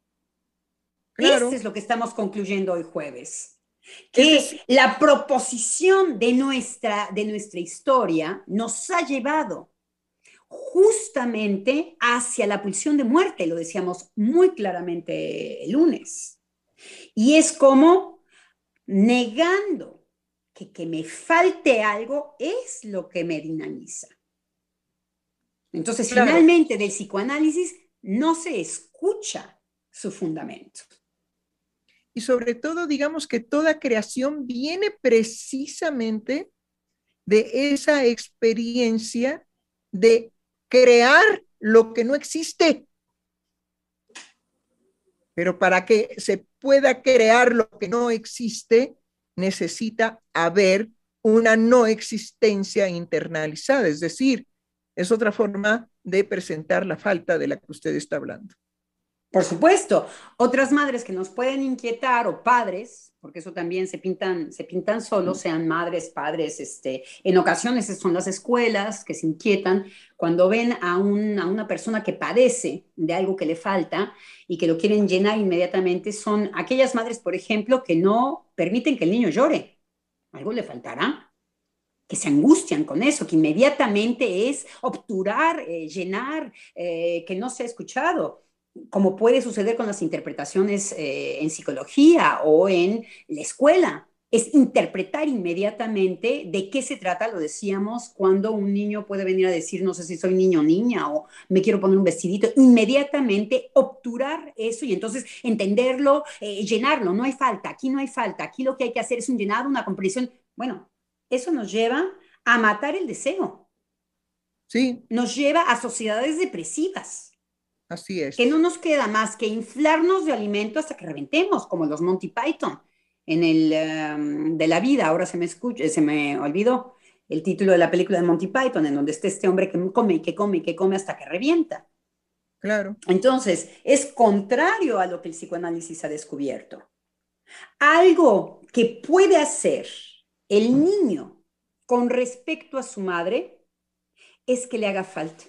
Claro. 1.13 1.45
Esto 1.47 1.57
es 1.57 1.65
lo 1.65 1.73
que 1.73 1.81
estamos 1.81 2.15
concluyendo 2.15 2.73
hoy 2.73 2.83
jueves 2.83 3.53
que 4.11 4.63
la 4.67 4.99
proposición 4.99 6.19
de 6.19 6.33
nuestra, 6.33 7.09
de 7.15 7.25
nuestra 7.25 7.61
historia 7.61 8.43
nos 8.47 8.91
ha 8.91 9.07
llevado 9.07 9.71
justamente 10.49 11.97
hacia 12.01 12.47
la 12.47 12.63
pulsión 12.63 12.97
de 12.97 13.05
muerte, 13.05 13.47
lo 13.47 13.55
decíamos 13.55 14.11
muy 14.17 14.51
claramente 14.55 15.65
el 15.65 15.73
lunes. 15.73 16.41
Y 17.15 17.37
es 17.37 17.53
como 17.53 18.25
negando 18.87 20.06
que, 20.57 20.73
que 20.73 20.87
me 20.87 21.05
falte 21.05 21.83
algo 21.83 22.35
es 22.39 22.85
lo 22.85 23.09
que 23.09 23.25
me 23.25 23.41
dinamiza. 23.41 24.09
Entonces, 25.73 26.09
claro. 26.09 26.29
finalmente 26.29 26.79
del 26.79 26.91
psicoanálisis 26.91 27.77
no 28.03 28.35
se 28.35 28.61
escucha 28.61 29.61
su 29.91 30.11
fundamento 30.11 30.81
y 32.17 32.23
sobre 32.23 32.55
todo, 32.55 32.87
digamos 32.87 33.29
que 33.29 33.41
toda 33.41 33.79
creación 33.79 34.47
viene 34.47 34.91
precisamente 34.91 36.51
de 37.27 37.75
esa 37.75 38.07
experiencia 38.07 39.47
de 39.93 40.33
crear 40.71 41.45
lo 41.61 41.93
que 41.93 42.05
no 42.05 42.15
existe. 42.15 42.87
Pero 45.35 45.59
para 45.59 45.85
que 45.85 46.15
se 46.17 46.47
pueda 46.59 47.03
crear 47.03 47.55
lo 47.55 47.69
que 47.69 47.89
no 47.89 48.11
existe, 48.11 48.97
necesita 49.37 50.21
haber 50.35 50.89
una 51.23 51.57
no 51.57 51.87
existencia 51.87 52.89
internalizada, 52.89 53.89
es 53.89 54.01
decir, 54.01 54.47
es 54.97 55.13
otra 55.13 55.33
forma 55.33 55.89
de 56.05 56.25
presentar 56.25 56.87
la 56.87 56.97
falta 56.97 57.37
de 57.39 57.49
la 57.49 57.57
que 57.57 57.67
usted 57.69 57.95
está 57.95 58.17
hablando. 58.17 58.55
Por 59.37 59.45
supuesto, 59.45 60.09
otras 60.39 60.73
madres 60.73 61.05
que 61.05 61.13
nos 61.13 61.29
pueden 61.29 61.63
inquietar 61.63 62.27
o 62.27 62.43
padres, 62.43 63.13
porque 63.21 63.41
eso 63.41 63.53
también 63.53 63.87
se 63.87 63.99
pintan, 63.99 64.51
se 64.51 64.65
pintan 64.65 65.03
solos, 65.03 65.41
sean 65.41 65.69
madres, 65.69 66.09
padres, 66.09 66.59
este, 66.59 67.05
en 67.23 67.37
ocasiones 67.37 67.99
son 67.99 68.15
las 68.15 68.29
escuelas 68.29 69.05
que 69.05 69.13
se 69.13 69.27
inquietan 69.27 69.85
cuando 70.17 70.49
ven 70.49 70.79
a, 70.81 70.97
un, 70.97 71.39
a 71.39 71.47
una 71.47 71.69
persona 71.69 72.03
que 72.03 72.15
padece 72.15 72.87
de 72.97 73.13
algo 73.13 73.37
que 73.37 73.45
le 73.45 73.57
falta 73.57 74.15
y 74.49 74.57
que 74.57 74.67
lo 74.67 74.79
quieren 74.79 75.07
llenar 75.07 75.37
inmediatamente, 75.37 76.13
son 76.13 76.51
aquellas 76.55 76.95
madres, 76.95 77.19
por 77.19 77.35
ejemplo, 77.35 77.85
que 77.85 77.95
no 77.95 78.51
permiten 78.55 78.97
que 78.97 79.05
el 79.05 79.11
niño 79.11 79.29
llore. 79.29 79.79
Algo 80.33 80.51
le 80.51 80.63
faltará, 80.63 81.31
que 82.09 82.17
se 82.17 82.29
angustian 82.29 82.85
con 82.85 83.03
eso, 83.03 83.27
que 83.27 83.37
inmediatamente 83.37 84.49
es 84.49 84.67
obturar, 84.81 85.61
eh, 85.61 85.89
llenar, 85.89 86.55
eh, 86.75 87.23
que 87.29 87.35
no 87.35 87.51
se 87.51 87.65
ha 87.65 87.67
escuchado 87.67 88.46
como 88.91 89.17
puede 89.17 89.43
suceder 89.43 89.77
con 89.77 89.87
las 89.87 90.03
interpretaciones 90.03 90.93
eh, 90.93 91.43
en 91.43 91.51
psicología 91.51 92.41
o 92.45 92.69
en 92.69 93.05
la 93.29 93.41
escuela. 93.41 94.09
Es 94.31 94.53
interpretar 94.55 95.29
inmediatamente 95.29 96.45
de 96.47 96.69
qué 96.69 96.83
se 96.83 96.97
trata, 96.97 97.29
lo 97.29 97.39
decíamos, 97.39 98.11
cuando 98.11 98.53
un 98.53 98.75
niño 98.75 99.07
puede 99.07 99.25
venir 99.25 99.47
a 99.47 99.51
decir, 99.51 99.85
no 99.85 99.95
sé 99.95 100.03
si 100.03 100.17
soy 100.17 100.35
niño 100.35 100.61
o 100.61 100.63
niña 100.65 101.13
o 101.13 101.27
me 101.49 101.63
quiero 101.63 101.81
poner 101.81 101.97
un 101.97 102.05
vestidito, 102.05 102.49
inmediatamente 102.57 103.71
obturar 103.75 104.53
eso 104.57 104.85
y 104.85 104.93
entonces 104.93 105.25
entenderlo, 105.45 106.25
eh, 106.41 106.65
llenarlo, 106.65 107.13
no 107.13 107.23
hay 107.23 107.33
falta, 107.33 107.71
aquí 107.71 107.89
no 107.89 108.01
hay 108.01 108.09
falta, 108.09 108.45
aquí 108.45 108.65
lo 108.65 108.77
que 108.77 108.85
hay 108.85 108.93
que 108.93 109.01
hacer 109.01 109.19
es 109.19 109.29
un 109.29 109.39
llenado, 109.39 109.69
una 109.69 109.85
comprensión. 109.85 110.31
Bueno, 110.57 110.91
eso 111.31 111.53
nos 111.53 111.71
lleva 111.71 112.05
a 112.45 112.59
matar 112.59 112.97
el 112.97 113.07
deseo. 113.07 113.69
Sí. 114.69 115.05
Nos 115.09 115.37
lleva 115.37 115.63
a 115.63 115.81
sociedades 115.81 116.39
depresivas. 116.39 117.36
Así 117.89 118.21
es. 118.21 118.37
Que 118.37 118.47
no 118.47 118.59
nos 118.59 118.79
queda 118.79 119.07
más 119.07 119.37
que 119.37 119.47
inflarnos 119.47 120.25
de 120.25 120.33
alimento 120.33 120.79
hasta 120.79 120.97
que 120.97 121.07
reventemos, 121.07 121.67
como 121.67 121.87
los 121.87 122.01
Monty 122.01 122.29
Python 122.29 122.81
en 123.27 123.45
el 123.45 124.17
um, 124.17 124.57
de 124.57 124.69
la 124.69 124.81
vida. 124.81 125.07
Ahora 125.07 125.27
se 125.27 125.37
me 125.37 125.45
escucha, 125.45 125.89
se 125.89 126.01
me 126.01 126.39
olvidó 126.39 126.97
el 127.29 127.43
título 127.43 127.73
de 127.73 127.79
la 127.79 127.91
película 127.91 128.21
de 128.21 128.27
Monty 128.27 128.47
Python, 128.49 128.87
en 128.87 128.95
donde 128.95 129.13
está 129.13 129.27
este 129.29 129.49
hombre 129.49 129.71
que 129.71 129.93
come 129.93 130.15
y 130.15 130.23
que 130.23 130.35
come 130.35 130.59
y 130.59 130.63
que 130.63 130.77
come 130.77 130.97
hasta 130.97 131.17
que 131.17 131.27
revienta. 131.27 131.89
Claro. 132.59 132.97
Entonces, 133.07 133.71
es 133.85 134.07
contrario 134.07 134.99
a 134.99 135.07
lo 135.07 135.21
que 135.21 135.29
el 135.29 135.35
psicoanálisis 135.35 136.05
ha 136.05 136.09
descubierto. 136.09 136.89
Algo 137.79 138.61
que 138.73 139.01
puede 139.07 139.37
hacer 139.37 139.87
el 140.49 140.83
niño 140.83 141.45
con 141.85 142.11
respecto 142.11 142.79
a 142.79 142.83
su 142.83 143.01
madre 143.01 143.65
es 144.47 144.67
que 144.67 144.79
le 144.79 144.87
haga 144.87 145.05
falta. 145.05 145.45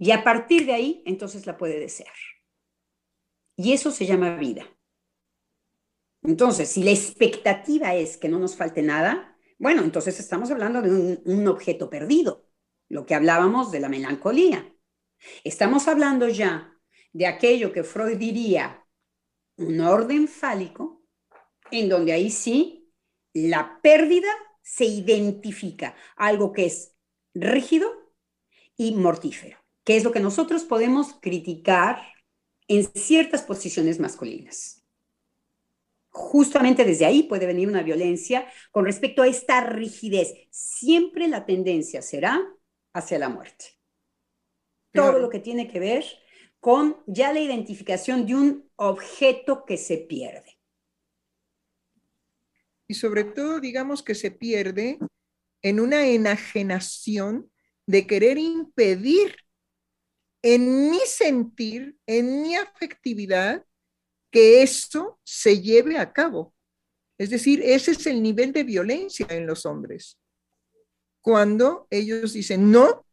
Y 0.00 0.12
a 0.12 0.24
partir 0.24 0.64
de 0.64 0.72
ahí, 0.72 1.02
entonces 1.04 1.46
la 1.46 1.58
puede 1.58 1.78
desear. 1.78 2.14
Y 3.54 3.74
eso 3.74 3.90
se 3.90 4.06
llama 4.06 4.34
vida. 4.36 4.64
Entonces, 6.22 6.70
si 6.70 6.82
la 6.82 6.90
expectativa 6.90 7.94
es 7.94 8.16
que 8.16 8.30
no 8.30 8.38
nos 8.38 8.56
falte 8.56 8.80
nada, 8.80 9.36
bueno, 9.58 9.82
entonces 9.82 10.18
estamos 10.18 10.50
hablando 10.50 10.80
de 10.80 11.20
un, 11.22 11.46
objeto 11.46 11.90
perdido, 11.90 12.48
lo 12.88 13.04
que 13.04 13.14
hablábamos 13.14 13.70
de 13.72 13.80
la 13.80 13.90
melancolía. 13.90 14.74
Estamos 15.44 15.86
hablando 15.86 16.28
ya 16.28 16.74
de 17.12 17.26
aquello 17.26 17.70
que 17.70 17.84
Freud 17.84 18.16
diría 18.16 18.86
un 19.58 19.82
orden 19.82 20.28
fálico, 20.28 21.04
en 21.70 21.90
donde 21.90 22.14
ahí 22.14 22.30
sí 22.30 22.90
la 23.34 23.82
pérdida 23.82 24.32
se 24.62 24.86
identifica, 24.86 25.94
algo 26.16 26.54
que 26.54 26.64
es 26.64 26.96
rígido 27.34 28.14
y 28.78 28.94
mortífero 28.94 29.59
que 29.90 29.96
es 29.96 30.04
lo 30.04 30.12
que 30.12 30.20
nosotros 30.20 30.62
podemos 30.62 31.14
criticar 31.20 32.00
en 32.68 32.84
ciertas 32.94 33.42
posiciones 33.42 33.98
masculinas. 33.98 34.84
Justamente 36.10 36.84
desde 36.84 37.06
ahí 37.06 37.24
puede 37.24 37.44
venir 37.44 37.66
una 37.66 37.82
violencia 37.82 38.46
con 38.70 38.84
respecto 38.84 39.22
a 39.22 39.26
esta 39.26 39.62
rigidez. 39.62 40.32
Siempre 40.52 41.26
la 41.26 41.44
tendencia 41.44 42.02
será 42.02 42.40
hacia 42.92 43.18
la 43.18 43.30
muerte. 43.30 43.80
Todo 44.92 45.18
lo 45.18 45.28
que 45.28 45.40
tiene 45.40 45.66
que 45.66 45.80
ver 45.80 46.04
con 46.60 46.98
ya 47.08 47.32
la 47.32 47.40
identificación 47.40 48.26
de 48.26 48.36
un 48.36 48.70
objeto 48.76 49.64
que 49.64 49.76
se 49.76 49.98
pierde. 49.98 50.60
Y 52.86 52.94
sobre 52.94 53.24
todo, 53.24 53.58
digamos 53.58 54.04
que 54.04 54.14
se 54.14 54.30
pierde 54.30 55.00
en 55.62 55.80
una 55.80 56.06
enajenación 56.06 57.50
de 57.86 58.06
querer 58.06 58.38
impedir 58.38 59.34
en 60.42 60.90
mi 60.90 61.00
sentir, 61.06 61.96
en 62.06 62.42
mi 62.42 62.56
afectividad, 62.56 63.64
que 64.30 64.62
esto 64.62 65.20
se 65.24 65.60
lleve 65.60 65.98
a 65.98 66.12
cabo. 66.12 66.54
Es 67.18 67.30
decir, 67.30 67.62
ese 67.62 67.90
es 67.92 68.06
el 68.06 68.22
nivel 68.22 68.52
de 68.52 68.64
violencia 68.64 69.26
en 69.28 69.46
los 69.46 69.66
hombres. 69.66 70.18
Cuando 71.20 71.86
ellos 71.90 72.32
dicen, 72.32 72.70
no, 72.70 73.04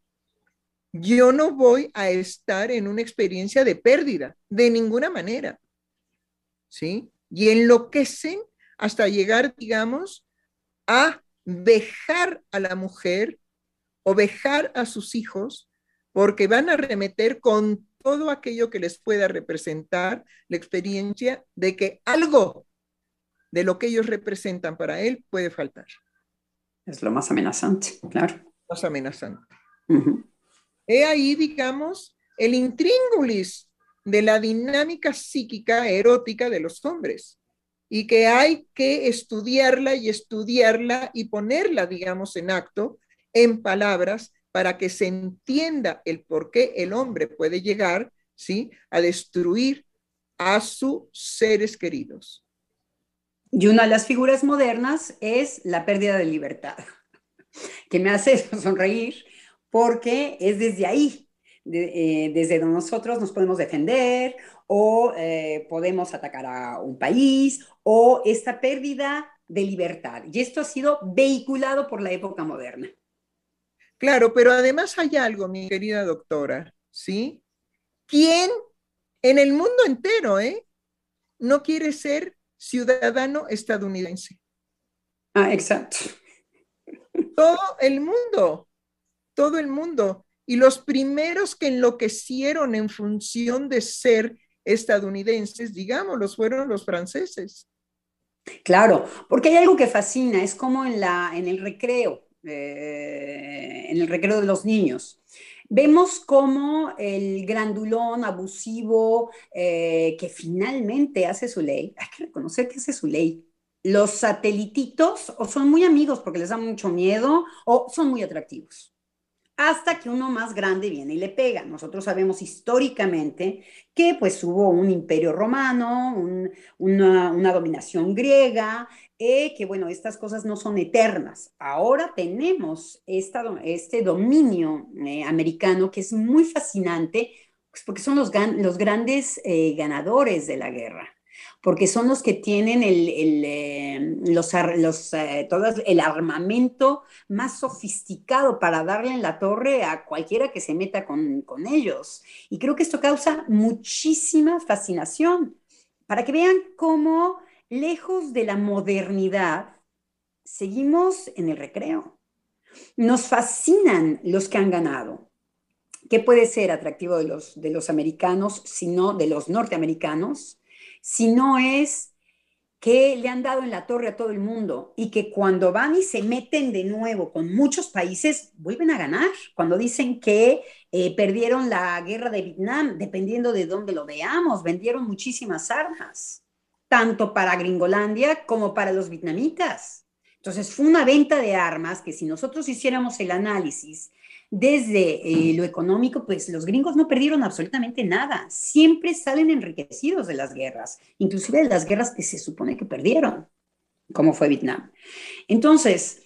yo 0.94 1.32
no 1.34 1.52
voy 1.52 1.92
a 1.94 2.10
estar 2.10 2.72
en 2.72 2.88
una 2.88 3.02
experiencia 3.02 3.64
de 3.64 3.76
pérdida, 3.76 4.38
de 4.50 4.70
ninguna 4.70 5.10
manera. 5.10 5.60
¿Sí? 6.70 7.12
Y 7.30 7.50
enloquecen 7.50 8.40
hasta 8.78 9.08
llegar, 9.08 9.54
digamos, 9.58 10.26
a 10.86 11.22
dejar 11.44 12.44
a 12.52 12.60
la 12.60 12.76
mujer 12.76 13.40
o 14.04 14.14
dejar 14.14 14.72
a 14.76 14.86
sus 14.86 15.16
hijos 15.16 15.67
porque 16.18 16.48
van 16.48 16.68
a 16.68 16.78
remeter 16.78 17.40
con 17.40 17.88
todo 18.02 18.32
aquello 18.32 18.72
que 18.72 18.80
les 18.80 18.98
pueda 18.98 19.28
representar 19.28 20.26
la 20.48 20.58
experiencia 20.58 21.46
de 21.54 21.76
que 21.76 22.02
algo 22.06 22.66
de 23.52 23.64
lo 23.64 23.78
que 23.78 23.86
ellos 23.86 24.08
representan 24.08 24.78
para 24.78 25.00
él 25.02 25.24
puede 25.30 25.52
faltar. 25.52 25.86
Es 26.88 27.04
lo 27.04 27.12
más 27.12 27.30
amenazante, 27.30 28.00
claro. 28.10 28.34
Más 28.68 28.84
amenazante. 28.84 29.44
He 30.88 31.06
ahí, 31.06 31.36
digamos, 31.36 32.18
el 32.36 32.56
intríngulis 32.56 33.70
de 34.04 34.24
la 34.24 34.40
dinámica 34.40 35.14
psíquica 35.14 35.88
erótica 35.88 36.50
de 36.50 36.62
los 36.62 36.84
hombres 36.84 37.40
y 37.90 38.08
que 38.08 38.26
hay 38.26 38.68
que 38.74 39.08
estudiarla 39.08 39.94
y 39.94 40.10
estudiarla 40.10 41.12
y 41.14 41.26
ponerla, 41.26 41.86
digamos, 41.86 42.36
en 42.38 42.50
acto, 42.50 42.98
en 43.34 43.62
palabras, 43.62 44.34
para 44.58 44.76
que 44.76 44.90
se 44.90 45.06
entienda 45.06 46.02
el 46.04 46.24
por 46.24 46.50
qué 46.50 46.74
el 46.78 46.92
hombre 46.92 47.28
puede 47.28 47.62
llegar, 47.62 48.12
¿sí?, 48.34 48.72
a 48.90 49.02
destruir 49.02 49.86
a 50.40 50.60
sus 50.62 51.04
seres 51.14 51.78
queridos. 51.78 52.44
Y 53.52 53.68
una 53.68 53.84
de 53.84 53.90
las 53.90 54.08
figuras 54.08 54.44
modernas 54.44 55.16
es 55.22 55.62
la 55.64 55.86
pérdida 55.86 56.18
de 56.18 56.26
libertad, 56.26 56.76
que 57.92 58.00
me 58.00 58.10
hace 58.10 58.36
sonreír 58.60 59.24
porque 59.70 60.40
es 60.40 60.58
desde 60.58 60.88
ahí, 60.88 61.30
eh, 61.72 62.32
desde 62.34 62.58
donde 62.58 62.74
nosotros 62.74 63.20
nos 63.20 63.34
podemos 63.34 63.60
defender 63.60 64.38
o 64.66 65.14
eh, 65.16 65.68
podemos 65.70 66.16
atacar 66.16 66.48
a 66.48 66.80
un 66.82 66.98
país 66.98 67.64
o 67.84 68.24
esta 68.26 68.60
pérdida 68.60 69.30
de 69.48 69.62
libertad. 69.62 70.24
Y 70.34 70.40
esto 70.40 70.62
ha 70.62 70.64
sido 70.64 70.98
vehiculado 71.04 71.88
por 71.88 72.02
la 72.02 72.10
época 72.12 72.44
moderna. 72.44 72.90
Claro, 73.98 74.34
pero 74.34 74.52
además 74.52 74.98
hay 74.98 75.18
algo, 75.18 75.48
mi 75.48 75.68
querida 75.70 76.04
doctora, 76.04 76.74
¿sí? 76.92 77.44
¿Quién 78.06 78.52
en 79.22 79.40
el 79.40 79.54
mundo 79.54 79.84
entero, 79.86 80.40
eh, 80.40 80.66
no 81.40 81.64
quiere 81.64 81.92
ser 81.92 82.38
ciudadano 82.58 83.48
estadounidense? 83.48 84.40
Ah, 85.34 85.54
exacto. 85.54 85.98
Todo 87.36 87.78
el 87.80 88.00
mundo, 88.00 88.70
todo 89.36 89.58
el 89.60 89.68
mundo. 89.68 90.26
Y 90.46 90.56
los 90.56 90.80
primeros 90.80 91.56
que 91.56 91.68
enloquecieron 91.68 92.74
en 92.76 92.90
función 92.90 93.68
de 93.70 93.82
ser 93.82 94.38
estadounidenses, 94.64 95.74
digámoslo, 95.74 96.28
fueron 96.30 96.70
los 96.70 96.86
franceses. 96.86 97.68
Claro, 98.64 99.06
porque 99.28 99.50
hay 99.50 99.58
algo 99.58 99.76
que 99.76 99.88
fascina, 99.88 100.42
es 100.42 100.56
como 100.56 100.86
en, 100.86 101.00
la, 101.02 101.32
en 101.36 101.48
el 101.48 101.60
recreo, 101.60 102.27
eh, 102.48 103.88
en 103.90 104.02
el 104.02 104.08
recreo 104.08 104.42
de 104.42 104.48
los 104.48 104.66
niños. 104.66 105.22
Vemos 105.70 106.20
como 106.20 106.94
el 106.98 107.46
grandulón 107.46 108.24
abusivo 108.24 109.32
eh, 109.54 110.16
que 110.20 110.30
finalmente 110.30 111.26
hace 111.26 111.48
su 111.48 111.62
ley, 111.62 111.94
hay 111.98 112.08
que 112.16 112.26
reconocer 112.26 112.68
que 112.70 112.78
hace 112.78 112.94
su 112.94 113.08
ley. 113.08 113.46
Los 113.84 114.12
satelititos 114.12 115.34
o 115.38 115.46
son 115.46 115.70
muy 115.70 115.84
amigos 115.84 116.20
porque 116.20 116.40
les 116.40 116.50
da 116.50 116.58
mucho 116.58 116.90
miedo 116.90 117.46
o 117.66 117.88
son 117.94 118.10
muy 118.10 118.24
atractivos 118.24 118.98
hasta 119.58 120.00
que 120.00 120.10
uno 120.10 120.30
más 120.30 120.54
grande 120.54 120.90
viene 120.90 121.16
y 121.16 121.18
le 121.18 121.30
pega. 121.30 121.66
Nosotros 121.66 122.06
sabemos 122.06 122.42
históricamente 122.44 123.66
que 123.94 124.16
pues 124.20 124.44
hubo 124.44 124.70
un 124.70 124.92
imperio 124.92 125.34
romano, 125.34 126.16
una, 126.78 127.54
dominación 127.54 128.14
griega, 128.14 128.88
eh, 129.20 129.54
que 129.58 129.66
bueno, 129.66 129.88
estas 129.90 130.18
cosas 130.18 130.46
no 130.46 130.56
son 130.56 130.78
eternas. 130.78 131.54
Ahora 131.60 132.14
tenemos 132.16 133.04
este 133.08 134.02
dominio 134.04 134.88
eh, 135.06 135.24
americano 135.24 135.92
que 135.92 136.02
es 136.02 136.14
muy 136.14 136.46
fascinante, 136.46 137.32
pues 137.72 137.84
porque 137.86 138.02
son 138.02 138.16
los, 138.18 138.32
los 138.58 138.78
grandes 138.78 139.42
eh, 139.44 139.76
ganadores 139.76 140.48
de 140.48 140.58
la 140.58 140.70
guerra 140.72 141.10
porque 141.62 141.88
son 141.88 142.08
los 142.08 142.22
que 142.24 142.34
tienen 142.34 142.84
el, 142.84 143.10
el, 143.10 143.44
eh, 143.46 144.16
los, 144.28 144.52
los 144.78 145.14
eh, 145.14 145.48
el 145.86 146.00
armamento 146.00 147.04
más 147.28 147.60
sofisticado 147.60 148.60
para 148.60 148.84
darle 148.84 149.12
en 149.12 149.22
la 149.22 149.40
torre 149.40 149.84
a 149.84 150.06
cualquiera 150.06 150.52
que 150.52 150.62
se 150.62 150.74
meta 150.76 151.06
con, 151.06 151.42
con 151.42 151.68
ellos. 151.68 152.24
Y 152.50 152.60
creo 152.60 152.76
que 152.76 152.84
esto 152.84 153.00
causa 153.00 153.46
muchísima 153.48 154.60
fascinación, 154.60 155.58
para 156.06 156.24
que 156.24 156.32
vean 156.32 156.56
cómo, 156.78 157.40
lejos 157.70 158.34
de 158.34 158.46
la 158.46 158.56
modernidad, 158.56 159.76
seguimos 160.44 161.32
en 161.36 161.50
el 161.50 161.58
recreo. 161.58 162.20
Nos 162.96 163.28
fascinan 163.28 164.20
los 164.24 164.50
que 164.50 164.58
han 164.58 164.72
ganado. 164.72 165.30
¿Qué 166.10 166.20
puede 166.20 166.46
ser 166.46 166.72
atractivo 166.72 167.18
de 167.18 167.26
los, 167.26 167.60
de 167.60 167.70
los 167.70 167.90
americanos, 167.90 168.62
sino 168.66 169.14
de 169.14 169.28
los 169.28 169.50
norteamericanos? 169.50 170.58
si 171.08 171.32
no 171.32 171.58
es 171.58 172.14
que 172.82 173.16
le 173.16 173.30
han 173.30 173.42
dado 173.42 173.64
en 173.64 173.72
la 173.72 173.88
torre 173.88 174.10
a 174.10 174.18
todo 174.18 174.30
el 174.30 174.40
mundo 174.40 174.94
y 174.98 175.10
que 175.10 175.32
cuando 175.32 175.72
van 175.72 175.96
y 175.96 176.04
se 176.04 176.22
meten 176.22 176.74
de 176.74 176.84
nuevo 176.84 177.32
con 177.32 177.56
muchos 177.56 177.88
países, 177.88 178.52
vuelven 178.58 178.92
a 178.92 178.98
ganar. 178.98 179.30
Cuando 179.56 179.78
dicen 179.78 180.20
que 180.20 180.64
eh, 180.92 181.16
perdieron 181.16 181.70
la 181.70 182.02
guerra 182.02 182.30
de 182.30 182.42
Vietnam, 182.42 182.98
dependiendo 182.98 183.54
de 183.54 183.66
dónde 183.66 183.94
lo 183.94 184.06
veamos, 184.06 184.64
vendieron 184.64 185.08
muchísimas 185.08 185.72
armas, 185.72 186.44
tanto 186.88 187.34
para 187.34 187.56
Gringolandia 187.56 188.46
como 188.46 188.74
para 188.74 188.92
los 188.92 189.10
vietnamitas. 189.10 190.06
Entonces 190.38 190.74
fue 190.74 190.86
una 190.86 191.04
venta 191.04 191.42
de 191.42 191.56
armas 191.56 192.02
que 192.02 192.14
si 192.14 192.26
nosotros 192.26 192.70
hiciéramos 192.70 193.20
el 193.20 193.32
análisis 193.32 194.12
desde 194.50 195.28
eh, 195.28 195.54
lo 195.56 195.66
económico, 195.66 196.26
pues 196.26 196.48
los 196.50 196.66
gringos 196.66 196.96
no 196.96 197.08
perdieron 197.08 197.44
absolutamente 197.44 198.04
nada. 198.04 198.46
Siempre 198.50 199.14
salen 199.14 199.50
enriquecidos 199.50 200.28
de 200.28 200.36
las 200.36 200.54
guerras, 200.54 201.00
inclusive 201.18 201.64
de 201.64 201.70
las 201.70 201.86
guerras 201.86 202.12
que 202.12 202.24
se 202.24 202.38
supone 202.38 202.78
que 202.78 202.86
perdieron, 202.86 203.48
como 204.14 204.34
fue 204.34 204.48
Vietnam. 204.48 204.92
Entonces... 205.48 206.24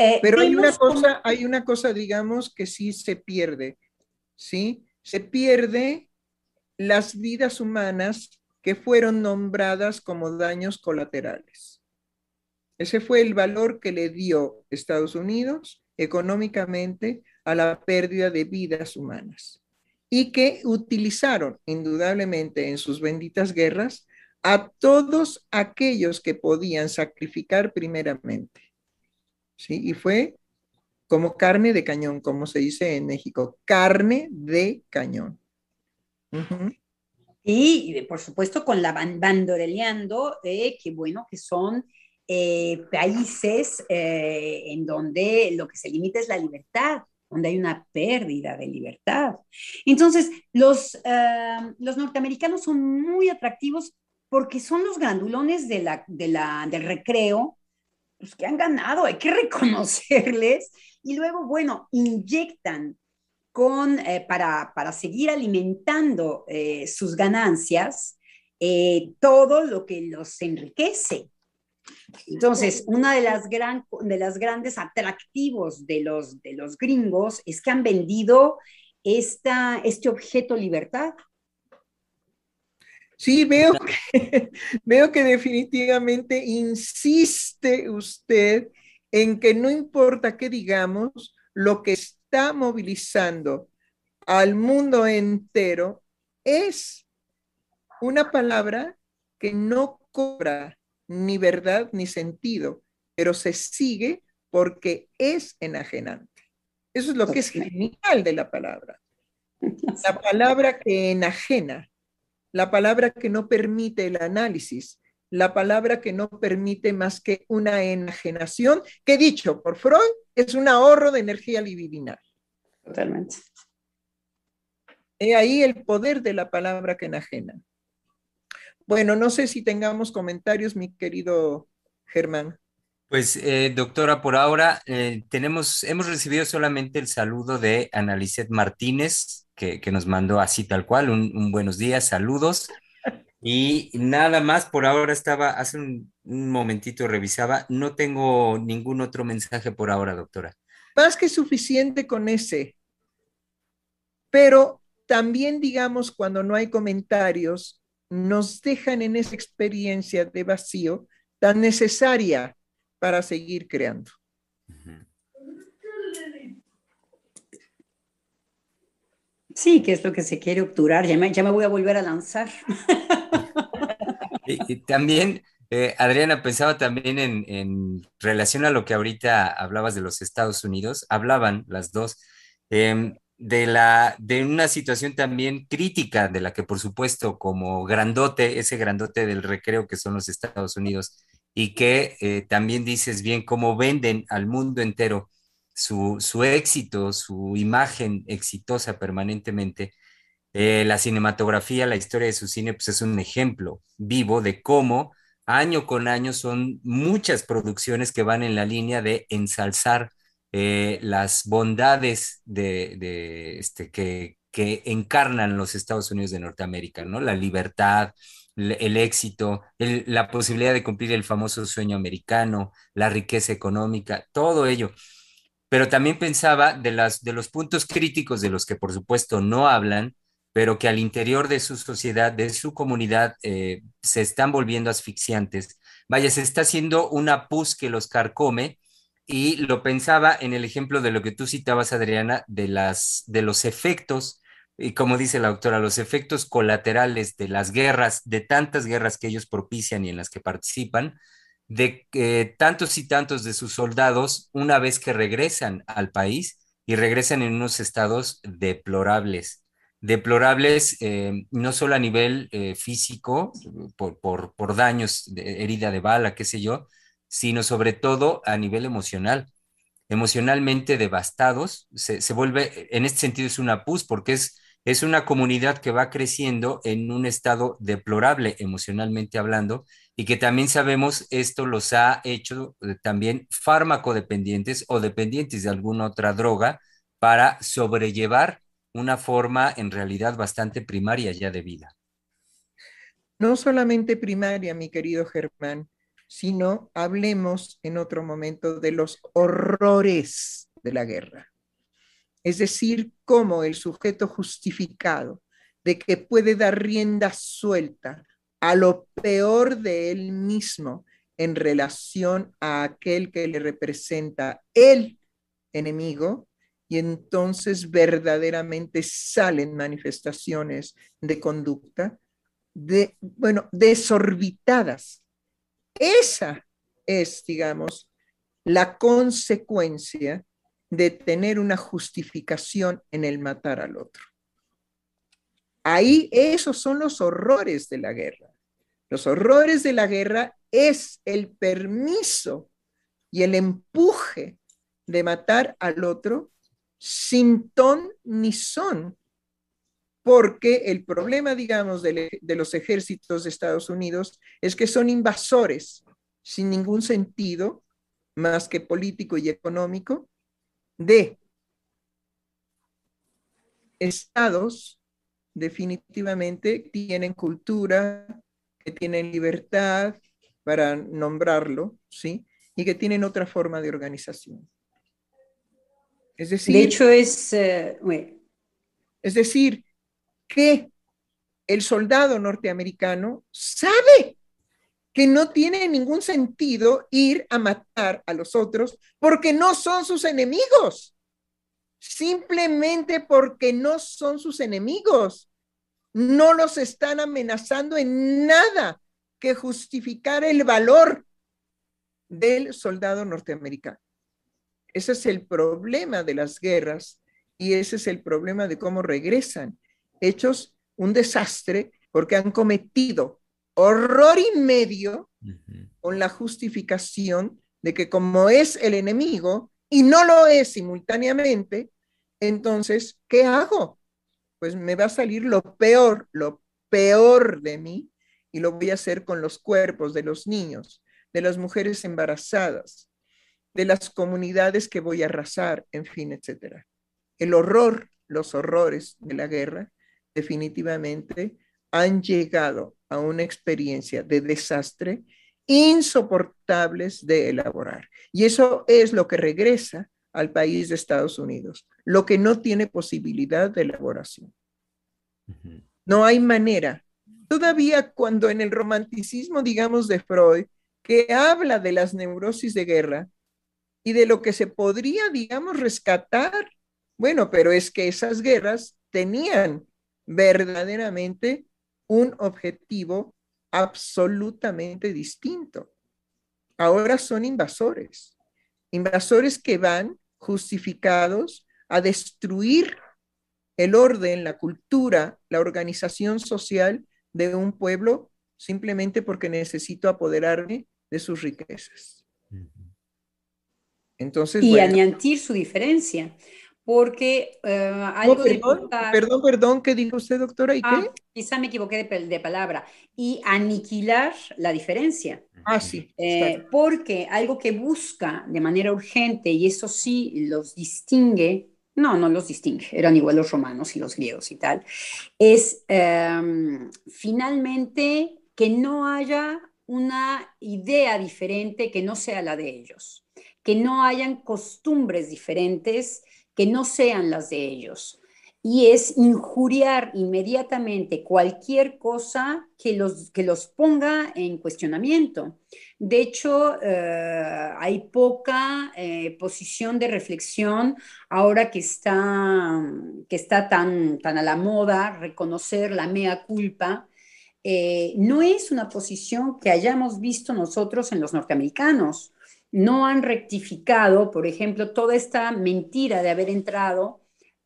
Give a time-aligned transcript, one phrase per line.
[0.00, 3.76] Eh, Pero hay una cosa, hay una cosa, digamos, que sí se pierde,
[4.36, 4.86] ¿sí?
[5.02, 6.08] Se pierde
[6.76, 11.82] las vidas humanas que fueron nombradas como daños colaterales.
[12.78, 18.96] Ese fue el valor que le dio Estados Unidos económicamente a la pérdida de vidas
[18.96, 19.62] humanas
[20.10, 24.06] y que utilizaron indudablemente en sus benditas guerras
[24.42, 28.62] a todos aquellos que podían sacrificar primeramente.
[29.56, 29.80] ¿Sí?
[29.82, 30.36] Y fue
[31.08, 35.40] como carne de cañón, como se dice en México, carne de cañón.
[37.44, 41.84] Y por supuesto con la bandoreleando, eh, que bueno, que son
[42.26, 47.86] eh, países eh, en donde lo que se limita es la libertad donde hay una
[47.92, 49.36] pérdida de libertad.
[49.84, 53.94] Entonces, los, eh, los norteamericanos son muy atractivos
[54.28, 57.58] porque son los grandulones de de la, del recreo,
[58.18, 60.70] pues que han ganado, hay que reconocerles,
[61.02, 62.97] y luego, bueno, inyectan
[63.58, 68.16] con, eh, para, para, seguir alimentando eh, sus ganancias
[69.18, 71.28] todo lo que los enriquece.
[72.28, 77.72] Entonces, una de las, de las grandes atractivos de los, de los gringos es que
[77.72, 78.58] han vendido
[79.02, 81.14] esta, este objeto libertad?
[83.16, 84.50] Sí, veo que,
[84.84, 88.68] veo que definitivamente insiste usted
[89.10, 91.96] en que no importa qué digamos, lo que
[92.30, 93.70] está movilizando
[94.26, 96.02] al mundo entero
[96.44, 97.06] es
[98.02, 98.98] una palabra
[99.38, 102.82] que no cobra ni verdad ni sentido,
[103.14, 106.42] pero se sigue porque es enajenante.
[106.92, 109.00] Eso es lo que es genial de la palabra.
[110.04, 111.90] La palabra que enajena,
[112.52, 115.00] la palabra que no permite el análisis,
[115.30, 120.68] la palabra que no permite más que una enajenación, que dicho por Freud, es un
[120.68, 122.18] ahorro de energía libidinal.
[122.84, 123.36] Totalmente.
[125.18, 127.54] He ahí el poder de la palabra que enajena.
[128.86, 131.68] Bueno, no sé si tengamos comentarios, mi querido
[132.06, 132.58] Germán.
[133.08, 139.46] Pues, eh, doctora, por ahora eh, tenemos, hemos recibido solamente el saludo de Analicet Martínez,
[139.54, 142.68] que, nos mandó así tal cual, un, buenos días, saludos.
[143.40, 149.24] Y nada más, por ahora estaba, hace un, un, momentito revisaba, no tengo ningún otro
[149.24, 150.54] mensaje por ahora, doctora.
[150.96, 152.76] Más que suficiente con ese.
[154.30, 157.80] Pero también, digamos, cuando no hay comentarios,
[158.10, 161.06] nos dejan en esa experiencia de vacío
[161.38, 162.56] tan necesaria
[162.98, 164.10] para seguir creando.
[169.58, 171.04] Sí, que es lo que se quiere obturar.
[171.04, 172.48] Ya me, ya me voy a volver a lanzar.
[174.50, 180.00] Y, también, eh, Adriana, pensaba también en, en, relación a lo que ahorita hablabas de
[180.00, 182.16] los Estados Unidos, hablaban las dos.
[182.70, 188.58] Em, de, la, de una situación también crítica, de la que por supuesto como grandote,
[188.58, 193.44] ese grandote del recreo que son los Estados Unidos, y que eh, también dices bien
[193.44, 195.28] cómo venden al mundo entero
[195.78, 199.92] su, su éxito, su imagen exitosa permanentemente.
[200.52, 205.12] Eh, la cinematografía, la historia de su cine, pues es un ejemplo vivo de cómo
[205.46, 210.10] año con año son muchas producciones que van en la línea de ensalzar
[210.52, 217.20] eh, las bondades de, este, que, encarnan los Estados Unidos de Norteamérica, ¿no?
[217.20, 218.12] La libertad,
[218.56, 224.92] el éxito, la posibilidad de cumplir el famoso sueño americano, la riqueza económica, todo ello.
[225.68, 229.68] Pero también pensaba de, las, de los puntos críticos de los que por supuesto no
[229.68, 230.14] hablan,
[230.52, 235.78] pero que al interior de su sociedad, de su comunidad, eh, se están volviendo asfixiantes.
[236.08, 238.78] Vaya, se está haciendo una pus que los carcome
[239.26, 243.42] y lo pensaba en el ejemplo de lo que tú citabas, Adriana, de, las, de
[243.42, 244.40] los efectos,
[244.78, 249.26] y como dice la doctora, los efectos colaterales de las guerras, de tantas guerras que
[249.26, 251.18] ellos propician y en las que participan,
[251.68, 256.96] de que tantos y tantos de sus soldados, una vez que regresan al país y
[256.96, 259.64] regresan en unos estados deplorables,
[260.00, 263.52] deplorables eh, no solo a nivel eh, físico,
[263.96, 266.86] por, por, por daños, de herida de bala, qué sé yo,
[267.28, 269.46] sino sobre todo a nivel emocional.
[270.08, 275.78] Emocionalmente devastados, se, vuelve, en este sentido es una PUS porque es, es una comunidad
[275.78, 279.84] que va creciendo en un estado deplorable emocionalmente hablando
[280.20, 285.70] y que también sabemos esto los ha hecho eh, también fármaco dependientes o dependientes de
[285.70, 286.80] alguna otra droga
[287.20, 288.60] para sobrellevar
[288.92, 291.96] una forma en realidad bastante primaria ya de vida.
[293.38, 295.88] No solamente primaria, mi querido Germán,
[296.26, 301.52] sino hablemos en otro momento de los horrores de la guerra.
[302.42, 305.40] Es decir, cómo el sujeto justificado
[305.84, 308.24] de que puede dar rienda suelta
[308.60, 311.04] a lo peor de él mismo
[311.36, 315.18] en relación a aquel que le representa el
[315.72, 316.48] enemigo,
[316.88, 322.18] y entonces verdaderamente salen manifestaciones de conducta,
[322.74, 325.22] de, bueno, desorbitadas,
[325.98, 326.66] esa
[327.06, 328.10] es, digamos,
[328.64, 330.44] la consecuencia
[330.90, 334.22] de tener una justificación en el matar al otro.
[335.84, 338.47] Ahí esos son los horrores de la guerra.
[339.10, 342.70] Los horrores de la guerra es el permiso
[343.30, 344.58] y el empuje
[345.06, 346.52] de matar al otro
[346.98, 349.16] sin ton ni son,
[350.22, 356.04] porque el problema, digamos, de, los ejércitos de Estados Unidos es que son invasores
[356.42, 357.82] sin ningún sentido
[358.36, 360.28] más que político y económico
[360.98, 361.38] de
[363.98, 365.00] estados
[365.54, 368.37] definitivamente tienen cultura,
[368.78, 370.16] que tienen libertad
[370.62, 372.46] para nombrarlo, ¿sí?
[372.76, 374.68] Y que tienen otra forma de organización.
[376.36, 376.74] Es decir...
[376.74, 377.98] De hecho es, eh,
[379.22, 379.84] Es decir,
[380.46, 380.90] que
[381.66, 384.38] el soldado norteamericano sabe
[385.12, 390.24] que no tiene ningún sentido ir a matar a los otros porque no son sus
[390.24, 391.16] enemigos.
[391.98, 395.50] Simplemente porque no son sus enemigos.
[396.12, 399.00] No los están amenazando en nada
[399.38, 401.26] que justificar el valor
[402.28, 403.98] del soldado norteamericano.
[404.92, 407.20] Ese es el problema de las guerras
[407.56, 409.78] y ese es el problema de cómo regresan
[410.20, 413.40] hechos un desastre porque han cometido
[413.74, 415.30] horror y medio
[416.00, 421.90] con la justificación de que como es el enemigo y no lo es simultáneamente,
[422.40, 423.97] entonces, ¿qué hago?
[424.58, 428.10] Pues me va a salir lo peor, lo peor de mí
[428.52, 431.02] y lo voy a hacer con los cuerpos de los niños,
[431.32, 433.08] de las mujeres embarazadas,
[433.74, 436.86] de las comunidades que voy a arrasar, en fin, etcétera.
[437.38, 439.92] El horror, los horrores de la guerra,
[440.34, 441.56] definitivamente
[441.90, 445.22] han llegado a una experiencia de desastre
[445.66, 448.08] insoportables de elaborar.
[448.32, 452.86] Y eso es lo que regresa al país de Estados Unidos, lo que no tiene
[452.86, 454.54] posibilidad de elaboración.
[456.06, 457.04] No hay manera.
[457.48, 460.64] Todavía cuando en el romanticismo, digamos, de Freud,
[461.02, 463.28] que habla de las neurosis de guerra
[464.02, 466.70] y de lo que se podría, digamos, rescatar,
[467.18, 469.86] bueno, pero es que esas guerras tenían
[470.24, 471.66] verdaderamente
[472.06, 473.34] un objetivo
[473.70, 475.92] absolutamente distinto.
[476.78, 478.34] Ahora son invasores,
[478.90, 482.96] invasores que van justificados a destruir
[483.76, 491.18] el orden, la cultura, la organización social de un pueblo simplemente porque necesito apoderarme de
[491.18, 492.24] sus riquezas.
[494.18, 496.34] Entonces, y añadir su diferencia
[496.88, 500.74] porque uh, algo perdón, perdón, perdón, ¿qué dijo usted, doctora?
[500.74, 501.22] ¿Y ah, qué?
[501.34, 502.86] Quizá me equivoqué de, de, palabra.
[503.14, 505.44] Y aniquilar la diferencia.
[505.66, 506.08] Ah, sí.
[506.16, 511.68] Eh, porque algo que busca de manera urgente, y eso sí los distingue,
[511.98, 514.84] no, no los distingue, eran igual los romanos y los griegos y tal,
[515.38, 523.26] es um, finalmente que no haya una idea diferente que no sea la de ellos,
[523.62, 526.22] que no hayan costumbres diferentes
[526.58, 528.20] que no sean las de ellos.
[528.60, 535.58] Y es injuriar inmediatamente cualquier cosa que los, que los ponga en cuestionamiento.
[535.98, 540.96] De hecho, eh, hay poca eh, posición de reflexión
[541.30, 542.82] ahora que está,
[543.28, 547.08] que está tan, tan a la moda reconocer la mea culpa.
[547.62, 552.32] Eh, no es una posición que hayamos visto nosotros en los norteamericanos
[552.70, 557.20] no han rectificado, por ejemplo, toda esta mentira de haber entrado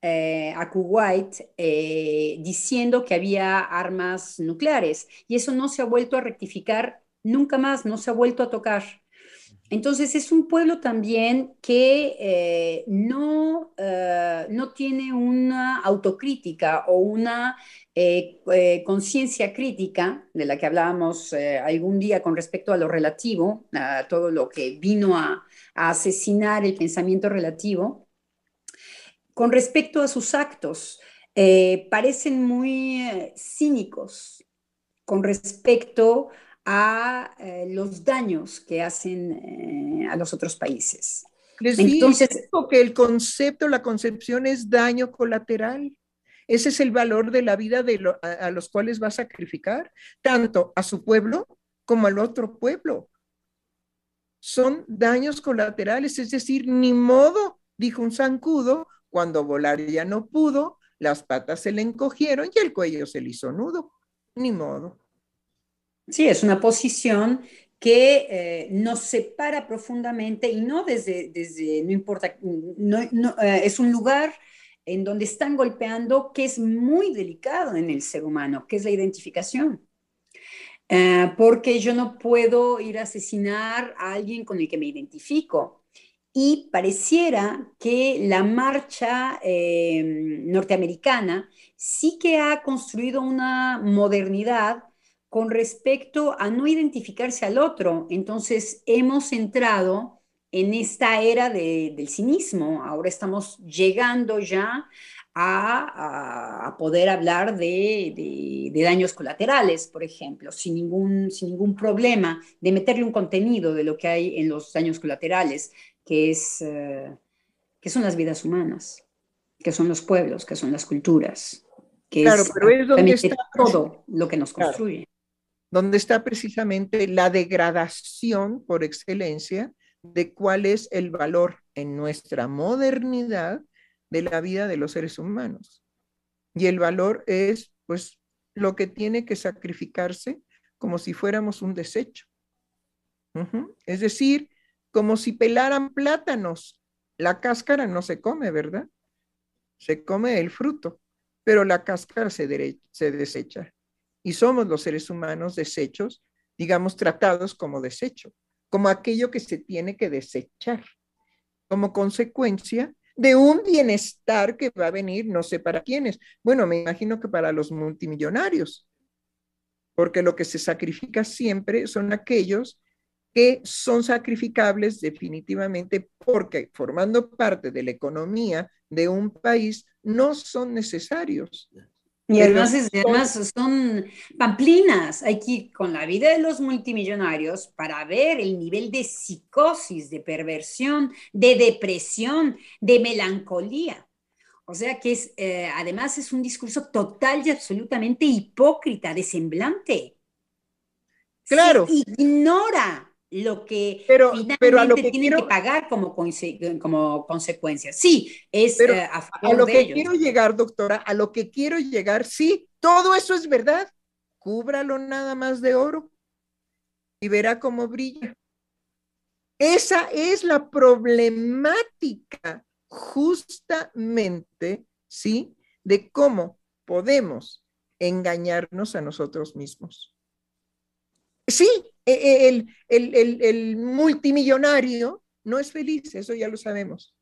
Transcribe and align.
eh, 0.05 0.53
a 0.57 0.69
Kuwait 0.69 1.37
eh, 1.57 2.37
diciendo 2.41 3.05
que 3.05 3.15
había 3.15 3.61
armas 3.61 4.41
nucleares. 4.41 5.07
Y 5.29 5.37
eso 5.37 5.53
no 5.53 5.69
se 5.69 5.81
ha 5.81 5.85
vuelto 5.85 6.17
a 6.17 6.21
rectificar 6.21 7.03
nunca 7.23 7.57
más, 7.57 7.87
no 7.87 7.97
se 7.97 8.11
ha 8.11 8.13
vuelto 8.13 8.43
a 8.43 8.51
tocar. 8.51 8.83
Entonces 9.71 10.17
es 10.17 10.33
un 10.33 10.49
pueblo 10.49 10.81
también 10.81 11.55
que 11.63 12.17
eh, 12.19 12.85
no, 12.89 13.75
no 14.51 14.73
tiene 14.73 15.13
una 15.15 15.79
autocrítica 15.79 16.85
o 16.89 16.99
una 16.99 17.57
conciencia 18.85 19.55
crítica, 19.55 20.29
de 20.35 20.45
la 20.47 20.59
que 20.59 20.67
hablábamos 20.67 21.33
algún 21.33 21.99
día 21.99 22.23
con 22.23 22.37
respecto 22.37 22.73
a 22.73 22.77
lo 22.77 22.89
relativo, 22.89 23.67
a 23.73 24.07
todo 24.09 24.31
lo 24.31 24.49
que 24.49 24.79
vino 24.79 25.17
a, 25.17 25.43
asesinar 25.75 26.67
el 26.67 26.75
pensamiento 26.75 27.31
relativo, 27.31 28.02
con 29.35 29.53
respecto 29.53 30.03
a 30.03 30.09
sus 30.09 30.35
actos, 30.35 31.01
parecen 31.91 32.45
muy 32.45 33.33
cínicos 33.37 34.45
con 35.05 35.23
respecto 35.23 36.29
a 36.65 37.35
los 37.69 38.05
daños 38.05 38.61
que 38.61 38.83
hacen 38.83 40.07
a 40.11 40.17
los 40.17 40.33
otros 40.33 40.57
países. 40.57 41.25
Entonces, 41.61 42.49
que 42.69 42.81
el 42.81 42.93
concepto, 42.93 43.69
la 43.69 43.83
concepción 43.83 44.47
es 44.47 44.69
daño 44.69 45.11
colateral. 45.13 45.97
Ese 46.49 46.71
es 46.71 46.81
el 46.81 46.91
valor 46.91 47.31
de 47.31 47.43
la 47.43 47.57
vida 47.57 47.83
de 47.83 48.01
a, 48.21 48.51
los 48.51 48.69
cuales 48.69 49.01
va 49.03 49.07
a 49.07 49.13
sacrificar, 49.13 49.93
tanto 50.21 50.73
a 50.75 50.83
su 50.83 51.05
pueblo 51.05 51.47
como 51.85 52.09
al 52.09 52.19
otro 52.19 52.59
pueblo. 52.59 53.09
Son 54.41 54.85
daños 54.89 55.41
colaterales, 55.41 56.19
es 56.19 56.31
decir, 56.31 56.67
ni 56.67 56.93
modo, 56.93 57.61
dijo 57.77 58.03
un 58.03 58.11
zancudo, 58.11 58.89
cuando 59.13 59.45
volar 59.45 59.79
ya 59.87 60.07
no 60.07 60.27
pudo, 60.27 60.79
las 60.99 61.23
patas 61.23 61.61
se 61.61 61.71
le 61.71 61.83
encogieron 61.83 62.49
y 62.53 62.59
el 62.59 62.73
cuello 62.73 63.07
se 63.07 63.21
le 63.21 63.29
hizo 63.29 63.53
nudo. 63.53 63.93
Ni 64.37 64.51
modo. 64.51 64.99
Sí, 66.09 66.27
es 66.27 66.43
una 66.43 66.59
posición 66.59 67.43
que 67.79 68.27
eh, 68.31 68.69
nos 68.71 69.01
separa 69.01 69.67
profundamente 69.67 70.49
y 70.49 70.63
no 70.63 70.85
desde, 70.85 71.29
desde 71.29 71.83
no 71.83 71.93
importa, 71.93 72.39
no, 72.41 73.01
eh, 73.01 73.61
es 73.65 73.79
un 73.79 73.93
lugar 73.93 74.33
en 74.87 75.05
donde 75.05 75.27
están 75.27 75.57
golpeando, 75.57 76.33
que 76.33 76.45
es 76.45 76.59
muy 76.59 77.13
delicado 77.13 77.77
en 77.77 77.91
el 77.91 78.01
ser 78.01 78.25
humano, 78.25 78.67
que 78.67 78.77
es 78.77 78.85
la 78.85 78.91
identificación. 78.91 79.87
Eh, 80.89 81.33
porque 81.37 81.81
yo 81.81 81.95
no 81.95 82.19
puedo 82.19 82.81
ir 82.81 82.99
a 82.99 83.03
asesinar 83.03 83.95
a 83.99 84.15
alguien 84.15 84.45
con 84.45 84.59
el 84.59 84.69
que 84.69 84.79
me 84.79 84.87
identifico. 84.87 85.82
Y 86.35 86.71
pareciera 86.73 87.71
que 87.79 88.19
la 88.27 88.43
marcha 88.43 89.39
eh, 89.43 90.03
norteamericana 90.45 91.51
sí 91.77 92.19
que 92.19 92.39
ha 92.39 92.63
construido 92.63 93.21
una 93.21 93.79
modernidad 93.79 94.85
con 95.29 95.51
respecto 95.51 96.37
a 96.39 96.51
no 96.51 96.67
identificarse 96.67 97.45
al 97.45 97.59
otro. 97.59 98.07
Entonces 98.11 98.83
hemos 98.87 99.33
entrado 99.33 100.23
en 100.53 100.75
esta 100.75 101.23
era 101.23 101.51
del 101.51 102.09
cinismo. 102.09 102.85
Ahora 102.85 103.09
estamos 103.09 103.59
llegando 103.59 104.39
ya 104.39 104.89
a, 105.35 106.77
poder 106.79 107.09
hablar 107.09 107.57
de, 107.57 108.71
daños 108.75 109.15
colaterales, 109.15 109.87
por 109.87 110.03
ejemplo, 110.03 110.53
sin 110.53 110.75
ningún, 110.75 111.31
sin 111.31 111.51
ningún 111.51 111.75
problema, 111.75 112.41
de 112.61 112.73
meterle 112.73 113.05
un 113.05 113.13
contenido 113.13 113.75
de 113.75 113.85
lo 113.85 113.97
que 113.97 114.09
hay 114.09 114.39
en 114.39 114.49
los 114.49 114.73
daños 114.73 115.01
colaterales, 115.01 115.73
que, 116.05 116.31
es, 116.31 116.61
eh, 116.63 117.17
que 117.81 117.91
son 117.91 118.03
las 118.03 118.17
vidas 118.17 118.45
humanas. 118.45 119.03
que 119.59 119.71
son 119.71 119.87
los 119.89 120.03
pueblos, 120.03 120.45
que 120.45 120.57
son 120.57 120.73
las 120.73 120.85
culturas, 120.85 121.65
que 122.11 122.23
Claro, 122.23 122.43
es 122.43 122.51
pero 122.53 122.69
es 122.69 122.89
donde 122.89 123.13
está- 123.13 123.37
todo 123.55 124.03
lo 124.09 124.27
que 124.27 124.37
nos 124.37 124.53
Claro. 124.53 124.73
construye. 124.73 125.07
donde 125.71 125.97
está 125.99 126.25
precisamente 126.25 127.07
la 127.07 127.31
degradación 127.31 128.65
por 128.67 128.83
excelencia 128.83 129.73
de 130.03 130.35
cuál 130.35 130.67
es 130.67 130.89
el 130.91 131.11
valor 131.11 131.59
en 131.77 131.97
nuestra 131.97 132.49
modernidad 132.49 133.61
de 134.11 134.23
la 134.23 134.41
vida 134.41 134.67
de 134.67 134.77
los 134.79 134.91
seres 134.93 135.19
humanos. 135.21 135.83
Y 136.55 136.67
el 136.67 136.81
valor 136.81 137.23
es, 137.29 137.73
pues, 137.87 138.19
lo 138.55 138.75
que 138.75 138.89
tiene 138.89 139.25
que 139.25 139.37
sacrificarse 139.37 140.43
como 140.77 140.99
si 140.99 141.13
fuéramos 141.15 141.63
un 141.63 141.73
desecho. 141.73 142.27
Es 143.87 144.01
decir, 144.01 144.51
como 144.93 145.17
si 145.17 145.33
pelaran 145.33 145.93
plátanos. 145.93 146.81
La 147.19 147.41
cáscara 147.41 147.87
no 147.87 148.03
se 148.03 148.21
come, 148.21 148.51
¿verdad? 148.53 148.89
Se 149.79 150.05
come 150.05 150.39
el 150.39 150.51
fruto, 150.51 151.01
pero 151.43 151.65
la 151.65 151.83
cáscara 151.83 152.31
se, 152.31 152.79
se 152.91 153.11
desecha 153.11 153.75
y 154.23 154.35
somos 154.35 154.67
los 154.67 154.83
seres 154.83 155.11
humanos 155.11 155.57
desechos, 155.57 156.23
digamos, 156.57 156.97
tratados 156.97 157.55
como 157.55 157.81
desecho, 157.81 158.33
como 158.69 158.89
aquello 158.89 159.31
que 159.31 159.41
se 159.41 159.59
tiene 159.59 159.97
que 159.97 160.11
desechar, 160.11 160.85
como 161.69 161.93
consecuencia 161.93 162.93
de 163.17 163.35
un 163.35 163.63
bienestar 163.65 164.57
que 164.57 164.71
va 164.71 164.87
a 164.87 164.91
venir, 164.93 165.27
no 165.27 165.43
sé 165.43 165.59
para 165.59 165.83
quiénes. 165.83 166.19
Bueno, 166.43 166.67
me 166.67 166.81
imagino 166.81 167.21
que 167.21 167.29
para 167.29 167.53
los 167.53 167.73
multimillonarios, 167.73 168.87
porque 169.95 170.23
lo 170.23 170.35
que 170.37 170.45
se 170.45 170.59
sacrifica 170.59 171.25
siempre 171.25 171.87
son 171.87 172.13
aquellos 172.13 172.81
que 173.35 173.61
son 173.65 174.03
sacrificables 174.05 175.01
definitivamente 175.01 176.11
porque 176.19 176.71
formando 176.73 177.31
parte 177.31 177.71
de 177.71 177.83
la 177.83 177.91
economía 177.91 178.71
de 178.89 179.09
un 179.09 179.31
país 179.31 179.87
no 180.03 180.35
son 180.35 180.75
necesarios. 180.75 181.71
Y 182.29 182.41
además, 182.41 182.73
es- 182.73 182.89
además 182.95 183.51
son 183.55 184.07
pamplinas. 184.39 185.23
Hay 185.23 185.39
que 185.39 185.51
ir 185.51 185.73
con 185.73 185.93
la 185.93 186.07
vida 186.07 186.31
de 186.31 186.39
los 186.39 186.61
multimillonarios 186.61 187.69
para 187.77 188.05
ver 188.05 188.41
el 188.41 188.59
nivel 188.59 188.91
de 188.91 189.05
psicosis, 189.05 190.09
de 190.09 190.21
perversión, 190.21 191.13
de 191.33 191.57
depresión, 191.57 192.57
de 192.81 193.01
melancolía. 193.01 194.09
O 194.65 194.75
sea 194.75 195.01
que 195.01 195.13
es, 195.13 195.33
eh, 195.37 195.71
además 195.75 196.19
es 196.19 196.33
un 196.33 196.43
discurso 196.43 196.89
total 196.91 197.47
y 197.47 197.51
absolutamente 197.51 198.25
hipócrita, 198.27 199.13
de 199.15 199.23
semblante. 199.23 200.17
Claro. 201.45 201.87
Se 201.87 201.93
ignora 201.95 203.12
lo 203.33 203.65
que 203.65 204.05
Pero- 204.07 204.31
finalmente 204.31 204.57
pero 204.61 204.79
a 204.81 204.85
lo 204.85 204.95
que 204.95 205.11
tienen 205.11 205.21
quiero- 205.31 205.39
que 205.45 205.49
pagar 205.49 205.89
como, 205.89 206.15
como 206.81 207.27
consecuencia. 207.27 207.93
Sí, 207.93 208.37
es 208.53 208.77
Pero 208.77 208.93
eh, 208.95 209.03
a 209.11 209.19
A 209.43 209.53
lo 209.55 209.65
de 209.65 209.73
que 209.73 209.81
ellos. 209.81 209.95
quiero 209.95 210.13
llegar, 210.13 210.55
doctora, 210.57 210.97
a 210.97 211.15
lo 211.15 211.33
que 211.33 211.51
quiero 211.51 211.79
llegar, 211.79 212.25
sí, 212.25 212.69
todo 212.81 213.15
eso 213.15 213.35
es 213.35 213.49
verdad. 213.49 213.91
Cúbralo 214.39 214.99
nada 214.99 215.35
más 215.35 215.61
de 215.63 215.75
oro 215.75 216.11
y 217.21 217.29
verá 217.29 217.59
cómo 217.61 217.89
brilla. 217.89 218.35
Esa 219.59 220.09
es 220.11 220.43
la 220.45 220.69
problemática 220.71 222.65
justamente, 222.89 224.85
¿sí? 225.09 225.57
De 225.85 226.11
cómo 226.11 226.59
podemos 226.85 227.65
engañarnos 228.01 228.97
a 228.97 229.01
nosotros 229.01 229.55
mismos. 229.55 230.15
Sí, 231.47 231.69
el, 232.07 232.75
el- 232.89 233.15
el- 233.17 233.43
el 233.43 233.77
multimillonario 233.77 235.23
no 235.45 235.59
es 235.59 235.73
feliz, 235.73 236.15
eso 236.15 236.35
ya 236.35 236.49
lo 236.49 236.57
sabemos, 236.57 237.15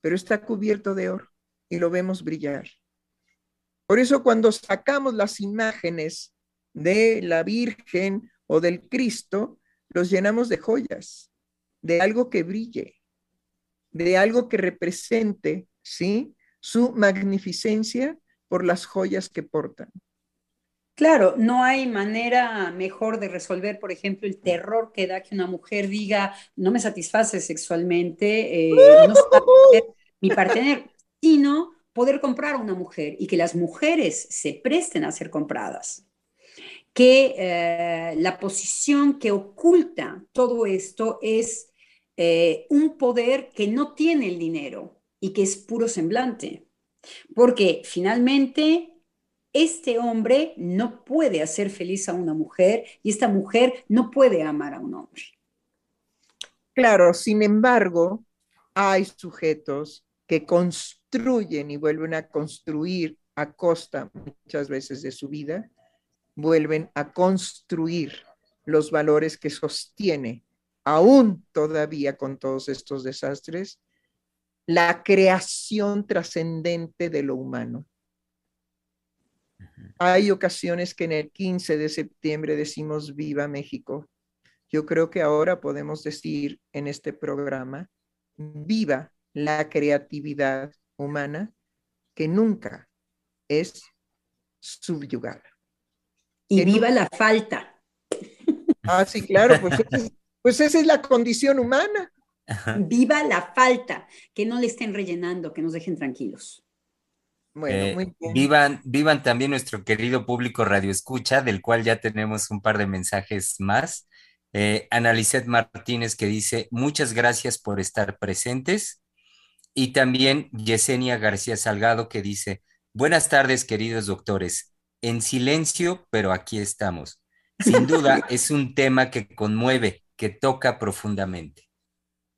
pero 0.00 0.16
está 0.16 0.44
cubierto 0.44 0.94
de 0.94 1.10
oro 1.10 1.28
y 1.70 1.78
lo 1.78 1.90
vemos 1.90 2.24
brillar. 2.24 2.68
Por 3.86 3.98
eso 3.98 4.22
cuando 4.22 4.52
sacamos 4.52 5.14
las 5.14 5.40
imágenes 5.40 6.34
de 6.72 7.20
la 7.22 7.42
Virgen 7.42 8.30
o 8.46 8.60
del 8.60 8.88
Cristo, 8.88 9.60
los 9.90 10.10
llenamos 10.10 10.48
de 10.48 10.58
joyas, 10.58 11.30
de 11.82 12.00
algo 12.00 12.30
que 12.30 12.42
brille, 12.42 12.96
de 13.92 14.16
algo 14.16 14.48
que 14.48 14.56
represente, 14.56 15.68
¿sí? 15.82 16.36
Su 16.60 16.92
magnificencia 16.92 18.18
por 18.48 18.64
las 18.64 18.86
joyas 18.86 19.28
que 19.28 19.42
portan. 19.42 19.90
Claro, 21.02 21.34
no 21.36 21.64
hay 21.64 21.88
manera 21.88 22.70
mejor 22.70 23.18
de 23.18 23.26
resolver, 23.26 23.80
por 23.80 23.90
ejemplo, 23.90 24.28
el 24.28 24.40
terror 24.40 24.92
que 24.94 25.08
da 25.08 25.20
que 25.20 25.34
una 25.34 25.48
mujer 25.48 25.88
diga, 25.88 26.32
no 26.54 26.70
me 26.70 26.78
satisface 26.78 27.40
sexualmente, 27.40 28.68
eh, 28.68 28.70
no 29.08 29.12
satisface 29.12 29.94
mi 30.20 30.30
partener, 30.30 30.88
sino 31.20 31.72
poder 31.92 32.20
comprar 32.20 32.54
a 32.54 32.58
una 32.58 32.74
mujer 32.74 33.16
y 33.18 33.26
que 33.26 33.36
las 33.36 33.56
mujeres 33.56 34.28
se 34.30 34.60
presten 34.62 35.02
a 35.02 35.10
ser 35.10 35.28
compradas. 35.28 36.06
Que 36.92 37.34
eh, 37.36 38.14
la 38.18 38.38
posición 38.38 39.18
que 39.18 39.32
oculta 39.32 40.24
todo 40.30 40.66
esto 40.66 41.18
es 41.20 41.72
eh, 42.16 42.64
un 42.70 42.96
poder 42.96 43.50
que 43.50 43.66
no 43.66 43.94
tiene 43.94 44.28
el 44.28 44.38
dinero 44.38 45.02
y 45.18 45.32
que 45.32 45.42
es 45.42 45.56
puro 45.56 45.88
semblante. 45.88 46.68
Porque 47.34 47.82
finalmente 47.84 48.91
este 49.52 49.98
hombre 49.98 50.54
no 50.56 51.04
puede 51.04 51.42
hacer 51.42 51.70
feliz 51.70 52.08
a 52.08 52.14
una 52.14 52.34
mujer 52.34 52.84
y 53.02 53.10
esta 53.10 53.28
mujer 53.28 53.84
no 53.88 54.10
puede 54.10 54.42
amar 54.42 54.74
a 54.74 54.80
un 54.80 54.94
hombre. 54.94 55.22
Claro, 56.74 57.12
sin 57.12 57.42
embargo, 57.42 58.24
hay 58.74 59.04
sujetos 59.04 60.06
que 60.26 60.46
construyen 60.46 61.70
y 61.70 61.76
vuelven 61.76 62.14
a 62.14 62.28
construir 62.28 63.18
a 63.36 63.52
costa 63.52 64.10
muchas 64.12 64.68
veces 64.68 65.02
de 65.02 65.12
su 65.12 65.28
vida, 65.28 65.70
vuelven 66.34 66.90
a 66.94 67.12
construir 67.12 68.14
los 68.64 68.90
valores 68.90 69.36
que 69.36 69.50
sostiene, 69.50 70.44
aún 70.84 71.46
todavía 71.52 72.16
con 72.16 72.38
todos 72.38 72.68
estos 72.68 73.04
desastres, 73.04 73.80
la 74.66 75.02
creación 75.02 76.06
trascendente 76.06 77.10
de 77.10 77.22
lo 77.22 77.36
humano. 77.36 77.84
Hay 79.98 80.30
ocasiones 80.30 80.94
que 80.94 81.04
en 81.04 81.12
el 81.12 81.30
15 81.30 81.76
de 81.76 81.88
septiembre 81.88 82.56
decimos 82.56 83.14
viva 83.14 83.48
México. 83.48 84.08
Yo 84.70 84.86
creo 84.86 85.10
que 85.10 85.22
ahora 85.22 85.60
podemos 85.60 86.02
decir 86.02 86.60
en 86.72 86.86
este 86.86 87.12
programa, 87.12 87.88
viva 88.36 89.12
la 89.34 89.68
creatividad 89.68 90.72
humana 90.96 91.52
que 92.14 92.28
nunca 92.28 92.88
es 93.48 93.82
subyugada. 94.60 95.42
Y 96.48 96.58
Que 96.58 96.64
viva 96.64 96.90
la 96.90 97.08
falta. 97.16 97.80
Ah, 98.82 99.04
sí, 99.04 99.22
claro, 99.26 99.60
pues, 99.60 99.78
es- 99.90 100.12
pues 100.42 100.60
esa 100.60 100.78
es 100.80 100.86
la 100.86 101.00
condición 101.00 101.58
humana. 101.58 102.12
Viva 102.80 103.22
la 103.22 103.52
falta. 103.54 104.08
Que 104.34 104.44
no 104.44 104.58
le 104.58 104.66
estén 104.66 104.92
rellenando, 104.92 105.52
que 105.52 105.62
nos 105.62 105.72
dejen 105.72 105.96
tranquilos. 105.96 106.64
Bueno, 107.54 107.84
Eh, 107.84 107.94
muy 107.94 108.14
bien. 108.18 108.32
vivan, 108.32 108.80
vivan 108.84 109.22
también 109.22 109.50
nuestro 109.50 109.84
querido 109.84 110.24
público 110.24 110.64
Radio 110.64 110.90
Escucha, 110.90 111.42
del 111.42 111.60
cual 111.60 111.84
ya 111.84 112.00
tenemos 112.00 112.50
un 112.50 112.62
par 112.62 112.78
de 112.78 112.86
mensajes 112.86 113.56
más. 113.58 114.08
Eh, 114.54 114.86
Analicet 114.90 115.46
Martínez 115.46 116.16
que 116.16 116.26
dice, 116.26 116.68
muchas 116.70 117.12
gracias 117.12 117.58
por 117.58 117.80
estar 117.80 118.18
presentes. 118.18 119.02
Y 119.74 119.92
también 119.92 120.50
Yesenia 120.52 121.16
García 121.18 121.56
Salgado 121.56 122.08
que 122.08 122.22
dice, 122.22 122.62
buenas 122.92 123.28
tardes 123.28 123.64
queridos 123.64 124.06
doctores, 124.06 124.74
en 125.00 125.22
silencio, 125.22 126.06
pero 126.10 126.32
aquí 126.32 126.58
estamos. 126.58 127.22
Sin 127.58 127.86
duda 127.86 128.26
es 128.30 128.50
un 128.50 128.74
tema 128.74 129.10
que 129.10 129.34
conmueve, 129.34 130.04
que 130.16 130.28
toca 130.28 130.78
profundamente. 130.78 131.68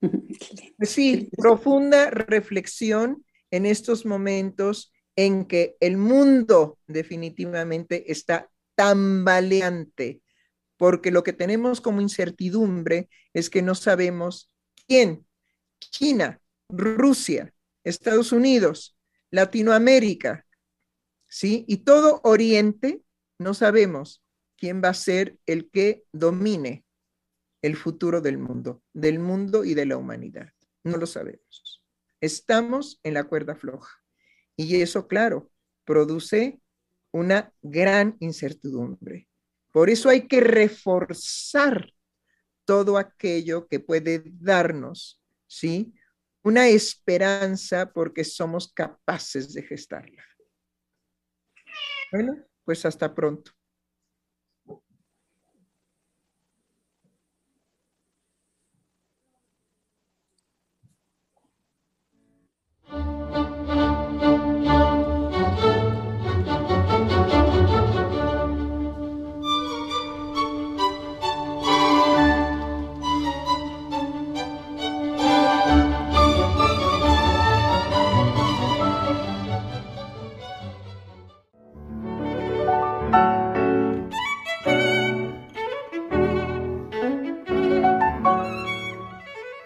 Pues 0.01 0.91
sí, 0.91 1.31
profunda 1.37 2.11
reflexión 2.11 3.25
en 3.51 3.67
estos 3.67 4.07
momentos 4.07 4.93
en 5.17 5.47
que 5.47 5.77
el 5.81 5.97
mundo 5.97 6.79
definitivamente 6.87 8.11
está 8.11 8.51
tambaleante, 8.75 10.23
porque 10.77 11.11
lo 11.11 11.23
que 11.23 11.33
tenemos 11.33 11.81
como 11.81 12.01
incertidumbre 12.01 13.09
es 13.33 13.51
que 13.51 13.63
no 13.63 13.75
sabemos 13.75 14.51
quién, 14.87 15.27
China, 15.81 16.41
Rusia, 16.69 17.55
Estados 17.85 18.33
Unidos, 18.33 18.97
Latinoamérica, 19.31 20.47
¿sí? 21.29 21.65
Y 21.69 21.79
todo 21.79 22.21
Oriente, 22.25 23.03
no 23.39 23.55
sabemos 23.55 24.23
quién 24.57 24.83
va 24.83 24.89
a 24.89 24.95
ser 24.95 25.39
el 25.47 25.71
que 25.71 26.05
domine 26.13 26.85
el 27.63 27.77
futuro 27.77 28.21
del 28.21 28.39
mundo, 28.39 28.83
del 28.93 29.19
mundo 29.19 29.65
y 29.65 29.75
de 29.75 29.87
la 29.87 29.97
humanidad. 29.97 30.51
No 30.83 30.97
lo 30.97 31.07
sabemos. 31.07 31.83
Estamos 32.21 33.01
en 33.03 33.15
la 33.15 33.25
cuerda 33.25 33.55
floja. 33.55 34.04
Y 34.57 34.81
eso, 34.81 35.07
claro, 35.07 35.51
produce 35.85 36.61
una 37.13 37.53
gran 37.63 38.17
incertidumbre. 38.21 39.29
Por 39.73 39.91
eso 39.91 40.09
hay 40.09 40.27
que 40.29 40.41
reforzar 40.41 41.93
todo 42.65 42.97
aquello 42.97 43.67
que 43.69 43.81
puede 43.81 44.23
darnos, 44.25 45.21
¿sí? 45.47 45.93
una 46.45 46.69
esperanza 46.69 47.91
porque 47.93 48.23
somos 48.23 48.73
capaces 48.73 49.53
de 49.55 49.63
gestarla. 49.63 50.23
Bueno, 52.13 52.37
pues 52.65 52.85
hasta 52.85 53.15
pronto. 53.15 53.51